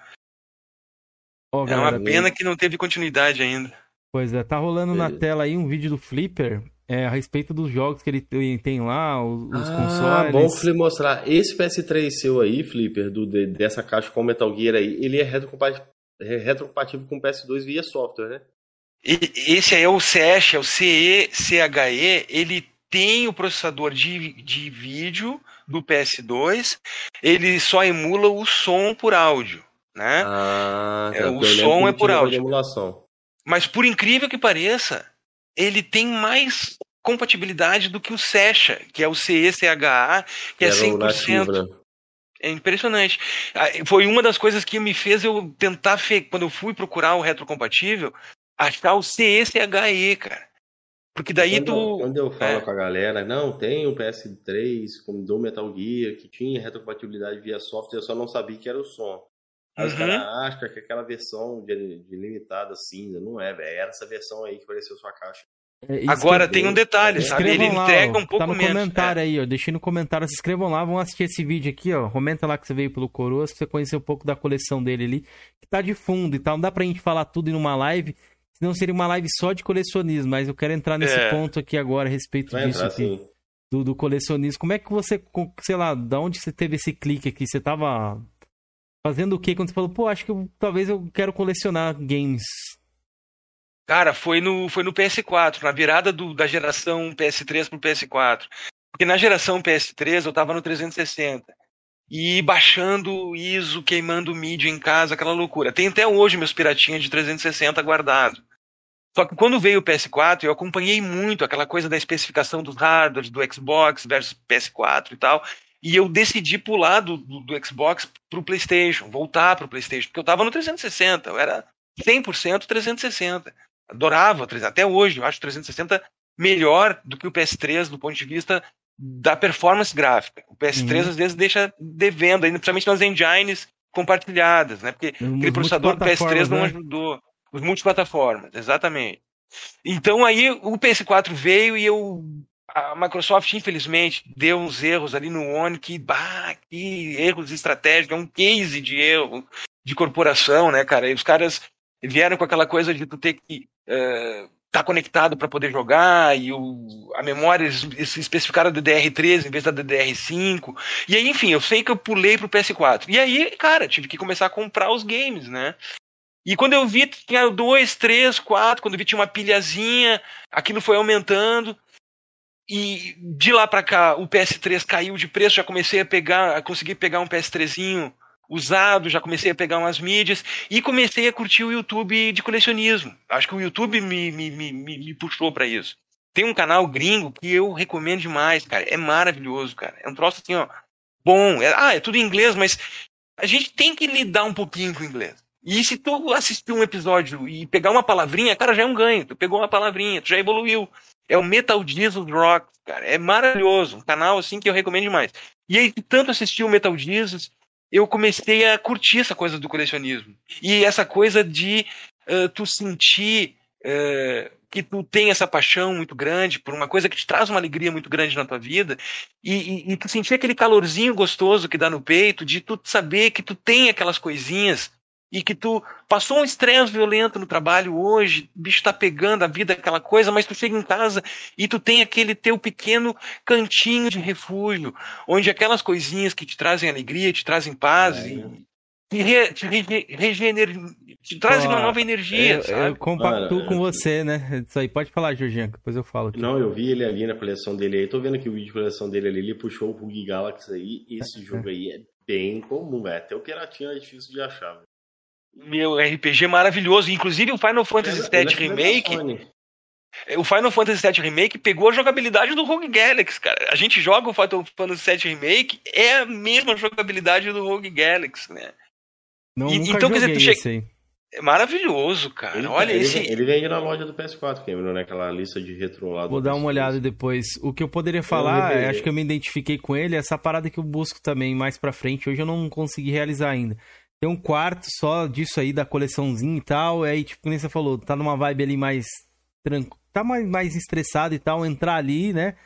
[1.54, 3.72] Ó, É uma pena que não teve continuidade ainda.
[4.12, 5.20] Pois é, tá rolando na Beleza.
[5.20, 8.80] tela aí um vídeo do Flipper é, a respeito dos jogos que ele tem, tem
[8.80, 10.32] lá, os, os ah, consoles.
[10.32, 11.28] bom Felipe mostrar.
[11.28, 15.22] Esse PS3 seu aí, Flipper, do, de- dessa caixa com Metal Gear aí, ele é
[15.24, 15.84] retrocompatível,
[16.20, 18.40] é retrocompatível com o PS2 via software, né?
[19.04, 22.26] E- esse aí é o CESH, é o CE, CHE.
[22.28, 26.78] Ele tem o processador de, de vídeo do PS2.
[27.22, 29.62] Ele só emula o som por áudio,
[29.94, 30.22] né?
[30.24, 32.30] Ah, É, tá, o porque eu lembro som é por tinha áudio.
[32.30, 33.02] de emulação.
[33.44, 35.04] Mas por incrível que pareça,
[35.56, 40.24] ele tem mais compatibilidade do que o Secha, que é o CE-CHA,
[40.58, 40.98] que é Era o 100%.
[40.98, 41.76] nativo, né?
[42.40, 43.18] É impressionante.
[43.54, 45.98] Ah, Foi uma das coisas que me fez eu tentar,
[46.30, 48.12] quando eu fui procurar o retrocompatível,
[48.58, 50.46] achar o CE-CHE, cara.
[51.14, 51.98] Porque daí quando, tu.
[51.98, 52.60] quando eu falo é.
[52.60, 57.58] com a galera, não, tem o PS3 como do Metal Gear, que tinha retrocompatibilidade via
[57.58, 59.26] software, eu só não sabia que era o som.
[59.76, 59.98] Aí os Uhum.
[59.98, 63.68] caras acham que aquela versão de, de limitada cinza, não é, velho.
[63.78, 65.42] Era essa versão aí que apareceu sua caixa.
[65.86, 67.50] É, Agora que- tem um detalhe, sabe?
[67.50, 68.72] Ele lá, entrega ó, um pouco tá no menos.
[68.72, 69.22] comentário é.
[69.24, 69.44] aí, ó.
[69.44, 72.08] Deixei no comentário, se inscrevam lá, vão assistir esse vídeo aqui, ó.
[72.08, 75.04] Comenta lá que você veio pelo Coroas, pra você conhecer um pouco da coleção dele
[75.04, 75.20] ali,
[75.60, 76.56] que tá de fundo e tal.
[76.56, 78.16] Não dá pra gente falar tudo em uma live,
[78.54, 81.28] senão seria uma live só de colecionismo, mas eu quero entrar nesse É.
[81.30, 83.28] ponto aqui agora a respeito Vai disso entrar aqui, assim.
[83.70, 84.58] do, do colecionismo.
[84.58, 85.22] Como é que você,
[85.60, 87.46] sei lá, da onde você teve esse clique aqui?
[87.46, 88.18] Você tava
[89.06, 92.42] Fazendo o que quando você falou, pô, acho que eu, talvez eu quero colecionar games?
[93.86, 98.48] Cara, foi no, foi no PS4, na virada do, da geração PS3 pro PS4.
[98.90, 101.44] Porque na geração PS3 eu tava no 360.
[102.10, 105.70] E baixando ISO, queimando mídia em casa, aquela loucura.
[105.70, 108.42] Tem até hoje meus piratinhas de 360 guardado.
[109.16, 113.30] Só que quando veio o PS4, eu acompanhei muito aquela coisa da especificação dos hardwares,
[113.30, 115.44] do Xbox versus PS4 e tal.
[115.82, 120.24] E eu decidi pular do, do, do Xbox pro PlayStation, voltar pro PlayStation, porque eu
[120.24, 121.64] tava no 360, eu era
[122.00, 123.54] 100% 360.
[123.88, 126.02] Adorava, até hoje, eu acho o 360
[126.38, 128.62] melhor do que o PS3 do ponto de vista
[128.98, 130.44] da performance gráfica.
[130.48, 131.10] O PS3 uhum.
[131.10, 134.92] às vezes deixa devendo, principalmente nas engines compartilhadas, né?
[134.92, 136.64] Porque Os aquele processador do PS3 não né?
[136.64, 137.20] ajudou.
[137.52, 139.22] Os multiplataformas, exatamente.
[139.84, 142.24] Então aí o PS4 veio e eu
[142.76, 148.20] a Microsoft, infelizmente, deu uns erros ali no One que, bah, que erros estratégicos, é
[148.20, 149.48] um case de erro
[149.82, 151.08] de corporação, né, cara?
[151.08, 151.62] E os caras
[152.04, 156.38] vieram com aquela coisa de tu ter que estar uh, tá conectado para poder jogar
[156.38, 160.76] e o, a memória especificada DDR3 em vez da DDR5.
[161.08, 163.06] E aí, enfim, eu sei que eu pulei pro PS4.
[163.08, 165.74] E aí, cara, tive que começar a comprar os games, né?
[166.46, 168.80] E quando eu vi, tinha dois, três, quatro.
[168.80, 170.22] Quando eu vi, tinha uma pilhazinha.
[170.52, 171.76] Aquilo foi aumentando.
[172.68, 175.56] E de lá para cá, o PS3 caiu de preço.
[175.56, 178.12] Já comecei a pegar, a conseguir pegar um PS3zinho
[178.48, 183.14] usado, já comecei a pegar umas mídias e comecei a curtir o YouTube de colecionismo.
[183.28, 185.96] Acho que o YouTube me, me, me, me puxou para isso.
[186.32, 188.84] Tem um canal gringo que eu recomendo demais, cara.
[188.84, 189.96] É maravilhoso, cara.
[190.02, 190.68] É um troço assim, ó,
[191.24, 191.62] bom.
[191.62, 192.78] É, ah, é tudo em inglês, mas
[193.38, 195.34] a gente tem que lidar um pouquinho com o inglês.
[195.64, 199.24] E se tu assistir um episódio e pegar uma palavrinha, cara, já é um ganho.
[199.24, 200.88] Tu pegou uma palavrinha, tu já evoluiu.
[201.28, 203.04] É o Metal Jesus Rock, cara.
[203.04, 203.98] É maravilhoso.
[203.98, 205.32] Um canal assim que eu recomendo demais.
[205.68, 207.50] E aí, tanto assistir o Metal Jesus,
[207.90, 210.34] eu comecei a curtir essa coisa do colecionismo.
[210.62, 211.86] E essa coisa de
[212.28, 217.16] uh, tu sentir uh, que tu tem essa paixão muito grande por uma coisa que
[217.16, 218.98] te traz uma alegria muito grande na tua vida
[219.42, 223.30] e, e, e tu sentir aquele calorzinho gostoso que dá no peito de tu saber
[223.30, 224.90] que tu tem aquelas coisinhas
[225.30, 229.48] e que tu passou um estresse violento no trabalho hoje, o bicho tá pegando a
[229.48, 231.22] vida, aquela coisa, mas tu chega em casa
[231.58, 234.94] e tu tem aquele teu pequeno cantinho de refúgio,
[235.26, 238.28] onde aquelas coisinhas que te trazem alegria, te trazem paz é.
[238.28, 238.66] e
[239.10, 240.68] te, re, te, re, regener,
[241.22, 242.90] te trazem uma nova energia, eu, sabe?
[242.90, 244.64] Eu compactuo com você, né?
[244.66, 246.28] Isso aí, pode falar, Jorginho, depois eu falo.
[246.28, 246.40] Aqui.
[246.40, 248.72] Não, eu vi ele ali na coleção dele aí, tô vendo que o vídeo de
[248.72, 253.02] coleção dele ali, ele puxou o Rug Galaxy aí, esse jogo aí é bem comum,
[253.02, 253.16] velho.
[253.16, 254.86] Até o piratinho é difícil de achar, velho
[255.64, 257.10] meu RPG maravilhoso.
[257.10, 259.48] Inclusive o Final Fantasy VII é Remake.
[260.36, 263.68] O Final Fantasy VII Remake pegou a jogabilidade do Rogue Galaxy, cara.
[263.70, 268.52] A gente joga o Final Fantasy VII Remake, é a mesma jogabilidade do Rogue Galaxy,
[268.52, 268.72] né?
[269.56, 270.84] Não, e, então, quer dizer, tu chega.
[271.34, 272.58] É maravilhoso, cara.
[272.58, 273.18] Ele, Olha ele, esse.
[273.18, 275.02] Ele vende na loja do PS4, Cameron, né?
[275.02, 276.26] Aquela lista de retro lá.
[276.26, 277.46] Vou dar uma olhada depois.
[277.62, 280.70] O que eu poderia falar, eu acho que eu me identifiquei com ele, essa parada
[280.70, 282.30] que eu busco também mais pra frente.
[282.30, 283.76] Hoje eu não consegui realizar ainda
[284.20, 287.02] tem um quarto só disso aí, da coleçãozinha e tal.
[287.04, 289.06] Aí, tipo, como você falou, tá numa vibe ali mais
[289.62, 290.00] tranquilo.
[290.12, 292.56] Tá mais, mais estressado e tal, entrar ali, né?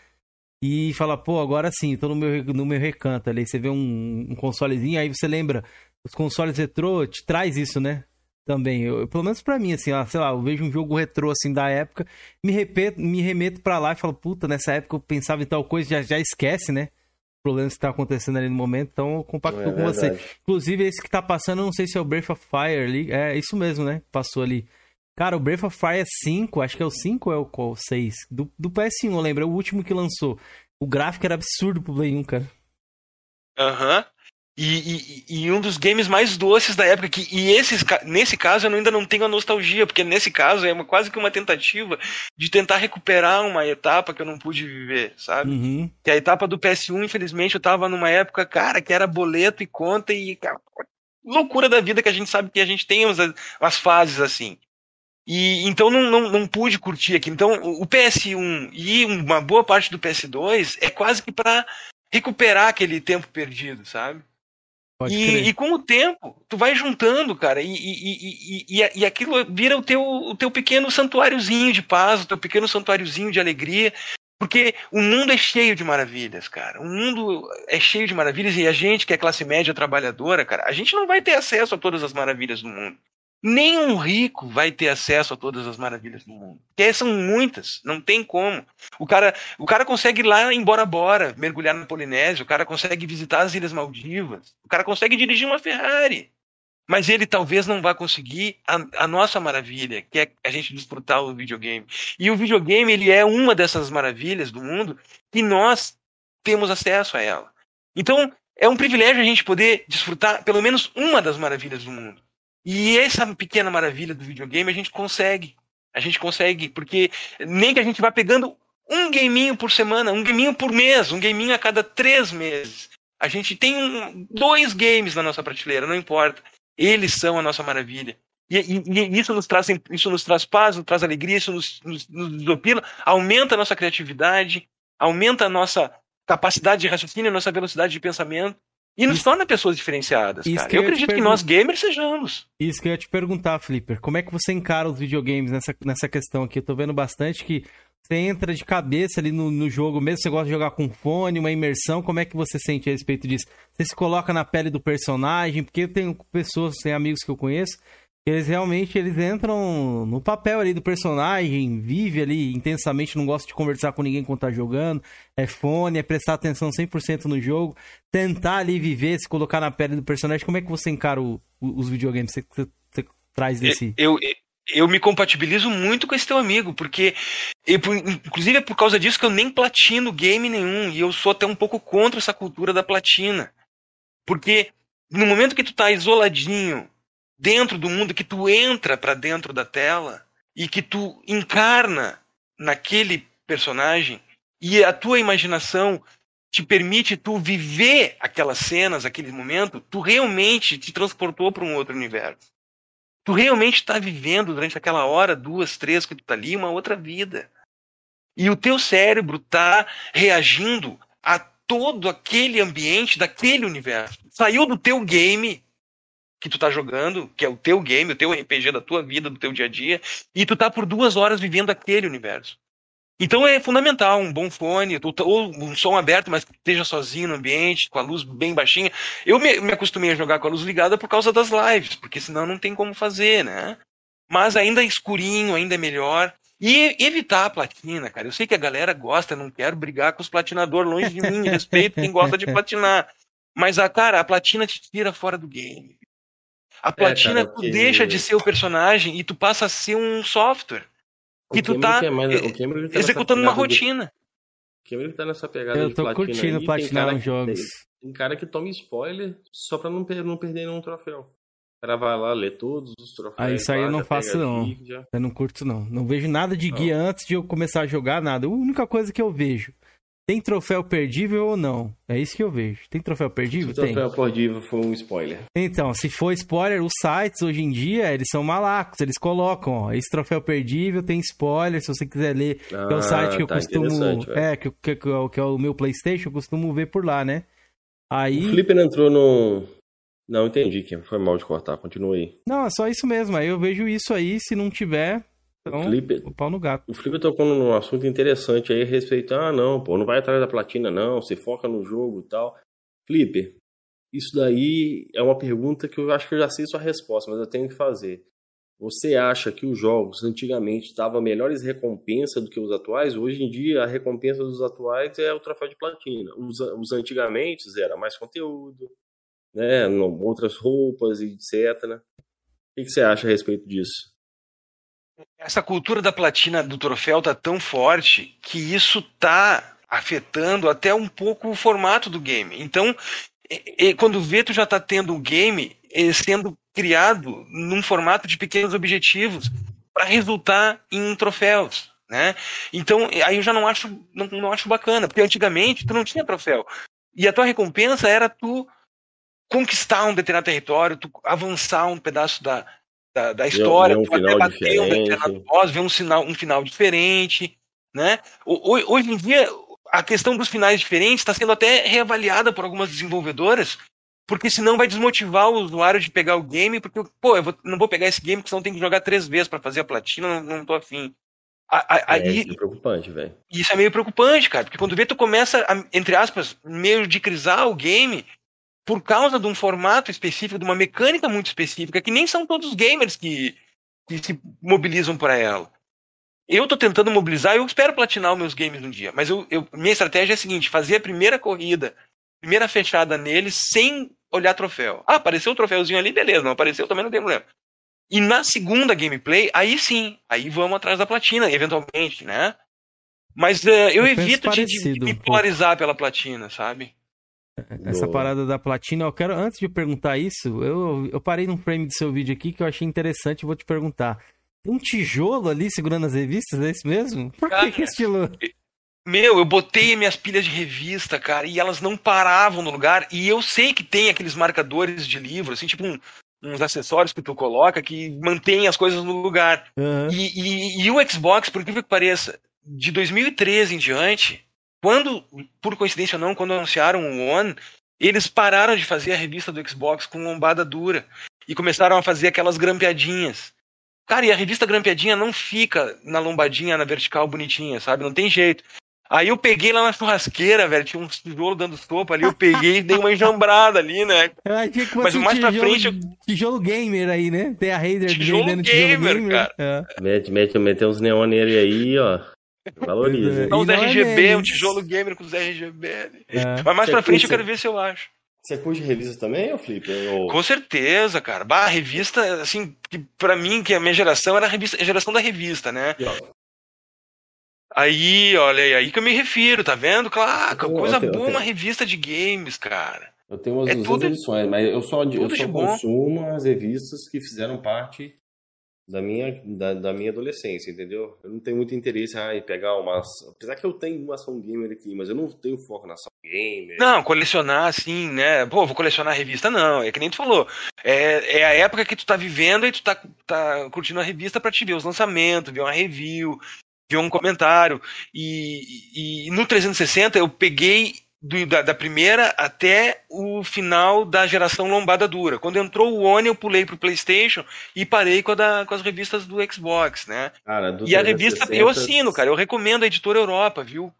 [0.62, 3.46] E falar, pô, agora sim, tô no meu, no meu recanto ali.
[3.46, 5.64] Você vê um, um consolezinho, aí você lembra,
[6.04, 8.04] os consoles retrô te traz isso, né?
[8.44, 8.82] Também.
[8.82, 11.52] Eu, pelo menos pra mim, assim, ó, sei lá, eu vejo um jogo retrô assim
[11.52, 12.06] da época,
[12.44, 15.64] me, repeto, me remeto pra lá e falo, puta, nessa época eu pensava em tal
[15.64, 16.88] coisa, já, já esquece, né?
[17.42, 20.18] Problemas que está acontecendo ali no momento, então eu compacto é com você.
[20.42, 23.10] Inclusive, esse que está passando, eu não sei se é o Breath of Fire ali.
[23.10, 24.02] É isso mesmo, né?
[24.10, 24.66] Passou ali.
[25.16, 27.76] Cara, o Breath of Fire 5, acho que é o 5 ou é o qual?
[27.76, 28.14] 6?
[28.30, 30.38] Do, do PS1, eu lembro, é o último que lançou.
[30.80, 32.50] O gráfico era absurdo pro Play 1, cara.
[33.58, 33.98] Aham.
[33.98, 34.04] Uhum.
[34.62, 38.66] E, e, e, um dos games mais doces da época, que, e esses, nesse caso
[38.66, 41.98] eu ainda não tenho a nostalgia, porque nesse caso é uma, quase que uma tentativa
[42.36, 45.50] de tentar recuperar uma etapa que eu não pude viver, sabe?
[45.50, 45.90] Uhum.
[46.04, 49.66] Que a etapa do PS1, infelizmente, eu tava numa época, cara, que era boleto e
[49.66, 50.36] conta e.
[50.36, 50.60] Cara,
[51.24, 53.16] loucura da vida que a gente sabe que a gente tem as,
[53.58, 54.58] as fases assim.
[55.26, 57.30] E então não, não, não pude curtir aqui.
[57.30, 61.64] Então o PS1 e uma boa parte do PS2 é quase que para
[62.12, 64.22] recuperar aquele tempo perdido, sabe?
[65.08, 69.76] E, e, com o tempo, tu vai juntando, cara, e, e, e, e, aquilo vira
[69.76, 73.94] o teu, o teu pequeno santuáriozinho de paz, o teu pequeno santuáriozinho de alegria,
[74.38, 76.80] porque o mundo é cheio de maravilhas, cara.
[76.80, 80.64] O mundo é cheio de maravilhas e a gente, que é classe média trabalhadora, cara,
[80.66, 82.96] a gente não vai ter acesso a todas as maravilhas do mundo.
[83.42, 86.60] Nenhum rico vai ter acesso a todas as maravilhas do mundo.
[86.68, 88.64] Porque são muitas, não tem como.
[88.98, 92.66] O cara, o cara consegue ir lá em Bora Bora, mergulhar na Polinésia, o cara
[92.66, 96.30] consegue visitar as Ilhas Maldivas, o cara consegue dirigir uma Ferrari.
[96.86, 101.22] Mas ele talvez não vá conseguir a, a nossa maravilha, que é a gente desfrutar
[101.22, 101.86] o videogame.
[102.18, 104.98] E o videogame, ele é uma dessas maravilhas do mundo
[105.30, 105.96] que nós
[106.42, 107.50] temos acesso a ela.
[107.94, 112.20] Então, é um privilégio a gente poder desfrutar pelo menos uma das maravilhas do mundo.
[112.64, 115.56] E essa pequena maravilha do videogame a gente consegue.
[115.94, 117.10] A gente consegue, porque
[117.40, 118.56] nem que a gente vá pegando
[118.88, 122.90] um gaminho por semana, um gaminho por mês, um gaminho a cada três meses.
[123.20, 126.42] A gente tem um, dois games na nossa prateleira, não importa.
[126.76, 128.18] Eles são a nossa maravilha.
[128.48, 131.80] E, e, e isso, nos traz, isso nos traz paz, nos traz alegria, isso nos,
[131.84, 134.68] nos, nos desopila, aumenta a nossa criatividade,
[134.98, 135.92] aumenta a nossa
[136.26, 138.58] capacidade de raciocínio, a nossa velocidade de pensamento.
[139.00, 140.68] E nos torna pessoas diferenciadas, cara.
[140.70, 142.46] Eu, eu acredito que nós gamers sejamos.
[142.60, 143.98] Isso que eu ia te perguntar, Flipper.
[144.00, 146.58] Como é que você encara os videogames nessa, nessa questão aqui?
[146.58, 147.64] Eu tô vendo bastante que
[148.02, 151.38] você entra de cabeça ali no, no jogo, mesmo você gosta de jogar com fone,
[151.38, 153.46] uma imersão, como é que você sente a respeito disso?
[153.72, 155.62] Você se coloca na pele do personagem?
[155.62, 157.78] Porque eu tenho pessoas, tem amigos que eu conheço,
[158.26, 163.54] eles realmente eles entram no papel ali do personagem, vive ali intensamente, não gosta de
[163.54, 165.02] conversar com ninguém quando tá jogando,
[165.36, 167.76] é fone, é prestar atenção 100% no jogo,
[168.10, 170.44] tentar ali viver, se colocar na pele do personagem.
[170.44, 172.32] Como é que você encara o, os videogames?
[172.32, 173.94] Você, você, você traz desse...
[173.96, 174.34] Eu, eu,
[174.72, 177.14] eu me compatibilizo muito com esse teu amigo, porque
[177.66, 177.78] eu,
[178.26, 181.46] inclusive é por causa disso que eu nem platino game nenhum, e eu sou até
[181.46, 183.50] um pouco contra essa cultura da platina.
[184.26, 184.70] Porque
[185.10, 186.88] no momento que tu tá isoladinho,
[187.40, 192.20] dentro do mundo, que tu entra para dentro da tela e que tu encarna
[192.58, 194.20] naquele personagem
[194.60, 196.02] e a tua imaginação
[196.52, 201.96] te permite tu viver aquelas cenas, aquele momento, tu realmente te transportou para um outro
[201.96, 202.52] universo.
[203.24, 206.94] Tu realmente está vivendo durante aquela hora, duas, três que tu tá ali, uma outra
[206.94, 207.50] vida.
[208.36, 214.18] E o teu cérebro está reagindo a todo aquele ambiente daquele universo.
[214.28, 215.62] Saiu do teu game
[216.40, 219.28] que tu tá jogando, que é o teu game, o teu RPG da tua vida,
[219.28, 220.00] do teu dia a dia,
[220.34, 222.56] e tu tá por duas horas vivendo aquele universo.
[223.20, 227.34] Então é fundamental um bom fone, ou um som aberto, mas que esteja sozinho no
[227.34, 228.90] ambiente, com a luz bem baixinha.
[229.26, 232.18] Eu me, me, acostumei a jogar com a luz ligada por causa das lives, porque
[232.18, 233.76] senão não tem como fazer, né?
[234.30, 236.32] Mas ainda é escurinho, ainda é melhor.
[236.58, 238.28] E evitar a platina, cara.
[238.28, 241.48] Eu sei que a galera gosta, não quero brigar com os platinadores longe de mim,
[241.48, 243.08] respeito quem gosta de platinar.
[243.54, 245.99] Mas, a, cara, a platina te tira fora do game.
[246.82, 247.70] A platina é, cara, que...
[247.70, 250.84] deixa de ser o personagem e tu passa a ser um software.
[251.52, 252.40] Que tu tá, é mais,
[252.90, 254.04] tá executando uma rotina.
[254.04, 254.10] De...
[254.86, 257.58] O Cameron tá nessa pegada Eu tô curtindo aí, platinar os jogos.
[257.58, 257.68] Tem,
[258.02, 261.20] tem, cara que toma spoiler só pra não, não perder nenhum troféu.
[261.20, 263.36] O cara vai lá, lê todos os troféus.
[263.38, 264.68] Ah, isso aí lá, eu não faço, não.
[265.12, 265.84] Eu não curto, não.
[265.86, 267.08] Não vejo nada de guia não.
[267.08, 268.46] antes de eu começar a jogar, nada.
[268.46, 269.72] A única coisa que eu vejo
[270.26, 271.94] tem troféu perdível ou não?
[272.08, 272.82] É isso que eu vejo.
[272.88, 273.74] Tem troféu perdível?
[273.74, 275.40] Se o troféu perdível foi um spoiler.
[275.56, 279.00] Então, se for spoiler, os sites hoje em dia, eles são malacos.
[279.00, 282.60] Eles colocam, ó, esse troféu perdível tem spoiler, se você quiser ler.
[282.72, 284.32] Ah, que é o site que eu tá costumo...
[284.32, 287.24] É, que, que, que, é que é o meu Playstation, eu costumo ver por lá,
[287.24, 287.44] né?
[288.10, 288.46] Aí...
[288.46, 289.64] O Flipper entrou no...
[290.28, 291.02] Não, entendi, Kim.
[291.02, 291.76] Foi mal de cortar.
[291.76, 292.32] Continua aí.
[292.46, 293.36] Não, é só isso mesmo.
[293.36, 294.38] Aí eu vejo isso aí.
[294.38, 295.24] Se não tiver,
[295.66, 296.84] então, o, Felipe, o pau no gato.
[296.88, 300.46] O Felipe tocou num assunto interessante aí, respeito, ah, não, pô, não vai atrás da
[300.46, 302.58] platina, não, você foca no jogo e tal.
[303.06, 303.56] Felipe,
[304.12, 307.40] isso daí é uma pergunta que eu acho que eu já sei sua resposta, mas
[307.40, 308.24] eu tenho que fazer.
[308.78, 313.14] Você acha que os jogos antigamente davam melhores recompensas do que os atuais?
[313.14, 316.34] Hoje em dia, a recompensa dos atuais é o troféu de platina.
[316.38, 318.90] Os, os antigamente era mais conteúdo,
[319.54, 322.00] né, outras roupas, etc.
[322.18, 322.22] O
[322.74, 324.10] que, que você acha a respeito disso?
[325.38, 331.08] Essa cultura da platina do troféu tá tão forte que isso tá afetando até um
[331.08, 332.60] pouco o formato do game.
[332.60, 332.94] Então,
[333.98, 338.74] quando vê, tu já tá tendo um game eh, sendo criado num formato de pequenos
[338.74, 339.50] objetivos
[339.92, 341.90] para resultar em troféus.
[342.08, 342.34] Né?
[342.72, 346.24] Então, aí eu já não acho, não, não acho bacana, porque antigamente tu não tinha
[346.24, 346.64] troféu.
[347.14, 348.66] E a tua recompensa era tu
[349.48, 352.64] conquistar um determinado território, tu avançar um pedaço da,
[353.14, 357.58] da, da história, um tu bater um determinado boss, ver um, sinal, um final diferente,
[357.94, 358.18] né?
[358.46, 359.48] Hoje em dia,
[359.90, 363.78] a questão dos finais diferentes está sendo até reavaliada por algumas desenvolvedoras,
[364.26, 367.78] porque senão vai desmotivar o usuário de pegar o game, porque, pô, eu vou, não
[367.78, 370.40] vou pegar esse game porque senão tem que jogar três vezes para fazer a platina,
[370.40, 371.12] não, não tô afim.
[371.68, 373.32] A, a, é, isso é preocupante, velho.
[373.50, 377.20] Isso é meio preocupante, cara, porque quando vê tu começa, a, entre aspas, meio de
[377.20, 378.24] crisar o game,
[378.90, 382.70] por causa de um formato específico, de uma mecânica muito específica, que nem são todos
[382.70, 383.56] os gamers que,
[384.08, 385.72] que se mobilizam para ela.
[386.48, 389.64] Eu tô tentando mobilizar, eu espero platinar os meus games um dia, mas eu, eu,
[389.72, 391.94] minha estratégia é a seguinte: fazer a primeira corrida,
[392.40, 395.04] primeira fechada neles, sem olhar troféu.
[395.06, 397.44] Ah, apareceu o troféuzinho ali, beleza, não apareceu também não tem problema.
[398.10, 402.56] E na segunda gameplay, aí sim, aí vamos atrás da platina, eventualmente, né?
[403.36, 406.92] Mas uh, eu, eu evito de, de, de me polarizar pela platina, sabe?
[407.84, 411.86] Essa parada da platina, eu quero, antes de perguntar isso, eu, eu parei num frame
[411.86, 414.18] do seu vídeo aqui que eu achei interessante e vou te perguntar.
[414.66, 417.30] Um tijolo ali segurando as revistas, é isso mesmo?
[417.32, 418.30] Por cara, que, esse estilo?
[419.06, 423.08] Meu, eu botei minhas pilhas de revista, cara, e elas não paravam no lugar.
[423.10, 425.98] E eu sei que tem aqueles marcadores de livro, assim, tipo um,
[426.42, 429.66] uns acessórios que tu coloca que mantém as coisas no lugar.
[429.76, 430.08] Uhum.
[430.10, 434.44] E, e, e, o Xbox, por incrível que pareça, de 2013 em diante,
[434.82, 435.24] quando,
[435.60, 437.54] por coincidência ou não, quando anunciaram o One,
[437.98, 441.04] eles pararam de fazer a revista do Xbox com lombada dura
[441.46, 443.52] e começaram a fazer aquelas grampeadinhas.
[444.06, 448.02] Cara, e a revista grampeadinha não fica na lombadinha, na vertical bonitinha, sabe?
[448.02, 448.64] Não tem jeito.
[449.08, 452.76] Aí eu peguei lá na churrasqueira, velho, tinha um tijolo dando sopa ali, eu peguei
[452.76, 454.30] e dei uma enjambrada ali, né?
[454.94, 455.86] Mas mais tijolo, pra frente.
[455.86, 455.94] Eu...
[456.24, 457.54] Tijolo gamer aí, né?
[457.58, 459.54] Tem a Raider tijolo gamer, tijolo gamer, cara.
[459.58, 460.00] É.
[460.00, 462.20] Mete, mete, mete uns neon nele aí, ó.
[462.76, 463.46] Valoriza.
[463.48, 465.88] Não, os RGB, é um tijolo gamer com os RGB.
[466.28, 466.62] É.
[466.62, 468.08] Mas mais Você pra frente eu quero ver se eu acho.
[468.42, 469.86] Você curte revista também, ou Flip?
[470.08, 470.28] Ou...
[470.28, 471.44] Com certeza, cara.
[471.44, 474.80] Bah, a revista, assim, que pra mim, que é a minha geração, era a, revista,
[474.80, 475.94] a geração da revista, né?
[477.74, 480.10] Aí, olha, é aí que eu me refiro, tá vendo?
[480.10, 483.12] Claro, coisa tenho, boa, uma revista de games, cara.
[483.28, 487.08] Eu tenho umas é 200 tudo, edições, mas eu só, eu só consumo as revistas
[487.08, 488.19] que fizeram parte
[488.90, 491.16] da minha, da, da, minha adolescência, entendeu?
[491.22, 493.06] Eu não tenho muito interesse em pegar umas.
[493.28, 496.10] Apesar que eu tenho uma ação gamer aqui, mas eu não tenho foco na ação
[496.24, 496.76] gamer.
[496.78, 498.44] Não, colecionar assim, né?
[498.46, 499.82] Pô, vou colecionar revista, não.
[499.82, 500.46] É que nem tu falou.
[500.82, 504.40] É, é a época que tu tá vivendo e tu tá, tá curtindo a revista
[504.40, 506.38] pra te ver os lançamentos, ver uma review,
[506.90, 507.80] ver um comentário.
[508.12, 514.68] E, e no 360 eu peguei do, da, da, primeira até o final da geração
[514.68, 515.38] lombada dura.
[515.38, 517.44] Quando entrou o One, eu pulei pro PlayStation
[517.76, 520.32] e parei com, da, com as revistas do Xbox, né?
[520.44, 521.00] Cara, do e 360...
[521.00, 522.30] a revista eu assino, cara.
[522.30, 523.92] Eu recomendo a Editora Europa, viu?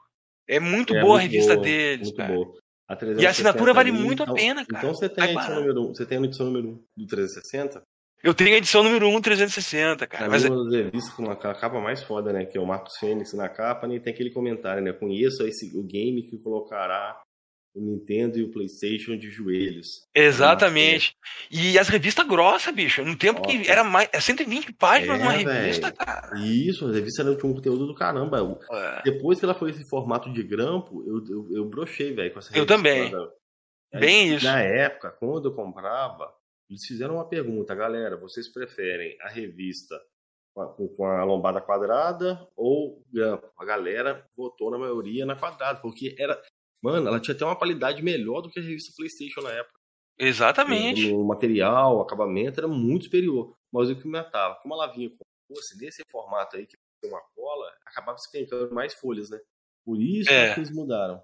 [0.48, 2.34] É muito é, boa muito a revista boa, deles, muito cara.
[2.34, 2.60] Boa.
[2.88, 4.78] A e a assinatura vale muito então, a pena, cara.
[4.84, 7.82] Então você tem, a edição número 1, você tem a edição número 1 do 360?
[8.22, 10.24] Eu tenho a edição número 1 360, cara.
[10.24, 12.44] Na mas é revista com a capa mais foda, né?
[12.44, 13.96] Que é o Marcos Fênix na capa, né?
[13.96, 14.92] E tem aquele comentário, né?
[14.92, 17.20] Conheço esse, o game que colocará
[17.74, 20.06] o Nintendo e o PlayStation de joelhos.
[20.14, 21.14] Exatamente.
[21.50, 23.04] E as revistas grossas, bicho.
[23.04, 23.56] No tempo Nossa.
[23.56, 24.08] que era mais.
[24.12, 26.38] É 120 páginas é, uma revista, cara.
[26.38, 28.58] Isso, a revista era um conteúdo do caramba.
[28.70, 29.02] É.
[29.04, 32.50] Depois que ela foi esse formato de grampo, eu, eu, eu brochei, velho, com essa
[32.50, 32.58] revista.
[32.58, 33.12] Eu também.
[33.92, 34.44] Bem isso.
[34.44, 36.32] Na época, quando eu comprava,
[36.70, 40.00] eles fizeram uma pergunta, galera, vocês preferem a revista
[40.54, 43.50] com, com a lombada quadrada ou grampo?
[43.58, 46.40] A galera votou na maioria na quadrada, porque era.
[46.80, 49.78] Mano, ela tinha até uma qualidade melhor do que a revista PlayStation na época.
[50.18, 51.10] Exatamente.
[51.10, 53.54] O, material, o acabamento era muito superior.
[53.72, 55.24] Mas o que me matava, como ela vinha com
[55.54, 59.40] fosse nesse formato aí, que tem uma cola, acabava esquentando mais folhas, né?
[59.84, 60.54] Por isso é.
[60.54, 61.22] que eles mudaram.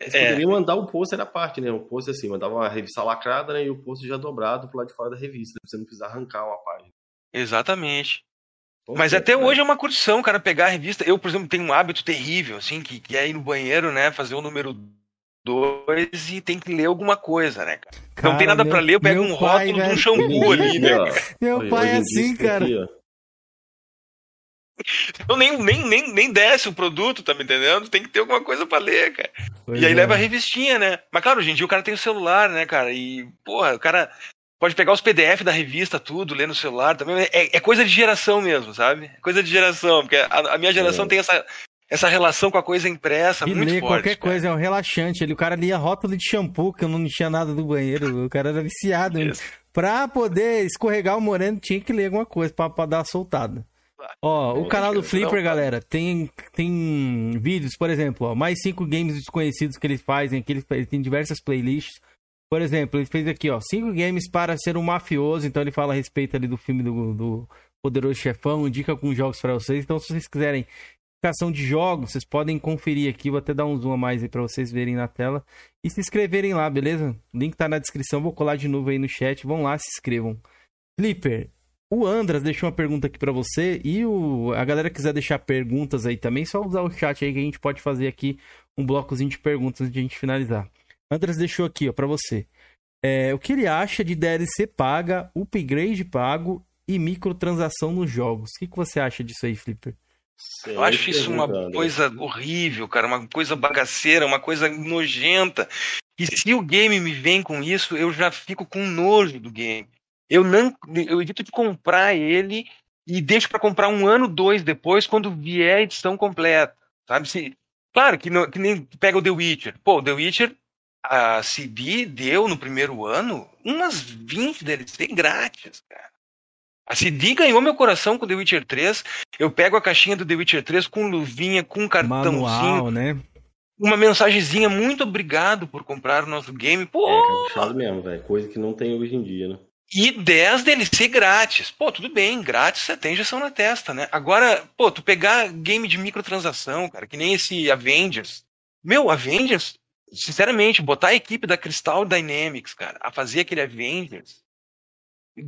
[0.00, 0.28] Eles é.
[0.28, 1.70] poderiam mandar o pôster à parte, né?
[1.70, 3.64] O pôster assim, mandava uma revista lacrada, né?
[3.64, 6.06] E o pôster já dobrado pro lado de fora da revista, pra você não precisar
[6.06, 6.90] arrancar uma página.
[7.32, 8.24] Exatamente.
[8.88, 11.04] Mas até hoje é uma curtição, cara, pegar a revista.
[11.04, 14.10] Eu, por exemplo, tenho um hábito terrível, assim, que, que é ir no banheiro, né?
[14.10, 14.76] Fazer o número
[15.44, 17.96] 2 e tem que ler alguma coisa, né, cara?
[18.14, 20.78] cara não tem nada para ler, eu pego um pai, rótulo de um shampoo ali,
[20.78, 20.96] né?
[21.40, 22.64] Meu pai é assim, cara.
[22.64, 22.88] Aqui,
[25.20, 27.88] então nem, nem, nem, nem desce o produto, tá me entendendo?
[27.88, 29.30] Tem que ter alguma coisa pra ler, cara.
[29.64, 29.94] Pois e aí é.
[29.94, 30.98] leva a revistinha, né?
[31.12, 32.92] Mas claro, hoje em dia o cara tem o celular, né, cara?
[32.92, 34.10] E, porra, o cara
[34.58, 37.28] pode pegar os PDF da revista, tudo, ler no celular também.
[37.32, 39.06] É, é coisa de geração mesmo, sabe?
[39.06, 41.08] É coisa de geração, porque a, a minha geração é.
[41.08, 41.44] tem essa,
[41.88, 43.92] essa relação com a coisa impressa e muito ler forte.
[43.92, 44.32] qualquer cara.
[44.32, 45.22] coisa, é um relaxante.
[45.22, 48.24] Ele, o cara lia rótulo de shampoo, que eu não tinha nada do banheiro.
[48.24, 49.18] O cara era viciado.
[49.72, 53.66] Pra poder escorregar o moreno, tinha que ler alguma coisa pra, pra dar uma soltada.
[54.22, 59.14] Ó, o canal do Flipper, galera, tem, tem vídeos, por exemplo, ó, mais cinco games
[59.14, 62.00] desconhecidos que eles fazem aqui, ele tem diversas playlists.
[62.50, 65.92] Por exemplo, ele fez aqui, ó, cinco games para ser um mafioso, então ele fala
[65.92, 67.48] a respeito ali do filme do, do
[67.82, 69.84] Poderoso Chefão, indica com jogos para vocês.
[69.84, 70.66] Então, se vocês quiserem
[71.24, 74.28] indicação de jogos, vocês podem conferir aqui, vou até dar um zoom a mais aí
[74.28, 75.44] para vocês verem na tela
[75.82, 77.16] e se inscreverem lá, beleza?
[77.32, 79.88] O link tá na descrição, vou colar de novo aí no chat, vão lá, se
[79.88, 80.38] inscrevam.
[81.00, 81.50] Flipper,
[81.90, 86.06] o Andras deixou uma pergunta aqui para você e o, a galera quiser deixar perguntas
[86.06, 88.38] aí também, só usar o chat aí que a gente pode fazer aqui
[88.76, 90.68] um blocozinho de perguntas antes de a gente finalizar.
[91.10, 92.46] Andras deixou aqui, ó, para você.
[93.02, 98.50] É, o que ele acha de DLC paga, upgrade pago e microtransação nos jogos?
[98.50, 99.94] O que, que você acha disso aí, Flipper?
[100.66, 105.68] Eu acho isso uma coisa horrível, cara, uma coisa bagaceira, uma coisa nojenta.
[106.18, 109.88] E se o game me vem com isso, eu já fico com nojo do game.
[110.28, 110.74] Eu não,
[111.06, 112.66] eu evito de comprar ele
[113.06, 116.74] e deixo para comprar um ano, dois depois, quando vier a edição completa,
[117.06, 117.28] sabe?
[117.28, 117.56] Se,
[117.92, 119.74] claro que, não, que nem pega o The Witcher.
[119.84, 120.56] Pô, The Witcher
[121.04, 126.14] a CD deu no primeiro ano umas 20 DLC grátis, cara.
[126.86, 129.04] A CD ganhou meu coração com The Witcher 3.
[129.38, 132.42] Eu pego a caixinha do The Witcher 3 com luvinha, com cartãozinho.
[132.42, 133.18] Manual, né?
[133.78, 136.86] Uma mensagenzinha, muito obrigado por comprar o nosso game.
[136.86, 137.08] Pô!
[137.08, 138.22] É, chato mesmo, velho.
[138.22, 139.58] Coisa que não tem hoje em dia, né?
[139.96, 141.70] E 10 DLC grátis.
[141.70, 144.08] Pô, tudo bem, grátis você tem injeção na testa, né?
[144.10, 148.44] Agora, pô, tu pegar game de microtransação, cara, que nem esse Avengers.
[148.82, 149.78] Meu, Avengers,
[150.12, 154.42] sinceramente, botar a equipe da Crystal Dynamics, cara, a fazer aquele Avengers,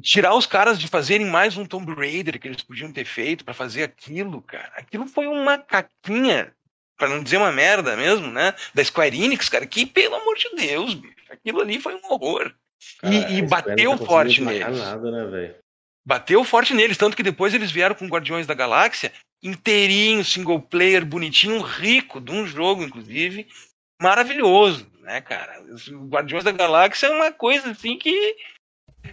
[0.01, 3.52] tirar os caras de fazerem mais um Tomb Raider que eles podiam ter feito para
[3.52, 4.73] fazer aquilo, cara.
[4.77, 6.55] Aquilo foi uma caquinha,
[6.97, 8.55] para não dizer uma merda mesmo, né?
[8.73, 12.55] Da Square Enix, cara, que pelo amor de Deus, bicho, aquilo ali foi um horror.
[13.00, 14.78] Cara, e, e bateu tá forte neles.
[14.78, 15.54] nada, né?
[16.06, 19.12] Bateu forte neles, tanto que depois eles vieram com Guardiões da Galáxia,
[19.42, 23.48] inteirinho, single player, bonitinho, rico, de um jogo, inclusive,
[24.00, 25.62] maravilhoso, né, cara?
[25.64, 28.36] Os Guardiões da Galáxia é uma coisa assim que.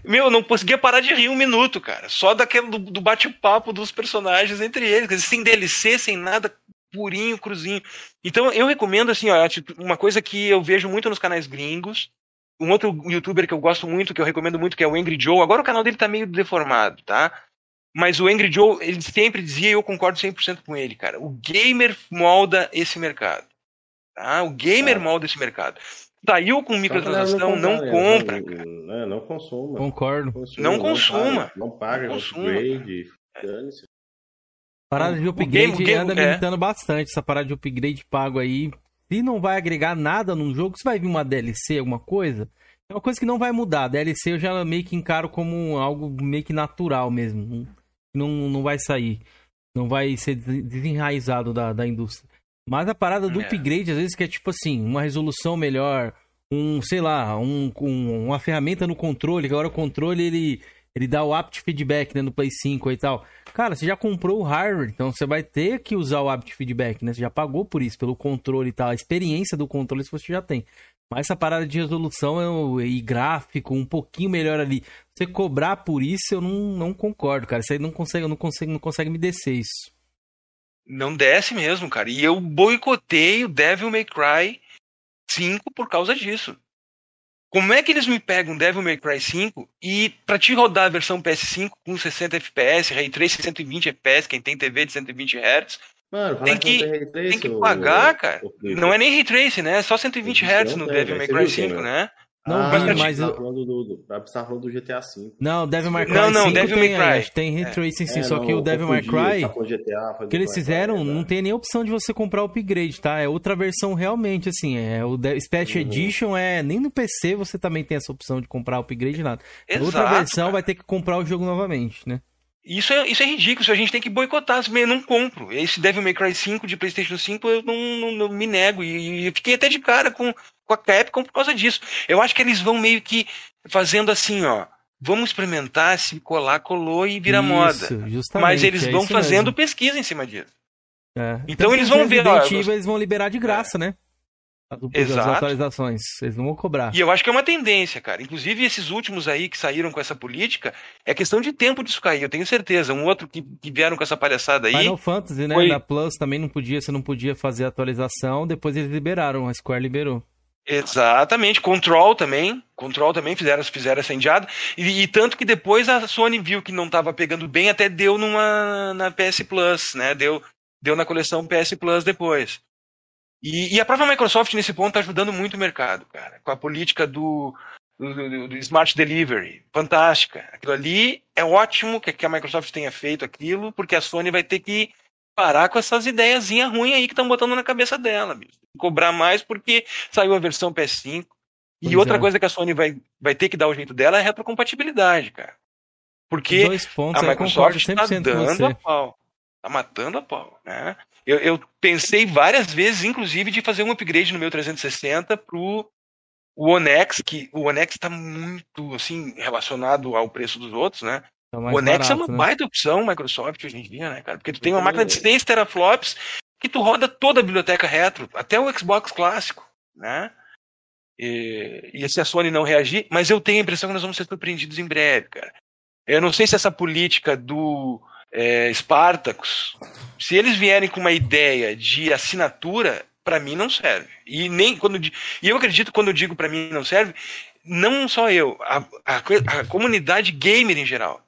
[0.03, 2.10] Meu, eu não conseguia parar de rir um minuto, cara.
[2.10, 6.56] Só daquele do, do bate-papo dos personagens entre eles, quer dizer, sem DLC, sem nada,
[6.91, 7.81] purinho, cruzinho.
[8.23, 12.10] Então eu recomendo, assim, ó, uma coisa que eu vejo muito nos canais gringos.
[12.60, 15.18] Um outro youtuber que eu gosto muito, que eu recomendo muito, que é o Angry
[15.20, 15.42] Joe.
[15.42, 17.32] Agora o canal dele tá meio deformado, tá?
[17.96, 21.20] Mas o Angry Joe, ele sempre dizia, e eu concordo 100% com ele, cara.
[21.20, 23.46] O gamer molda esse mercado.
[24.16, 24.44] Tá?
[24.44, 25.00] O gamer Ah.
[25.00, 25.80] molda esse mercado.
[26.28, 28.44] Saiu com Só que a galera microtransação, não compra, compra, né?
[28.58, 28.66] cara.
[28.66, 29.78] Não, não, não consuma.
[29.78, 30.32] Concordo.
[30.32, 31.42] Consuma, Não consuma.
[31.48, 33.04] paga, Não paga, Não não upgrade.
[33.44, 33.84] dane-se.
[34.90, 36.16] Parada de O upgrade game- o game- anda é.
[36.16, 38.72] me irritando bastante, essa parada de upgrade pago aí.
[39.14, 42.49] Se não vai agregar nada num jogo, se vai vir uma DLC, alguma coisa,
[42.90, 43.88] é uma coisa que não vai mudar.
[43.88, 47.68] DLC eu já meio que encaro como algo meio que natural mesmo.
[48.15, 49.22] Não, não vai sair.
[49.76, 52.27] Não vai ser des- desenraizado da, da indústria.
[52.68, 53.45] Mas a parada do É.
[53.45, 56.14] upgrade, às vezes, que é tipo assim, uma resolução melhor,
[56.52, 60.61] um, sei lá, um, um- uma ferramenta no controle, que agora o controle ele,
[60.95, 63.26] ele dá o apt feedback né, no Play 5 e tal.
[63.53, 67.03] Cara, você já comprou o hardware, então você vai ter que usar o apt feedback,
[67.03, 67.14] né?
[67.14, 68.90] Você já pagou por isso, pelo controle e tal.
[68.90, 70.65] A experiência do controle você já tem.
[71.11, 74.84] Mas essa parada de resolução é e gráfico um pouquinho melhor ali.
[75.15, 77.61] Você cobrar por isso, eu não, não concordo, cara.
[77.61, 79.91] Isso aí não consegue, não consegue, não consegue me descer isso.
[80.86, 82.10] Não desce mesmo, cara.
[82.10, 84.61] E eu boicotei o Devil May Cry
[85.30, 86.57] 5 por causa disso.
[87.54, 90.90] Como é que eles me pegam Devil May Cry 5 e pra te rodar a
[90.90, 95.80] versão PS5 com 60 FPS, Ray Trace 120 FPS, quem tem TV de 120 Hz,
[96.12, 98.40] Mano, Tem que- não Ray Trace, tem que pagar, cara.
[98.44, 98.80] ô Felipe.
[98.80, 99.80] Não é nem Ray Trace, né?
[99.80, 101.18] É só 120 Hz no Não, Devil velho.
[101.18, 101.84] May Cry viu, 5, Cameron?
[101.84, 102.10] né?
[102.45, 105.32] Não ah, vi, mas tá falando do, do, tá falando do GTA V.
[105.40, 107.18] Não, Devil May Cry Não, não, 5 Devil tem, May Cry.
[107.20, 109.41] acho que tem Ray Tracing sim, É, só não, que o Devil May confundi, Cry,
[109.41, 111.30] tá com GTA, que eles fizeram, é, não tá.
[111.30, 113.18] tem nem opção de você comprar o upgrade, tá?
[113.20, 115.90] É outra versão realmente, assim, é o de- Special Uhum.
[115.90, 119.41] Edition, é nem no PC você também tem essa opção de comprar upgrade, nada.
[119.65, 120.52] É outra Exato, versão cara.
[120.52, 122.20] vai ter que comprar o jogo novamente, né?
[122.65, 125.52] Isso é, isso é ridículo, isso a gente tem que boicotar, assim, eu não compro.
[125.52, 128.84] Esse Devil May Cry 5 de PlayStation 5 eu não, não- não me nego.
[128.84, 130.34] E, eu fiquei até de cara com,
[130.65, 131.81] com a Capcom por causa disso.
[132.07, 133.27] Eu acho que eles vão meio que
[133.68, 134.65] fazendo assim, ó.
[134.99, 137.73] Vamos experimentar, se colar, colou e vira moda.
[137.73, 138.49] Isso, justamente.
[138.49, 139.53] Mas eles é vão fazendo mesmo.
[139.53, 140.53] pesquisa em cima disso.
[141.18, 141.41] É.
[141.48, 143.95] Então Tanto eles vão ver, ó, eu eles vão liberar de graça, né?
[144.72, 146.02] As, as atualizações.
[146.22, 146.94] Eles não vão cobrar.
[146.95, 148.22] E eu acho que é uma tendência, cara.
[148.22, 150.73] Inclusive, esses últimos aí que saíram com essa política,
[151.06, 152.94] é questão de tempo disso cair, eu tenho certeza.
[152.94, 154.76] Um outro que, que vieram com essa palhaçada aí.
[154.76, 155.53] Final Fantasy, né?
[155.53, 159.53] foi- Da Plus também não podia, você não podia fazer atualização, depois eles liberaram, a
[159.53, 160.23] Square liberou.
[160.65, 162.64] Exatamente, Control também.
[162.76, 164.48] Control também fizeram, fizeram essa indiada.
[164.77, 168.18] E, e tanto que depois a Sony viu que não estava pegando bem, até deu
[168.18, 170.15] numa na PS Plus, né?
[170.15, 170.41] Deu,
[170.81, 172.61] deu na coleção PS Plus depois.
[173.44, 176.40] E, e a própria Microsoft nesse ponto está ajudando muito o mercado, cara.
[176.44, 177.56] Com a política do,
[177.99, 179.65] do, do- do Smart Delivery.
[179.73, 180.41] Fantástica.
[180.53, 184.44] Aquilo ali é ótimo que, que a Microsoft tenha feito aquilo, porque a Sony vai
[184.44, 184.91] ter que
[185.35, 188.62] parar com essas ideiazinhas ruins aí que estão botando na cabeça dela, bicho.
[188.78, 191.26] Cobrar mais porque saiu a versão PS5.
[191.82, 192.20] E Pois outra é.
[192.20, 195.32] coisa que a Sony vai, vai ter que dar o jeito dela é a retrocompatibilidade,
[195.32, 195.56] cara.
[196.30, 196.64] Porque
[196.95, 199.18] pontos, a concordo Microsoft tá 100% com dando a pau.
[199.62, 200.95] Tá matando a pau, né?
[201.26, 205.90] Eu, eu pensei várias vezes, inclusive, de fazer um upgrade no meu 360 pro,
[206.56, 211.24] O Onex, que o Onex está muito assim relacionado ao preço dos outros, né?
[211.52, 212.36] Tá O mais Onex é uma né?
[212.36, 214.38] baita opção Microsoft hoje em dia, né, cara?
[214.38, 216.18] Porque tu tem uma máquina de também- 6 teraflops
[216.64, 220.31] que tu roda toda a biblioteca retro, até o Xbox clássico, né?
[221.19, 224.15] E, e se a Sony não reagir, mas eu tenho a impressão que nós vamos
[224.15, 225.53] ser surpreendidos em breve, cara.
[226.07, 229.77] Eu não sei se essa política do é, Spartacus,
[230.18, 234.07] se eles vierem com uma ideia de assinatura, pra mim não serve.
[234.26, 235.11] E nem quando e
[235.49, 237.14] eu acredito quando eu digo pra mim não serve,
[237.65, 239.18] não só eu, a, a
[239.60, 241.23] a comunidade gamer em geral.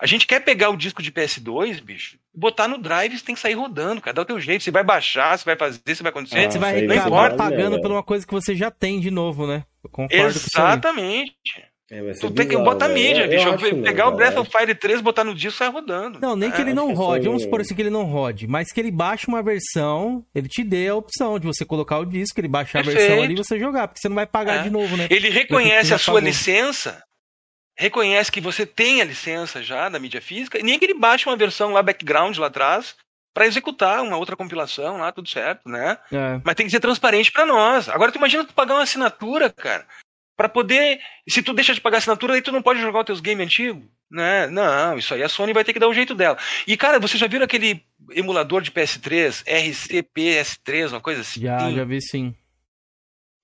[0.00, 3.40] A gente quer pegar o disco de PS2, bicho, botar no drive, você tem que
[3.40, 4.14] sair rodando, cara.
[4.14, 4.64] Dá o teu jeito.
[4.64, 6.38] Você vai baixar, você vai fazer, você vai acontecer.
[6.46, 9.46] Ah, Você vai acabar pagando né, por uma coisa que você já tem de novo,
[9.46, 9.64] né?
[9.84, 10.64] Eu concordo com isso aí.
[10.64, 11.34] Exatamente.
[11.90, 12.98] É, Tu tem que bizarro, botar velho.
[12.98, 13.66] mídia, Eu- bicho.
[13.66, 14.16] eu não, pegar o cara.
[14.16, 16.18] Breath of Fire 3, botar no disco e sai rodando.
[16.20, 17.26] Não, nem que É, ele não rode.
[17.26, 20.48] Vamos um- supor assim que ele não rode, mas que ele baixe uma versão, ele
[20.48, 23.24] te dê a opção de você colocar o disco, ele baixar a versão Perfeito.
[23.24, 24.62] ali e você jogar, porque você não vai pagar É.
[24.62, 25.06] de novo, né?
[25.10, 26.28] Ele reconhece a sua pagou.
[26.28, 27.02] licença,
[27.82, 31.28] reconhece que você tem a licença já da mídia física, e nem que ele baixe
[31.28, 32.96] uma versão lá background lá atrás
[33.34, 35.98] pra executar uma outra compilação lá, tudo certo, né?
[36.12, 36.40] É.
[36.44, 37.88] Mas tem que ser transparente pra nós.
[37.88, 39.86] Agora tu imagina tu pagar uma assinatura, cara,
[40.36, 40.98] Pra poder,
[41.28, 43.84] se tu deixa de pagar assinatura, aí tu não pode jogar os teus games antigos,
[44.10, 44.46] né?
[44.46, 46.38] Não, isso aí a Sony vai ter que dar o jeito dela.
[46.66, 51.40] E cara, você já viram aquele emulador de PS3, RCPS3, uma coisa assim?
[51.42, 52.34] Já, já vi sim.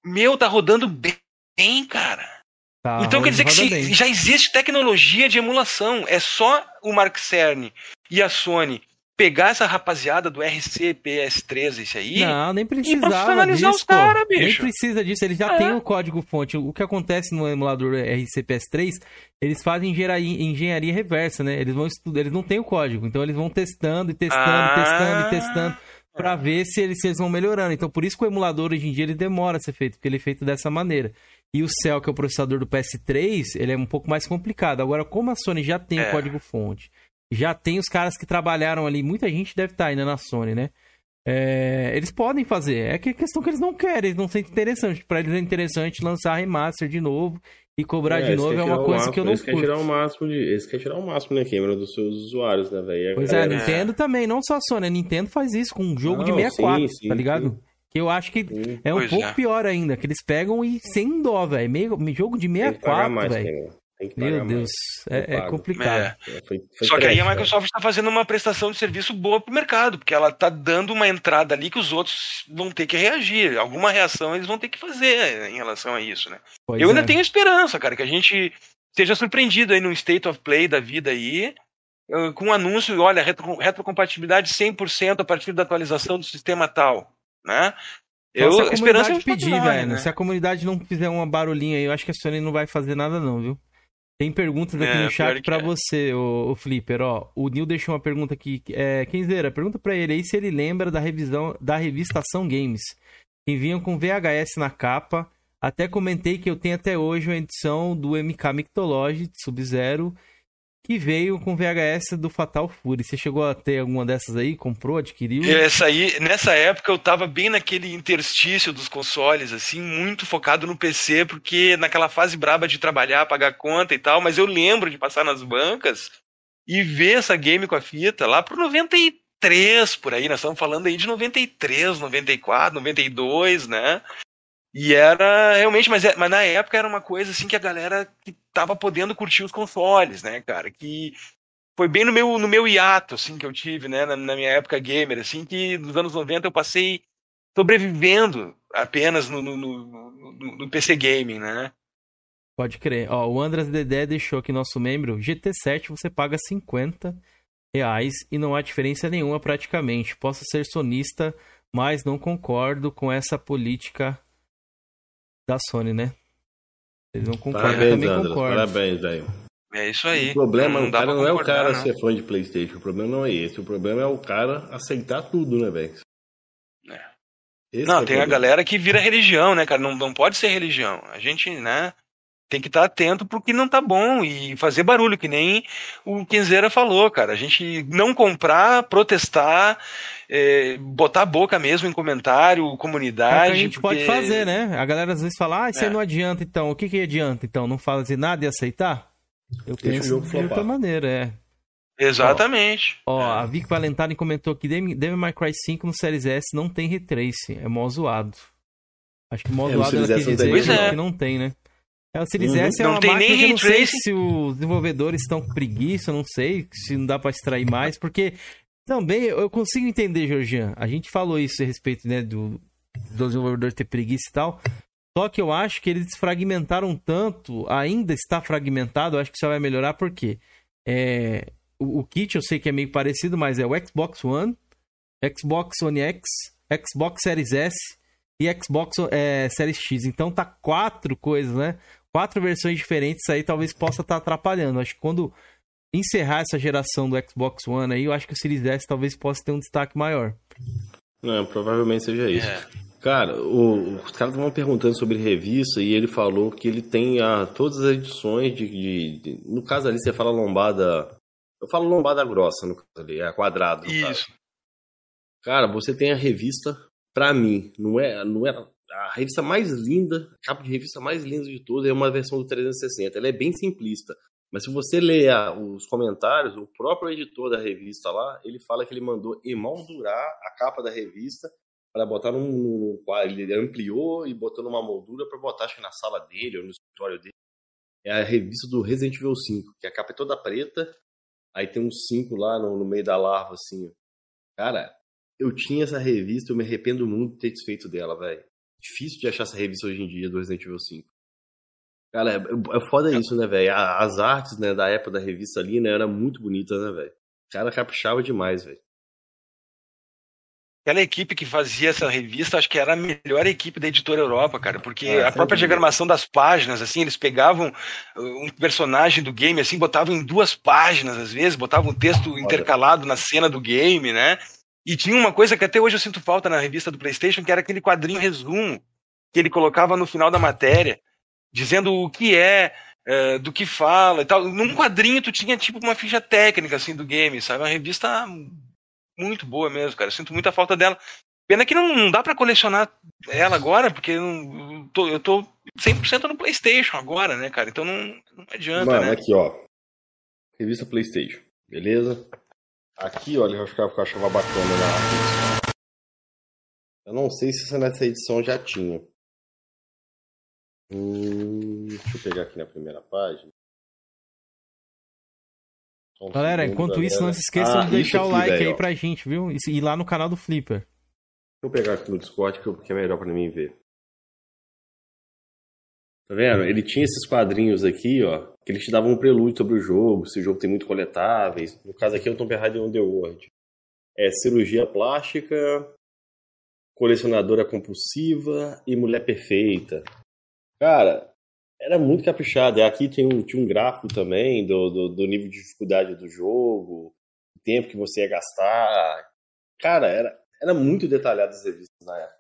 [0.05, 2.38] Meu, tá rodando bem, cara.
[2.83, 6.05] Tá, então quer dizer que se- já existe tecnologia de emulação.
[6.07, 7.73] É só o Mark Cerny
[8.11, 8.81] e a Sony
[9.17, 12.21] pegar essa rapaziada do RCPS3, esse aí.
[12.21, 14.33] Não, nem precisava disso, os cara, pô.
[14.33, 14.63] Nem bicho.
[14.63, 15.59] precisa disso, eles já É.
[15.59, 16.57] têm o código fonte.
[16.57, 18.93] O que acontece no emulador RCPS3,
[19.43, 21.61] eles fazem engenharia, engenharia reversa, né?
[21.61, 24.73] Eles vão estudar, eles não têm o código, então eles vão testando e testando Ah.
[24.73, 25.77] e testando e testando
[26.19, 27.73] pra ver se eles, se eles vão melhorando.
[27.73, 30.09] Então por isso que o emulador hoje em dia ele demora a ser feito, porque
[30.09, 31.13] ele é feito dessa maneira.
[31.55, 34.83] E o Cell, que é o processador do PS3, ele é um pouco mais complicado.
[34.83, 36.09] Agora, como a Sony já tem É.
[36.09, 36.91] o código fonte,
[37.33, 40.69] já tem os caras que trabalharam ali, muita gente deve estar ainda na Sony, né?
[41.27, 42.95] É, eles podem fazer.
[42.95, 45.05] É que a questão que eles não querem, eles não sentem interessante.
[45.05, 47.41] Pra eles é interessante lançar remaster de novo
[47.79, 48.59] e cobrar de eles novo.
[48.59, 49.61] É uma coisa máximo- que eu não curto.
[49.61, 50.35] tirar o máximo de.
[50.35, 53.15] Eles querem tirar o máximo, né, Cameron, dos seus usuários, né, velho?
[53.15, 54.87] Pois é, a galera- Nintendo também, não só a Sony.
[54.89, 57.49] A Nintendo faz isso com um jogo de Não, 64, sim, sim, tá ligado?
[57.51, 57.59] sim.
[57.91, 59.33] Que eu acho que Sim, é um Pois pouco é.
[59.33, 61.71] pior ainda, que eles pegam e sem dó, velho.
[61.71, 63.71] Meio- Jogo de Tem que pagar 64, mais, velho.
[64.17, 64.47] Meu.
[64.47, 64.71] Deus,
[65.11, 66.01] Eu é, é complicado.
[66.01, 66.17] É.
[66.47, 69.41] Foi- foi Só que aí a trash, Microsoft está fazendo uma prestação de serviço boa
[69.41, 72.97] pro mercado, porque ela tá dando uma entrada ali que os outros vão ter que
[72.97, 73.59] reagir.
[73.59, 76.39] Alguma reação eles vão ter que fazer em relação a isso, né?
[76.67, 76.91] Pois Eu é.
[76.93, 78.53] ainda tenho esperança, cara, que a gente
[78.97, 81.55] seja surpreendido aí no State of Play da vida aí,
[82.11, 87.13] eh, com um anúncio, olha, retro, retrocompatibilidade 100% a partir da atualização do sistema tal,
[87.45, 87.75] né?
[88.35, 89.89] Eu, se a esperança comunidade é pedir, velho.
[89.89, 89.97] né?
[89.97, 92.67] Se a comunidade não fizer uma barulhinha aí, eu acho que a Sony não vai
[92.67, 93.59] fazer nada, não, viu?
[94.21, 95.63] Tem perguntas aqui É, no chat pra é.
[95.63, 97.31] você, o, Flipper, ó.
[97.37, 98.61] O Nil deixou uma pergunta aqui.
[98.71, 102.83] É, Kenzeira, pergunta pra ele aí se ele lembra da revisão da revista Ação Games.
[103.47, 105.31] Que vinham com VHS na capa.
[105.63, 110.15] Até comentei que eu tenho até hoje uma edição do MK Mythology de Sub-Zero
[110.85, 113.05] que veio com VHS do Fatal Fury.
[113.05, 114.57] Você chegou a ter alguma dessas aí?
[114.57, 115.45] Comprou, adquiriu?
[115.45, 120.77] Essa aí, nessa época eu tava bem naquele interstício dos consoles, assim, muito focado no
[120.77, 124.97] PC, porque naquela fase braba de trabalhar, pagar conta e tal, mas eu lembro de
[124.99, 126.11] passar nas bancas
[126.67, 130.87] e ver essa game com a fita lá pro 93 por aí, nós estamos falando
[130.87, 134.03] aí de 93, 94, 92, né?
[134.75, 138.07] E era realmente, mas, é- mas na época era uma coisa assim que a galera
[138.23, 140.71] que tava podendo curtir os consoles, né, cara?
[140.71, 141.13] Que
[141.77, 144.51] foi bem no meu, no meu hiato, assim, que eu tive, né, na, na minha
[144.51, 147.03] época gamer, assim, que nos anos 90 eu passei
[147.57, 151.73] sobrevivendo apenas no, no, no- no- PC gaming, né?
[152.57, 153.11] Pode crer.
[153.11, 155.21] Ó, o Andras Dedé deixou aqui nosso membro.
[155.21, 157.17] GT7 você paga 50
[157.75, 160.17] reais e não há diferença nenhuma praticamente.
[160.17, 161.35] Posso ser sonista,
[161.75, 164.19] mas não concordo com essa política
[165.49, 166.13] da Sony, né?
[167.15, 168.29] Eles não concordam, eu Parabéns, também Andras.
[168.29, 168.55] concordo.
[168.55, 169.27] Parabéns, velho.
[169.75, 170.31] É isso aí.
[170.31, 171.83] O problema, não o dá cara não é o cara não.
[171.83, 172.77] ser fã de Playstation.
[172.77, 173.59] O problema não é esse.
[173.61, 175.95] O problema é o cara aceitar tudo, né, velho?
[176.91, 177.01] É.
[177.73, 179.81] Esse Não, é o tem a galera que vira religião, né, cara?
[179.81, 181.03] Não, não pode ser religião.
[181.07, 181.93] A gente, né,
[182.49, 185.63] tem que estar atento pro que não tá bom e fazer barulho, que nem
[186.05, 187.33] o Quinzeira falou, cara.
[187.33, 189.79] A gente não comprar, protestar,
[190.31, 193.51] é, botar a boca mesmo em comentário, É comunidade.
[193.53, 194.77] que a gente pode porque- fazer, né?
[194.79, 195.91] A galera às vezes fala, ah, isso aí É.
[195.91, 196.71] não adianta então.
[196.71, 197.67] O que que adianta então?
[197.67, 199.09] Não fazer nada e aceitar?
[199.67, 201.33] Eu Deixa penso de outra maneira, é.
[201.99, 202.99] Exatamente.
[203.07, 203.41] Ó, É.
[203.41, 207.59] a Vic Valentine comentou que Devil May Cry 5 no Series S não tem retrace,
[207.61, 208.37] é mó zoado.
[209.31, 211.53] Acho que o modo É, o lado ela tem dizer que não tem, né?
[212.15, 212.59] É, o Series Uhum.
[212.59, 213.99] S é Não uma tem máquina nem que eu não sei tracing.
[213.99, 217.99] se os desenvolvedores estão com preguiça, eu não sei se não dá pra extrair mais,
[217.99, 218.35] porque
[218.87, 220.73] também eu consigo entender, Georgian.
[220.77, 222.61] A gente falou isso a respeito, né, do,
[223.11, 224.61] dos desenvolvedores ter preguiça e tal.
[225.17, 229.49] Só que eu acho que eles fragmentaram tanto, ainda está fragmentado, eu acho que isso
[229.49, 230.39] vai melhorar porque
[230.87, 234.57] é, o, o kit eu sei que é meio parecido, mas é o Xbox One,
[235.37, 236.23] Xbox One X,
[236.73, 237.77] Xbox Series S
[238.41, 240.05] e Xbox é, Series X.
[240.05, 241.77] Então tá quatro coisas, né?
[242.15, 244.81] Quatro versões diferentes, aí talvez possa estar atrapalhando.
[244.81, 245.33] Acho que quando
[245.95, 249.43] encerrar essa geração do Xbox One aí, eu acho que o Series S talvez possa
[249.45, 250.35] ter um destaque maior.
[251.23, 252.47] Não, provavelmente seja isso.
[252.47, 252.67] É.
[253.01, 257.47] Cara, o- os caras estavam perguntando sobre revista e ele falou que ele tem a,
[257.47, 261.17] todas as edições de, de- de- No caso ali, você fala lombada.
[261.61, 263.83] Eu falo lombada grossa, no caso ali, é quadrado.
[263.83, 263.93] caso.
[264.13, 264.27] Isso.
[265.43, 266.77] Cara, você tem a revista,
[267.15, 268.67] pra mim, não é, não é
[269.07, 272.39] a revista mais linda, a capa de revista mais linda de todas é uma versão
[272.39, 273.19] do 360.
[273.19, 274.15] Ela é bem simplista.
[274.51, 278.95] Mas se você ler os comentários, o próprio editor da revista lá, ele fala que
[278.95, 281.49] ele mandou emoldurar a capa da revista
[281.93, 283.39] para botar num, quadro.
[283.39, 286.71] Ele ampliou e botou numa moldura para botar, acho que na sala dele ou no
[286.71, 287.35] escritório dele.
[288.05, 290.97] É a revista do Resident Evil 5, que a capa é toda preta,
[291.55, 293.93] aí tem uns 5 lá no, no meio da larva, assim.
[294.57, 294.91] Cara,
[295.39, 298.48] eu tinha essa revista, eu me arrependo muito de ter desfeito dela, velho.
[298.81, 301.09] Difícil de achar essa revista hoje em dia do Resident Evil 5.
[302.13, 303.75] Cara, é, é foda isso, né, velho?
[303.75, 307.11] As artes, né, da época da revista ali, né, era muito bonita, né, velho?
[307.11, 308.79] O cara caprichava demais, velho.
[310.89, 314.59] Aquela equipe que fazia essa revista, acho que era a melhor equipe da editora Europa,
[314.59, 317.71] cara, porque É, a própria diagramação das páginas, assim, eles pegavam
[318.17, 322.39] uh, um personagem do game, assim, botavam em duas páginas, às vezes, botavam um texto
[322.39, 324.39] intercalado na cena do game, né?
[324.89, 327.53] E tinha uma coisa que até hoje eu sinto falta na revista do PlayStation, que
[327.53, 328.83] era aquele quadrinho resumo
[329.35, 330.99] que ele colocava no final da matéria,
[331.53, 332.75] dizendo o que é,
[333.07, 334.45] eh, do que fala e tal.
[334.49, 337.63] Num quadrinho tu tinha tipo uma ficha técnica assim do game, sabe?
[337.65, 338.27] Uma revista
[339.19, 340.09] muito boa mesmo, cara.
[340.09, 340.99] Eu sinto muita falta dela.
[341.47, 342.91] Pena que não, não dá pra colecionar
[343.29, 345.47] ela agora, porque eu, não- eu tô, eu tô
[345.79, 347.69] 100% no PlayStation agora, né, cara?
[347.69, 347.95] Então não,
[348.35, 349.13] não adianta, Mano, né?
[349.13, 349.55] aqui, ó.
[350.59, 352.27] Revista PlayStation, beleza?
[352.99, 355.75] Aqui, olha, eu acho que eu achava bacana na arte.
[357.07, 359.01] Eu não sei se essa nessa edição já tinha.
[360.91, 363.51] Hum, deixa eu pegar aqui na primeira página.
[366.21, 367.27] Um Galera, segundo, enquanto isso, galera.
[367.27, 368.77] não se esqueçam Ah, de deixar isso o like aí ó.
[368.77, 369.51] pra gente, viu?
[369.53, 370.81] E E lá no canal do Flipper.
[370.81, 370.89] Deixa
[371.63, 373.79] eu pegar aqui no Discord que é melhor pra mim ver.
[376.29, 376.63] Tá vendo?
[376.65, 380.27] Ele tinha esses quadrinhos aqui, ó, que eles te davam um prelúdio sobre o jogo,
[380.27, 381.83] se o jogo tem muito coletáveis.
[381.85, 383.49] No caso aqui é o Tomb Raider Underworld.
[384.17, 385.57] É cirurgia plástica,
[386.95, 390.03] colecionadora compulsiva e mulher perfeita.
[390.79, 391.33] Cara,
[391.81, 392.83] era muito caprichado.
[392.83, 397.15] Aqui tem um, tinha um gráfico também do, do, do nível de dificuldade do jogo,
[397.57, 399.31] o tempo que você ia gastar.
[399.81, 402.38] Cara, era, era muito detalhado as revistas na época.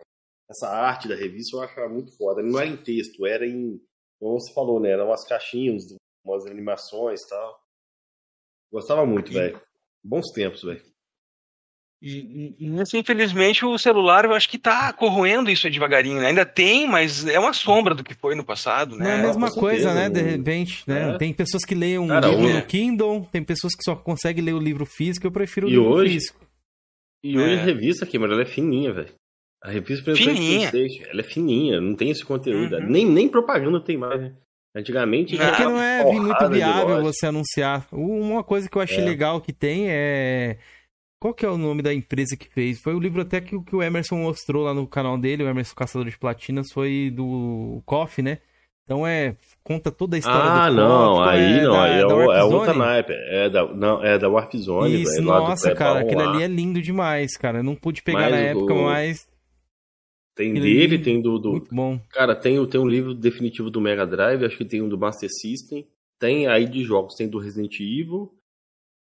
[0.50, 2.42] Essa arte da revista eu achava muito foda.
[2.42, 3.80] Não era em texto, era em.
[4.18, 4.90] Como você falou, né?
[4.90, 5.84] Eram umas caixinhas,
[6.24, 7.60] umas animações e tal.
[8.72, 9.60] Gostava muito, velho.
[10.02, 10.82] Bons tempos, velho.
[12.00, 16.20] E, e, e, assim, infelizmente, o celular eu acho que tá corroendo isso aí devagarinho,
[16.20, 16.28] né?
[16.28, 19.22] Ainda tem, mas é uma sombra do que foi no passado, Não é a né?
[19.26, 20.08] mesma com coisa, certeza, né?
[20.08, 21.14] De repente, né?
[21.14, 21.18] É.
[21.18, 24.44] Tem pessoas que leem um Cara, livro hoje- no Kindle, tem pessoas que só conseguem
[24.44, 26.12] ler o livro físico, eu prefiro o E livro hoje?
[26.14, 26.46] físico.
[27.24, 27.60] E hoje É.
[27.60, 29.12] a revista aqui, mas ela é fininha, velho.
[29.62, 30.70] A revista Fininha.
[30.70, 32.76] PlayStation, ela é fininha, não tem esse conteúdo.
[32.76, 32.86] Uhum.
[32.88, 34.32] Nem, nem propaganda tem mais, né?
[34.76, 35.44] Antigamente Não.
[35.44, 37.86] É que não é muito viável você anunciar.
[37.90, 39.04] Uma coisa que eu achei É.
[39.04, 40.58] legal que tem é.
[41.20, 42.80] Qual que é o nome da empresa que fez?
[42.80, 45.48] Foi o livro até que, o- que o Emerson mostrou lá no canal dele, o
[45.48, 48.38] Emerson Caçador de Platinas, foi do KOF, né?
[48.84, 49.34] Então é.
[49.64, 52.14] Conta toda a história Ah, do não, KOF, aí é não, da- aí é, da
[52.16, 52.78] o- é Warp outra Zone.
[52.78, 53.12] naipe.
[53.12, 56.46] É da, não, é da Warp Zone, Isso, do nossa, Pebão cara, aquele ali é
[56.46, 57.58] lindo demais, cara.
[57.58, 59.27] Eu não pude pegar Mas na o- época, mas
[60.38, 61.38] Tem dele, livro- tem do.
[61.38, 62.00] do- muito bom.
[62.10, 65.28] Cara, tem, tem um livro definitivo do Mega Drive, acho que tem um do Master
[65.28, 65.84] System.
[66.20, 68.32] Tem aí de jogos, tem do Resident Evil,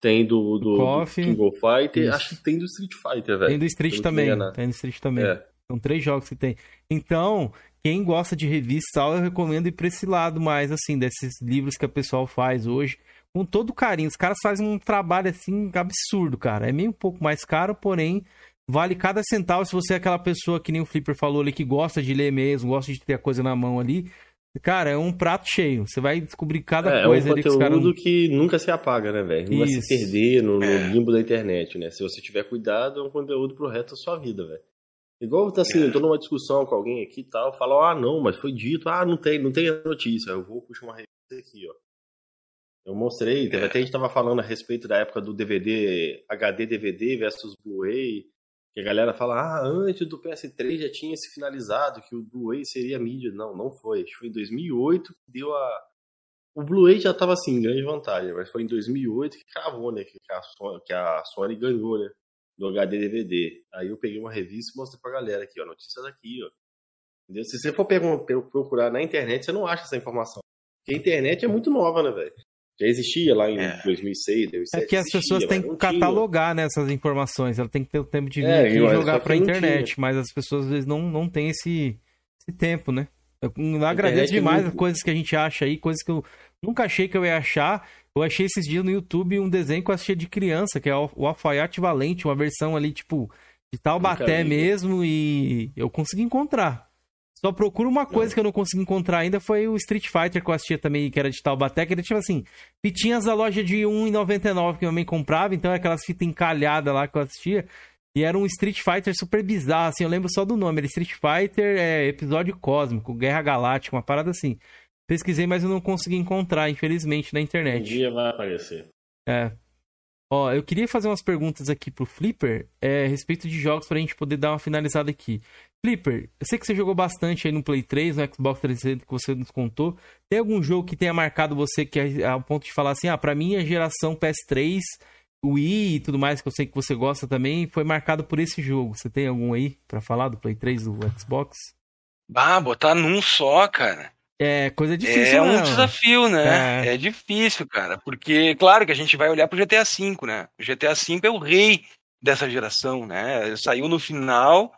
[0.02, 1.22] tem do, do, do KOF.
[1.22, 2.16] King of Fighter, Isso.
[2.16, 3.50] acho que tem do Street Fighter, velho.
[3.52, 4.28] Tem do Street também.
[4.54, 5.24] Tem do Street também.
[5.26, 5.46] É.
[5.72, 6.56] São três jogos que tem.
[6.90, 7.52] Então,
[7.84, 11.86] quem gosta de revista eu recomendo ir pra esse lado mais, assim, desses livros que
[11.86, 12.98] a pessoal faz hoje.
[13.36, 14.08] Com todo carinho.
[14.08, 16.68] Os caras fazem um trabalho, assim, absurdo, cara.
[16.70, 18.24] É meio um pouco mais caro, porém,
[18.70, 19.66] vale cada centavo.
[19.66, 22.32] Se você é aquela pessoa que nem o Flipper falou ali, que gosta de ler
[22.32, 24.10] mesmo, gosta de ter a coisa na mão ali.
[24.62, 25.86] Cara, é um prato cheio.
[25.88, 28.02] Você vai descobrir cada É, é um coisa ali que os conteúdo caras.
[28.04, 29.52] que nunca se apaga, né, velho?
[29.52, 30.88] Não vai se perder no, no É.
[30.88, 31.92] limbo da internet, né?
[31.92, 34.62] Se você tiver cuidado, é um conteúdo pro resto da sua vida, velho.
[35.22, 38.20] Igual tá assim, eu tô numa discussão com alguém aqui e tal, falam, ah, não,
[38.22, 40.32] mas foi dito, ah, não tem, não tem a notícia.
[40.32, 41.74] Eu vou puxar uma revista aqui, ó.
[42.86, 46.66] Eu mostrei, teve até a gente tava falando a respeito da época do DVD, HD
[46.66, 48.26] DVD versus Blu-ray,
[48.78, 52.64] que a galera fala, ah, antes do PS3 já tinha se finalizado, que o Blu-ray
[52.64, 53.32] seria mídia.
[53.32, 54.04] Não, não foi.
[54.04, 55.88] Acho que foi em 2008 que deu a...
[56.54, 60.20] O Blu-ray já tava assim, grande vantagem, mas foi em 2008 que cravou, né, que
[60.30, 62.08] a Sony, que a Sony ganhou, né,
[62.56, 63.64] do HD DVD.
[63.74, 66.50] Aí eu peguei uma revista e mostrei pra galera aqui, ó, notícias aqui, ó.
[67.24, 67.46] Entendeu?
[67.46, 67.88] Se você for
[68.52, 70.40] procurar na internet, você não acha essa informação.
[70.86, 72.36] Porque a internet é muito nova, né, velho?
[72.80, 73.82] Já existia lá em é.
[73.84, 74.84] 2006, 2007.
[74.84, 77.58] É que as existia, pessoas têm que catalogar né, essas informações.
[77.58, 80.00] Ela tem que ter o tempo de vir é, aqui e jogar pra internet.
[80.00, 81.98] Mas as pessoas às vezes não, não têm esse,
[82.40, 83.08] esse tempo, né?
[83.42, 86.12] Eu, eu agradeço é demais é as coisas que a gente acha aí, coisas que
[86.12, 86.24] eu
[86.64, 87.88] nunca achei que eu ia achar.
[88.16, 90.96] Eu achei esses dias no YouTube um desenho que eu assistia de criança, que é
[90.96, 93.30] o Alfaiate Valente, uma versão ali, tipo,
[93.74, 96.87] de Taubaté mesmo, e eu consegui encontrar.
[97.40, 98.34] Só procuro uma coisa não.
[98.34, 101.20] que eu não consegui encontrar ainda, foi o Street Fighter que eu assistia também, que
[101.20, 102.44] era de Taubaté, que ele tinha assim,
[102.84, 107.08] fitinhas da loja de R$1,99 que eu também comprava, então é aquelas fitas encalhadas lá
[107.08, 107.68] que eu assistia.
[108.16, 111.12] E era um Street Fighter super bizarro, assim, eu lembro só do nome, era Street
[111.12, 114.58] Fighter é, Episódio Cósmico, Guerra Galáctica, uma parada assim.
[115.08, 117.82] Pesquisei, mas eu não consegui encontrar, infelizmente, na internet.
[117.82, 118.88] Um dia vai aparecer.
[119.30, 119.52] É.
[120.30, 123.98] Ó, eu queria fazer umas perguntas aqui pro Flipper é, a respeito de jogos pra
[123.98, 125.42] gente poder dar uma finalizada aqui.
[125.86, 129.12] Flipper, eu sei que você jogou bastante aí no Play 3, no Xbox 360 que
[129.12, 129.98] você nos contou.
[130.30, 133.18] Tem algum jogo que tenha marcado você que é ao ponto de falar assim, ah,
[133.18, 134.82] pra mim a geração PS3,
[135.46, 138.62] Wii e tudo mais, que eu sei que você gosta também, foi marcado por esse
[138.62, 138.98] jogo.
[138.98, 141.56] Você tem algum aí para falar do Play 3 do Xbox?
[142.36, 144.12] Ah, botar num só, cara.
[144.40, 146.88] É coisa difícil, É um desafio, né?
[146.88, 146.94] É.
[146.94, 146.98] é.
[146.98, 147.98] difícil, cara.
[147.98, 150.48] Porque, claro que a gente vai olhar pro GTA V, né?
[150.60, 151.84] O GTA V é o rei
[152.22, 153.56] dessa geração, né?
[153.56, 154.72] Saiu no final,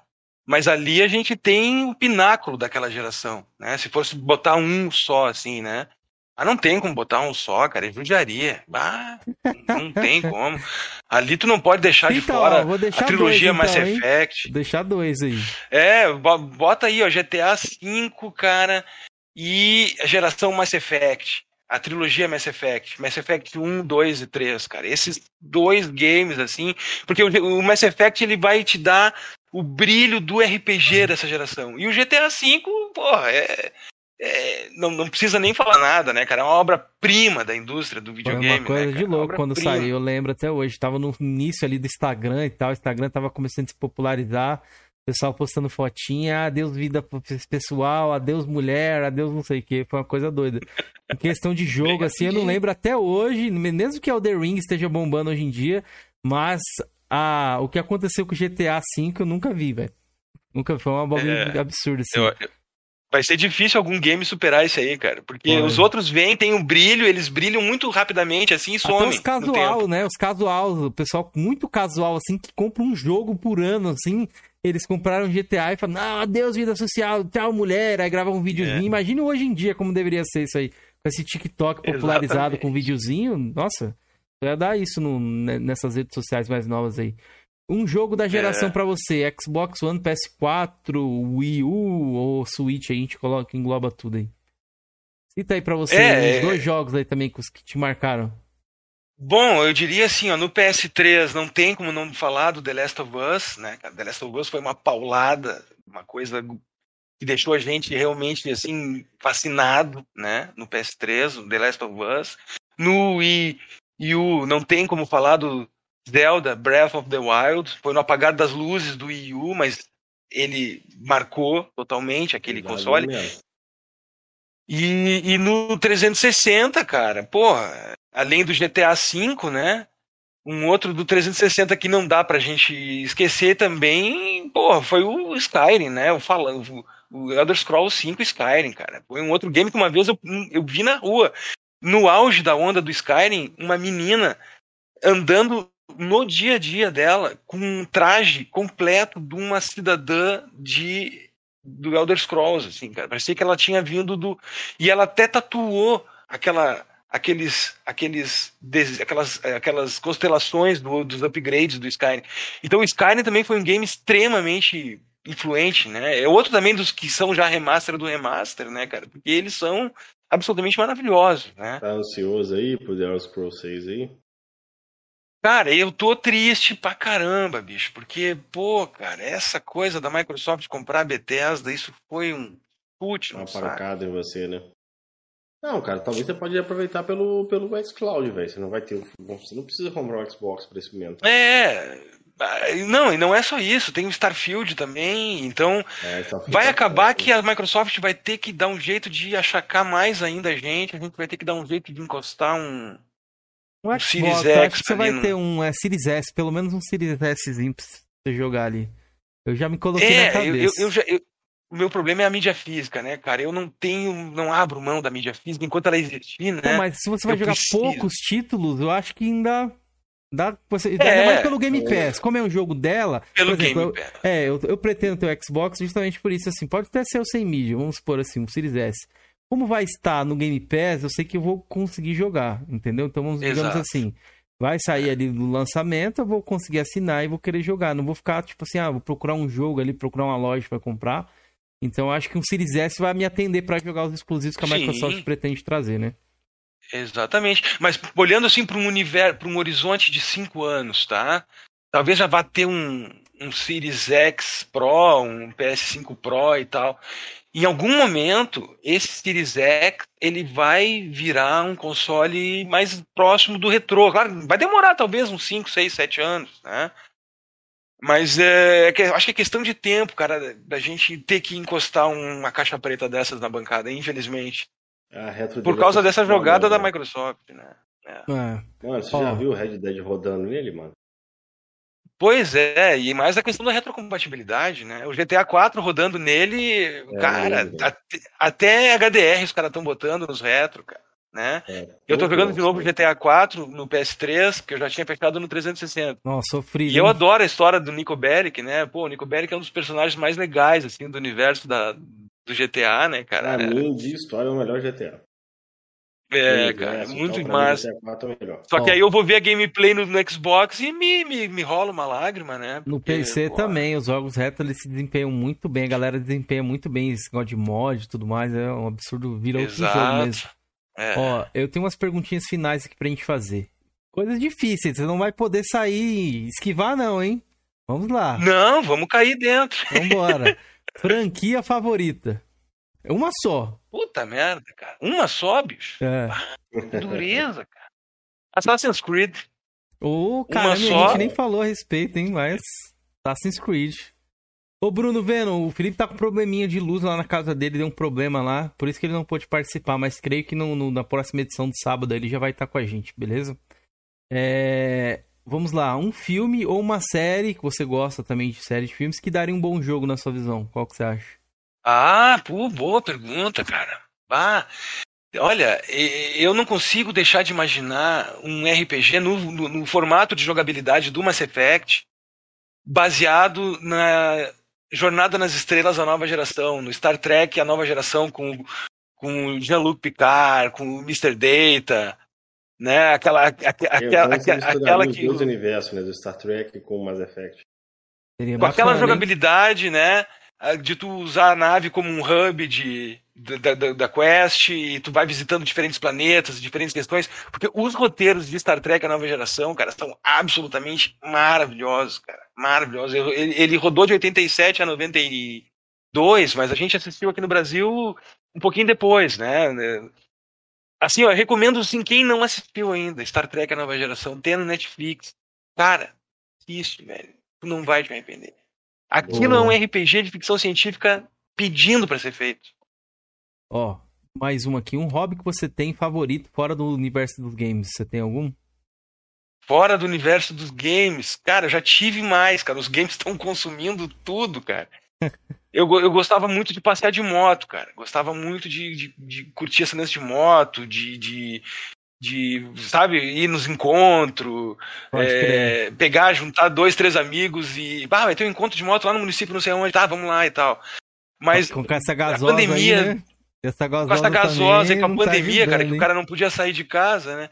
[0.50, 3.78] mas ali a gente tem o pináculo daquela geração, né?
[3.78, 5.86] Se fosse botar um só, assim, né?
[6.36, 8.64] Ah, não tem como botar um só, cara, é judiaria.
[8.74, 9.20] Ah,
[9.68, 10.60] não tem como.
[11.08, 14.48] Ali tu não pode deixar então, de fora a trilogia dois, então, Mass Effect.
[14.48, 14.54] Hein?
[14.54, 15.38] Deixar dois aí.
[15.70, 18.84] É, bota aí, ó, GTA V, cara,
[19.36, 24.66] e a geração Mass Effect, a trilogia Mass Effect, Mass Effect 1, 2 e 3,
[24.66, 24.88] cara.
[24.88, 26.74] Esses dois games, assim,
[27.06, 29.14] porque o Mass Effect ele vai te dar
[29.52, 31.78] o brilho do RPG dessa geração.
[31.80, 32.62] E o GTA V,
[32.94, 33.72] porra, é,
[34.22, 36.42] é, não, não precisa nem falar nada, né, cara?
[36.42, 38.48] É uma obra-prima da indústria do videogame.
[38.48, 40.78] Foi uma coisa né, de louco quando saiu, eu lembro até hoje.
[40.78, 44.62] Tava no início ali do Instagram e tal, o Instagram tava começando a se popularizar
[45.10, 47.04] pessoal postando fotinha, adeus vida
[47.50, 50.60] pessoal, adeus mulher, adeus não sei o que, foi uma coisa doida.
[51.12, 54.88] Em questão de jogo, assim, eu não lembro até hoje, mesmo que Elder Ring esteja
[54.88, 55.84] bombando hoje em dia,
[56.24, 56.62] mas
[57.10, 59.92] a, o que aconteceu com o GTA V eu nunca vi, velho.
[60.54, 62.20] Nunca foi uma bagulho é, absurdo, assim.
[62.20, 62.50] Eu, eu,
[63.12, 65.22] vai ser difícil algum game superar isso aí, cara.
[65.24, 65.62] Porque Pode.
[65.64, 68.98] os outros vêm, tem um brilho, eles brilham muito rapidamente, assim, e somem.
[69.00, 70.06] Até os casual, né?
[70.06, 74.28] Os casual, o pessoal muito casual, assim, que compra um jogo por ano, assim,
[74.64, 78.82] eles compraram GTA e falaram, não, adeus vida social, tchau mulher, aí gravam um videozinho.
[78.82, 78.86] É.
[78.86, 80.70] Imagina hoje em dia como deveria ser isso aí.
[80.70, 82.62] Com esse TikTok popularizado Exatamente.
[82.62, 83.96] com videozinho, nossa,
[84.44, 87.16] ia dar isso no, nessas redes sociais mais novas aí.
[87.70, 88.72] Um jogo da geração é.
[88.72, 90.96] para você, Xbox One, PS4,
[91.38, 94.30] Wii U ou Switch, aí a gente coloca, engloba tudo aí.
[95.38, 98.34] Cita aí pra você é, uns dois jogos aí também que te marcaram.
[99.22, 103.02] Bom, eu diria assim, ó, no PS3 não tem como não falar do The Last
[103.02, 103.78] of Us, né?
[103.96, 106.42] The Last of Us foi uma paulada, uma coisa
[107.20, 110.52] que deixou a gente realmente assim fascinado, né?
[110.56, 112.38] No PS3, o The Last of Us.
[112.78, 113.60] No Wii
[114.00, 115.70] U não tem como falar do
[116.10, 119.88] Zelda Breath of the Wild, foi no apagar das luzes do Wii U, mas
[120.32, 123.08] ele marcou totalmente aquele Valeu console.
[123.08, 123.40] Mesmo.
[124.68, 129.88] E, e no 360, cara, porra, além do GTA V, né?
[130.46, 132.74] Um outro do 360 que não dá pra gente
[133.04, 136.12] esquecer também, porra, foi o Skyrim, né?
[136.12, 139.04] O, falando, o Elder Scrolls 5 Skyrim, cara.
[139.08, 140.18] Foi um outro game que uma vez eu,
[140.52, 141.34] eu vi na rua.
[141.82, 144.38] No auge da onda do Skyrim, uma menina
[145.04, 151.30] andando no dia a dia dela com um traje completo de uma cidadã de
[151.64, 153.08] do Elder Scrolls, assim, cara.
[153.08, 154.40] Parecia que ela tinha vindo do
[154.80, 158.54] e ela até tatuou aquela aqueles, aqueles,
[159.02, 162.22] aquelas, aquelas constelações do, dos upgrades do Skyrim.
[162.64, 166.20] Então o Skyrim também foi um game extremamente influente, né?
[166.22, 169.08] É outro também dos que são já remaster do remaster, né, cara?
[169.08, 169.92] Porque eles são
[170.30, 171.80] absolutamente maravilhosos, né?
[171.80, 174.18] Tá ansioso aí pro The Elder Scrolls 6 aí?
[175.42, 181.02] Cara, eu tô triste pra caramba, bicho, porque, pô, cara, essa coisa da Microsoft comprar
[181.02, 182.60] a Bethesda, isso foi um
[183.02, 184.62] chute, Uma pancada em você, né?
[185.62, 188.50] Não, cara, talvez você pode aproveitar pelo, pelo xCloud, velho.
[188.50, 189.04] Você não vai ter.
[189.20, 191.26] Você não precisa comprar um Xbox pra esse momento.
[191.26, 192.02] É,
[192.88, 197.32] não, e não é só isso, tem o Starfield também, então É, vai acabar que
[197.32, 201.00] a Microsoft vai ter que dar um jeito de achacar mais ainda a gente, a
[201.00, 202.98] gente vai ter que dar um jeito de encostar um...
[203.84, 206.06] Um Um Xbox, Series eu X acho que você vai no- ter um é, Series
[206.06, 208.90] S, pelo menos um Series Szinho pra você jogar ali.
[209.46, 210.82] Eu já me coloquei na É, eu, cabeça.
[210.82, 211.02] eu, eu já...
[211.08, 211.22] eu-
[211.72, 213.44] o meu problema é a mídia física, né, cara?
[213.44, 216.62] Eu não tenho, não abro mão da mídia física enquanto ela existir, né?
[216.64, 217.80] Não, mas se você vai Eu jogar preciso.
[217.80, 219.72] poucos títulos, eu acho que ainda
[220.34, 220.58] dá.
[220.70, 220.92] Você, É.
[221.10, 222.20] ainda mais pelo Game Pass.
[222.20, 223.22] Como é um jogo dela.
[223.34, 224.14] Pelo exemplo, Game eu- Pass.
[224.24, 227.26] É, eu, eu pretendo ter o Xbox justamente por isso, assim, pode até ser o
[227.26, 229.08] sem mídia, vamos supor assim, um Series S.
[229.52, 233.08] Como vai estar no Game Pass, eu sei que eu vou conseguir jogar, entendeu?
[233.08, 233.80] Então, vamos, digamos Exato.
[233.80, 234.14] assim,
[234.62, 237.96] vai sair ali no lançamento, eu vou conseguir assinar e vou querer jogar.
[237.96, 240.80] Não vou ficar, tipo assim, ah, vou procurar um jogo ali, procurar uma loja pra
[240.80, 241.32] comprar.
[241.82, 244.66] Então, eu acho que um Series S vai me atender pra jogar os exclusivos que
[244.66, 244.74] a Sim.
[244.80, 246.14] Microsoft pretende trazer, né?
[246.92, 247.64] Exatamente.
[247.80, 251.46] Mas olhando assim para um universo, para um horizonte de cinco anos, tá?
[251.92, 253.10] Talvez já vá ter um,
[253.42, 257.00] um Series X Pro, um PS5 Pro e tal.
[257.54, 264.12] Em algum momento, esse Series X ele vai virar um console mais próximo do retrô.
[264.12, 266.92] Claro, vai demorar talvez uns 5, 6, 7 anos, né?
[268.02, 272.08] Mas é, é acho que é questão de tempo, cara, da gente ter que encostar
[272.10, 274.70] uma caixa preta dessas na bancada, infelizmente.
[275.14, 276.86] A retro Por causa é dessa jogada da né?
[276.86, 277.76] Microsoft, né?
[278.08, 278.24] É.
[278.88, 279.22] Mano, você Ó.
[279.22, 280.92] já viu o Red Dead rodando nele, mano?
[282.18, 285.08] Pois é, e mais a questão da retrocompatibilidade, né?
[285.08, 287.78] O GTA 4 rodando nele, cara, lindo.
[287.82, 291.02] até, até HDR os caras estão botando nos retro, cara,
[291.34, 291.64] né?
[291.70, 292.88] É, Eu tô jogando de novo sim.
[292.90, 296.20] GTA 4 no PS3, que eu já tinha fechado no 360.
[296.26, 296.90] Nossa, sofri.
[296.90, 298.86] E eu adoro a história do Nico Bellic, né?
[298.86, 301.96] Pô, o Nico Bellic é um dos personagens mais legais, assim, do universo da,
[302.50, 303.58] do GTA, né, cara?
[303.58, 305.22] Pra mim, de história, é o melhor GTA.
[306.32, 307.88] É, Universo cara, e muito mim, massa.
[307.90, 308.62] GTA 4 é o melhor.
[308.70, 311.62] Só que aí eu vou ver a gameplay no, no Xbox e me, me, me
[311.64, 312.84] rola uma lágrima, né?
[312.86, 316.20] No Porque, PC pô, também, os jogos retro eles se desempenham muito bem, a galera
[316.20, 319.76] desempenha muito bem esse negócio de mod e tudo mais, é um absurdo, vira outro
[319.76, 320.50] jogo mesmo.
[320.98, 321.18] É.
[321.18, 323.70] Ó, eu tenho umas perguntinhas finais aqui pra gente fazer.
[324.12, 327.42] Coisas difíceis, você não vai poder sair, esquivar não, hein?
[327.88, 329.80] Vamos lá, Não, vamos cair dentro.
[329.92, 330.56] vambora.
[330.98, 332.44] Franquia favorita?
[333.08, 333.80] Uma só.
[333.90, 334.98] Puta merda, cara.
[335.02, 336.04] Uma só, bicho.
[336.04, 336.28] É.
[336.72, 337.88] Que dureza, cara.
[338.56, 339.36] Assassin's Creed.
[340.02, 341.08] Ô, caramba, a só?
[341.10, 342.32] gente nem falou a respeito, hein?
[342.32, 342.62] Mas
[343.26, 343.96] Assassin's Creed.
[344.82, 347.88] Ô, Bruno Venom, o Felipe tá com probleminha de luz lá na casa dele, deu
[347.88, 350.90] um problema lá, por isso que ele não pôde participar, mas creio que no, no-
[350.90, 353.58] na próxima edição do sábado ele já vai estar com a gente, beleza?
[354.32, 358.94] É, Vamos lá, um filme ou uma série, que você gosta também de série de
[358.96, 360.66] filmes, que daria um bom jogo na sua visão.
[360.72, 361.26] Qual que você acha?
[361.84, 364.02] Ah, pô, boa pergunta, cara.
[364.30, 364.68] Ah,
[365.38, 365.82] olha,
[366.36, 371.24] eu não consigo deixar de imaginar um RPG no, no- no formato de jogabilidade do
[371.24, 372.04] Mass Effect,
[372.86, 374.52] baseado na
[374.92, 378.64] Jornada nas Estrelas da nova geração, no Star Trek a nova geração com,
[379.16, 381.36] com Jean-Luc Picard, com o Mr.
[381.36, 382.18] Data,
[382.80, 383.14] né?
[383.14, 386.02] Aquela, aque- Eu aquela, aquela, que aquela os universos, né?
[386.02, 387.66] Do Star Trek com o Mass Effect.
[388.40, 389.00] Seria com aquela bacana, hein?
[389.00, 390.26] jogabilidade, né?
[390.60, 395.00] ah, De tu usar a nave como um hub de, da, da, da quest e
[395.00, 399.28] tu vai visitando diferentes planetas, diferentes questões, porque os roteiros de Star Trek a nova
[399.28, 403.14] geração, cara, são absolutamente maravilhosos, cara, maravilhosos.
[403.16, 408.16] Ele, ele rodou de 87 a 92, mas a gente assistiu aqui no Brasil
[408.56, 409.70] um pouquinho depois, né?
[411.02, 414.58] Assim, ó, eu recomendo assim, quem não assistiu ainda Star Trek a nova geração, tem
[414.58, 415.34] no Netflix.
[415.78, 416.14] Cara,
[416.62, 417.34] assiste, velho.
[417.62, 418.54] Tu não vai te arrepender.
[419.10, 419.74] Aquilo Boa.
[419.74, 422.70] é um RPG de ficção científica pedindo pra ser feito.
[423.72, 424.00] Ó,
[424.38, 424.98] mais uma aqui.
[424.98, 427.90] Um hobby que você tem favorito fora do universo dos games.
[427.94, 428.52] Você tem algum?
[429.66, 432.80] Fora do universo dos games, cara, eu já tive mais, cara.
[432.80, 434.90] Os games estão consumindo tudo, cara.
[435.72, 437.92] Eu, eu gostava muito de passear de moto, cara.
[437.96, 441.62] Gostava muito de, de, de curtir esse lance de moto, de, de,
[442.20, 444.76] de, sabe, ir nos encontros,
[445.14, 448.08] é, pegar, juntar dois, três amigos e.
[448.10, 450.28] Ah, vai ter um encontro de moto lá no município, não sei onde, tá, vamos
[450.28, 450.82] lá e tal.
[451.42, 453.24] Mas com essa gasosa pandemia- aí, né?
[453.64, 456.00] Essa gasosa com essa gasosa e com a tá pandemia, cara, ajudando, que o hein?
[456.00, 457.50] cara não podia sair de casa, né?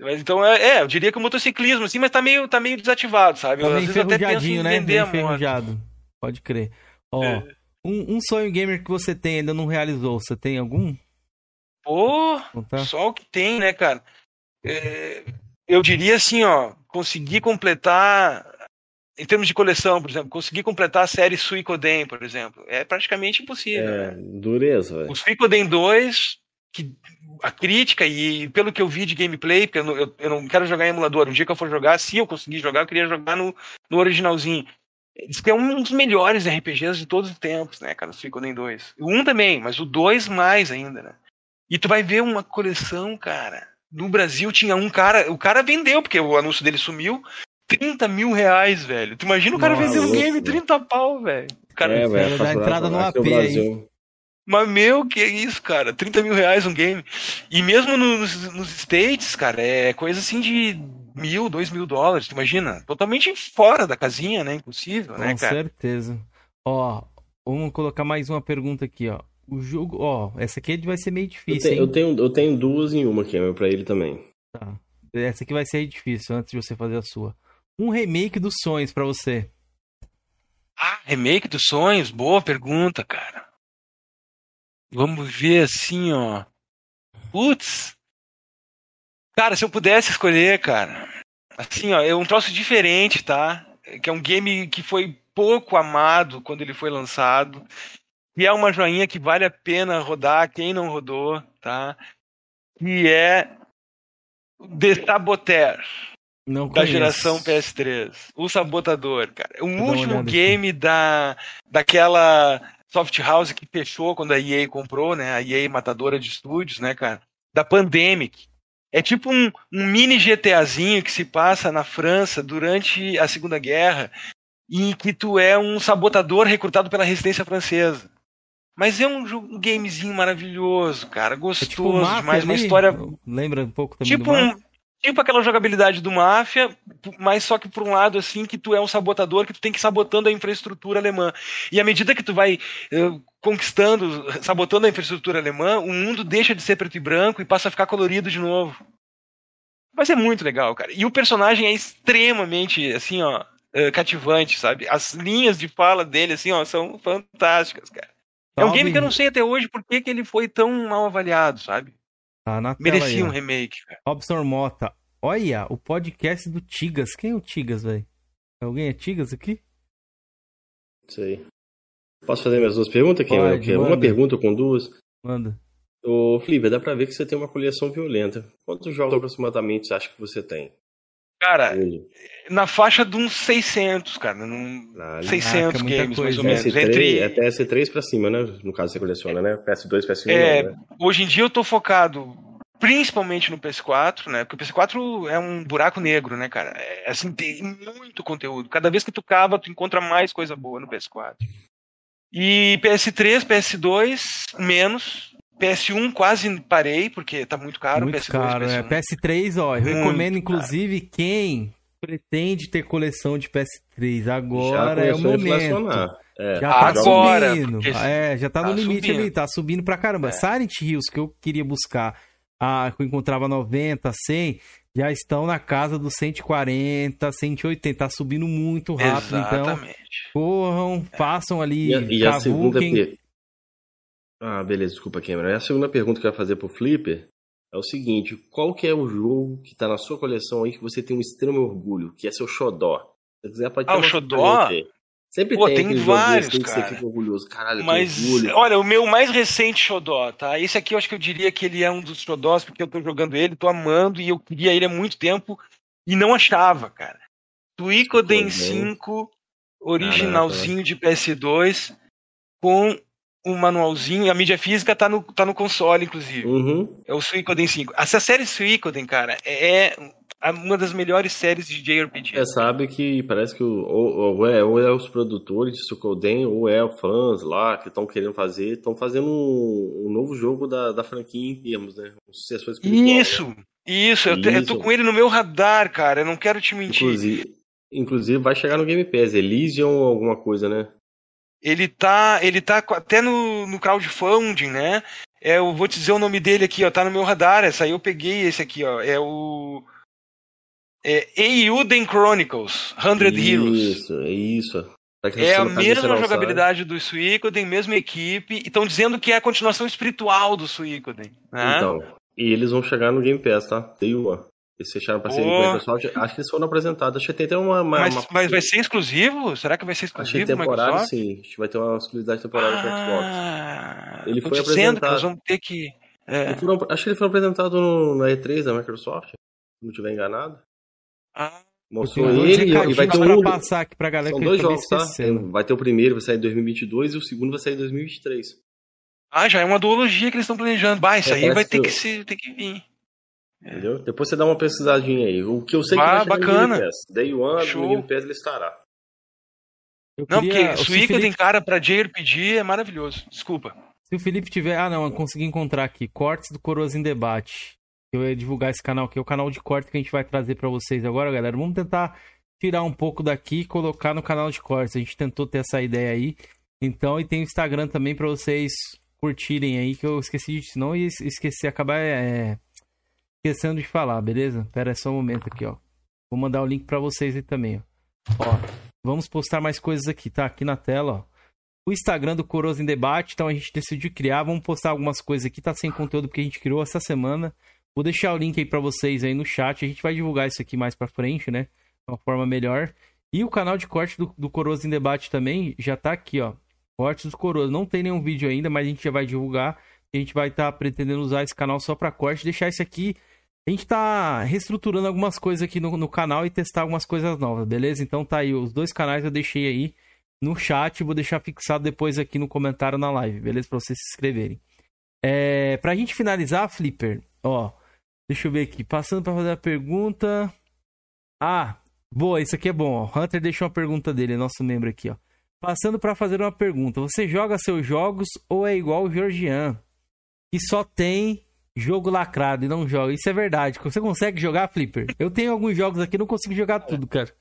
[0.00, 2.76] Mas então, é, é, eu diria que o motociclismo, assim, mas tá meio, tá meio
[2.76, 3.62] desativado, sabe?
[3.62, 4.80] Tá meio às vezes até penso enferrujadinho, né?
[4.80, 5.80] Meio a enferrujado.
[6.20, 6.70] Pode crer.
[7.12, 7.42] Ó, É.
[7.84, 10.94] um, um sonho gamer que você tem e ainda não realizou, você tem algum?
[11.84, 12.40] Pô,
[12.84, 14.02] só o que tem, né, cara?
[14.64, 15.24] É,
[15.66, 18.44] eu diria assim, ó, conseguir completar
[19.18, 23.42] em termos de coleção, por exemplo, conseguir completar a série Suicoden, por exemplo, é praticamente
[23.42, 23.88] impossível.
[23.88, 24.22] É, né?
[24.40, 25.10] dureza, velho.
[25.10, 26.38] O Suicoden 2,
[26.72, 26.94] que
[27.42, 30.46] a crítica e pelo que eu vi de gameplay, porque eu não, eu, eu não
[30.46, 32.86] quero jogar em emulador, um dia que eu for jogar, se eu conseguir jogar, eu
[32.86, 33.54] queria jogar no,
[33.90, 34.64] no originalzinho.
[35.26, 38.94] Diz que é um dos melhores RPGs de todos os tempos, né, cara, Suicoden 2.
[39.00, 41.12] O 1 também, mas o 2 mais ainda, né?
[41.70, 43.66] E tu vai ver uma coleção, cara.
[43.92, 47.22] No Brasil tinha um cara, o cara vendeu, porque o anúncio dele sumiu,
[47.66, 49.16] 30 mil reais, velho.
[49.16, 50.44] Tu imagina o cara Nossa, vender um game velho.
[50.44, 51.46] 30 pau, velho.
[51.70, 52.36] O Cara, É, velho.
[52.38, 53.88] faturado entrada no aqui AP no Brasil.
[54.46, 55.92] Mas, meu, que isso, cara?
[55.92, 57.04] 30 mil reais um game.
[57.50, 60.80] E mesmo nos, nos States, cara, é coisa assim de
[61.18, 62.82] mil, dois mil dólares, tu imagina?
[62.86, 64.54] Totalmente fora da casinha, né?
[64.54, 65.54] Impossível, né, Com cara?
[65.62, 66.18] certeza.
[66.66, 67.02] Ó,
[67.46, 69.20] vamos colocar mais uma pergunta aqui, ó.
[69.46, 71.92] O jogo, ó, essa aqui vai ser meio Eu, difícil, eu hein?
[71.92, 74.22] tenho, eu tenho duas em uma aqui, meu, pra ele também.
[74.52, 74.78] Tá.
[75.12, 77.34] Essa aqui vai ser difícil antes de você fazer a sua.
[77.78, 79.50] Um remake dos sonhos pra você.
[80.76, 82.10] Ah, remake dos sonhos?
[82.10, 83.48] Boa pergunta, cara.
[84.92, 86.44] Vamos ver assim, ó.
[87.32, 87.96] Putz.
[89.38, 91.08] Cara, se eu pudesse escolher, cara.
[91.56, 93.64] Assim, ó, é um troço diferente, tá?
[94.02, 97.64] Que é um game que foi pouco amado quando ele foi lançado.
[98.36, 101.96] E é uma joinha que vale a pena rodar, quem não rodou, tá?
[102.80, 103.48] Que é
[104.76, 105.84] The Saboteur
[106.44, 108.32] Não da geração PS3.
[108.34, 109.54] O Sabotador, cara.
[109.60, 110.32] O dar uma último aqui.
[110.32, 111.36] game da,
[111.70, 115.32] daquela soft house que fechou quando a EA comprou, né?
[115.32, 117.22] A EA matadora de estúdios, né, cara?
[117.54, 118.48] Da Pandemic.
[118.92, 124.10] É tipo um, um mini GTAzinho que se passa na França durante a Segunda Guerra
[124.68, 128.10] e que tu é um sabotador recrutado pela resistência francesa.
[128.76, 131.34] Mas é um, jogo- um gamezinho maravilhoso, cara.
[131.34, 132.44] É Gostoso tipo um Mafia demais.
[132.44, 132.96] Uma história
[133.26, 134.56] Lembra um pouco também Tipo, do um,
[135.02, 136.76] tipo aquela jogabilidade do Máfia,
[137.18, 139.72] mas só que por um lado, assim, que tu é um sabotador, que tu tem
[139.72, 141.32] que ir sabotando a infraestrutura alemã.
[141.70, 142.58] E à medida que tu vai
[142.92, 147.44] eh, conquistando, sabotando a infraestrutura alemã, o mundo deixa de ser preto e branco e
[147.44, 148.76] passa a ficar colorido de novo.
[149.94, 150.92] Mas é muito legal, cara.
[150.92, 154.88] E o personagem é extremamente, assim, ó, eh, cativante, sabe?
[154.88, 158.08] As linhas de fala dele, assim, ó, são fantásticas, cara.
[158.56, 160.88] É um game que eu não sei até hoje por que, que ele foi tão
[160.88, 161.94] mal avaliado, sabe?
[162.48, 163.30] Tá na tela Merecia aí, um ó.
[163.30, 164.00] remake, cara.
[164.08, 164.94] Robson Mota.
[165.20, 167.14] Olha, o podcast do Tigas.
[167.14, 168.06] Quem é o Tigas, velho?
[168.62, 169.60] Alguém é Tigas aqui?
[171.06, 171.44] Isso aí.
[172.26, 173.36] Posso fazer minhas duas perguntas, Ken?
[173.36, 174.88] Pode, Uma pergunta com duas.
[175.22, 175.60] Manda.
[176.02, 178.50] Ô, Felipe, dá pra ver que você tem uma coleção violenta.
[178.64, 180.72] Quantos jogos aproximadamente você acha que você tem?
[181.40, 182.02] Cara, Hoje?
[182.50, 184.44] na faixa de uns 600, cara.
[184.44, 184.92] Num...
[184.98, 186.50] Ah, 600 muita games, mais coisa, ou né?
[186.50, 186.66] menos.
[186.66, 187.18] PS3, Entre...
[187.20, 188.38] É PS3 pra cima, né?
[188.64, 189.56] No caso você coleciona, né?
[189.56, 190.76] PS2, PS1 É, não, né?
[191.00, 192.36] Hoje em dia eu tô focado
[192.78, 194.44] principalmente no PS4, né?
[194.44, 196.70] Porque o PS4 é um buraco negro, né, cara?
[196.76, 198.68] É, assim, tem muito conteúdo.
[198.68, 201.36] Cada vez que tu cava, tu encontra mais coisa boa no PS4.
[202.32, 205.36] E PS3, PS2, menos.
[205.58, 208.04] PS1 quase parei, porque tá muito caro.
[208.04, 208.82] Muito PS2, caro, é.
[208.82, 208.88] PS1.
[208.88, 210.38] PS3, ó, eu Muito recomendo, caro.
[210.38, 214.22] inclusive, quem pretende ter coleção de PS3.
[214.24, 215.46] Já Agora é o começou a momento.
[215.56, 216.08] inflacionar.
[216.38, 217.80] É, Já tá Agora, subindo.
[218.04, 219.20] É, já tá, tá no limite subindo.
[219.20, 220.28] ali, tá subindo pra caramba.
[220.28, 220.32] É.
[220.32, 222.14] Silent Hills, que eu queria buscar,
[222.60, 224.60] ah, que eu encontrava 90, 100,
[224.94, 227.98] já estão na casa dos 140, 180.
[227.98, 229.96] Tá subindo muito rápido, então Exatamente.
[230.32, 232.78] corram, façam ali, E a, e a segunda.
[234.40, 235.54] Ah, beleza, desculpa, Cameron.
[235.54, 237.28] A segunda pergunta que eu ia fazer pro Flipper
[237.72, 240.80] é o seguinte: qual que é o jogo que tá na sua coleção aí que
[240.82, 242.98] você tem um extremo orgulho, que é seu xodó?
[243.40, 244.68] Se você quiser, pode Ah, o xodó?
[245.30, 246.88] Sempre Pô, tem, tem vários, joguinhos assim que cara.
[246.88, 247.48] você fica orgulhoso.
[247.50, 248.56] Caralho, Mas, que orgulho.
[248.56, 250.58] olha, o meu mais recente Xodó, tá?
[250.58, 252.86] Esse aqui eu acho que eu diria que ele é um dos Xodós, porque eu
[252.86, 255.58] tô jogando ele, tô amando, e eu queria ele há muito tempo
[256.06, 257.20] e não achava, cara.
[257.78, 258.86] Suicoden Suicoden.
[258.94, 259.30] 5,
[259.82, 261.94] originalzinho de PS2,
[262.62, 262.98] com
[263.52, 266.46] o manualzinho, a mídia física tá no, tá no console, inclusive.
[266.46, 266.88] Uhum.
[267.06, 267.92] É o Suicoden 5.
[267.96, 269.96] Essa série Suicoden, cara, é
[270.64, 272.36] uma das melhores séries de JRPG.
[272.36, 276.46] Você sabe que parece que o, ou, ou é, ou é os produtores de Suikoden
[276.46, 280.66] ou é os fãs lá que estão querendo fazer, estão fazendo um, um novo jogo
[280.66, 282.12] da, da franquia em termos, né?
[282.28, 283.04] Um sucessor espiritual.
[283.04, 283.20] né?
[283.20, 283.56] Isso,
[283.86, 284.82] isso, eu, te- eu tô Isso.
[284.82, 287.02] com ele no meu radar, cara, eu não quero te mentir.
[287.02, 287.50] Inclusive,
[287.90, 290.88] inclusive vai chegar no Game Pass, Elysium ou alguma coisa, né?
[291.62, 295.02] Ele tá, ele tá até no, no crowdfunding, né?
[295.40, 297.64] É, eu vou te dizer o nome dele aqui, ó, tá no meu radar.
[297.64, 299.00] Essa aí eu peguei esse aqui, ó.
[299.00, 299.82] É o
[301.04, 303.80] é Eiyuden Chronicles, 100 Heroes.
[303.80, 304.98] Isso, é isso.
[305.36, 309.86] É a mesma jogabilidade do Suicoden, mesma equipe, e estão dizendo que é a continuação
[309.86, 311.32] espiritual do Suicoden.
[311.50, 311.64] sabe?
[311.64, 311.76] Né?
[311.76, 313.80] Então, e eles vão chegar no Game Pass, tá?
[314.00, 314.42] Day One.
[314.78, 315.56] Eles fecharam parceria Pô.
[315.56, 316.04] com a Microsoft.
[316.16, 317.16] Acho que eles foram apresentados.
[317.16, 317.82] Acho que tem até uma.
[317.82, 319.56] uma, Mas, uma- mas vai ser exclusivo?
[319.56, 320.46] Será que vai ser Achei exclusivo?
[320.46, 321.10] temporário, Microsoft?
[321.10, 321.40] sim.
[321.40, 323.24] Acho que vai ter uma exclusividade temporária com o Xbox.
[323.26, 325.10] Ah, Ele foi que apresentado.
[325.12, 325.88] nós vamos ter que.
[326.26, 326.54] é.
[326.54, 329.34] Foram- acho que ele foi apresentado no, na E3 da Microsoft, se
[329.82, 330.58] não estiver enganado.
[331.34, 331.60] Ah,
[331.90, 333.42] Mostrou ele e- e vai ter um.
[333.42, 334.98] passar aqui pra galera São que dois jogos, tá?
[335.50, 338.46] Vai ter o primeiro, vai sair em 2022, e o segundo vai sair em 2023.
[339.32, 341.00] Ah, já é uma duologia que eles estão planejando.
[341.00, 342.82] Bah, isso É, aí vai ter que que, se, ter que vir.
[343.62, 343.98] Entendeu?
[343.98, 345.42] Depois você dá uma pesquisadinha aí.
[345.42, 346.66] O que eu sei que Ah, vai bacana.
[346.68, 346.96] no Game Pass.
[347.14, 347.82] Day One, Show.
[347.82, 348.78] no Game Pass ele estará.
[350.16, 353.24] Eu Não, queria- porque Suica Felipe- tem cara pra JRPG, é maravilhoso.
[353.30, 353.74] Desculpa.
[354.04, 354.76] Se o Felipe tiver.
[354.76, 356.08] Ah, não, eu consegui encontrar aqui.
[356.08, 357.76] Cortes do Coroas em Debate.
[358.12, 360.24] Eu ia divulgar esse canal aqui, é o canal de corte que a gente vai
[360.24, 361.56] trazer pra vocês agora, galera.
[361.56, 362.18] Vamos tentar
[362.58, 364.96] tirar um pouco daqui e colocar no canal de cortes.
[364.96, 366.34] A gente tentou ter essa ideia aí.
[366.80, 368.72] Então, e tem o Instagram também pra vocês
[369.18, 370.70] curtirem aí, que eu esqueci de.
[370.70, 372.58] Senão eu ia esquecer, acabar é,
[373.44, 374.68] esquecendo de falar, beleza?
[374.72, 375.76] Pera aí só um momento aqui, ó.
[376.30, 378.44] Vou mandar o link pra vocês aí também, ó.
[378.44, 378.58] Ó,
[379.04, 380.44] vamos postar mais coisas aqui, tá?
[380.46, 381.38] Aqui na tela, ó
[381.88, 385.46] o Instagram do Coroas em Debate, então a gente decidiu criar, vamos postar algumas coisas
[385.46, 387.54] aqui, tá sem conteúdo porque a gente criou essa semana.
[387.96, 390.60] Vou deixar o link aí pra vocês aí no chat, a gente vai divulgar isso
[390.60, 391.62] aqui mais pra frente, né?
[391.62, 392.92] De uma forma melhor.
[393.32, 396.52] E o canal de corte do, do Coroas em Debate também já tá aqui, ó.
[396.98, 397.70] Cortes dos Coroas.
[397.70, 399.78] Não tem nenhum vídeo ainda, mas a gente já vai divulgar.
[400.14, 403.14] A gente vai estar pretendendo usar esse canal só pra corte, deixar isso aqui.
[403.66, 407.68] A gente tá reestruturando algumas coisas aqui no, no canal e testar algumas coisas novas,
[407.68, 408.02] beleza?
[408.02, 409.94] Então tá aí, os dois canais eu deixei aí
[410.42, 413.68] no chat, vou deixar fixado depois aqui no comentário na live, beleza?
[413.68, 414.58] Pra vocês se inscreverem.
[415.22, 417.72] É, pra gente finalizar, Flipper, ó,
[418.30, 420.52] deixa eu ver aqui, passando pra fazer a pergunta.
[421.42, 421.76] Ah,
[422.10, 423.20] boa, isso aqui é bom, ó.
[423.20, 425.16] Hunter deixou uma pergunta dele, nosso membro aqui, ó.
[425.60, 429.78] Passando pra fazer uma pergunta, você joga seus jogos ou é igual o Georgian,
[430.52, 431.44] que só tem
[431.76, 433.12] jogo lacrado e não joga?
[433.12, 433.78] Isso é verdade.
[433.82, 435.06] Você consegue jogar, Flipper?
[435.18, 437.32] Eu tenho alguns jogos aqui, não consigo jogar tudo, cara.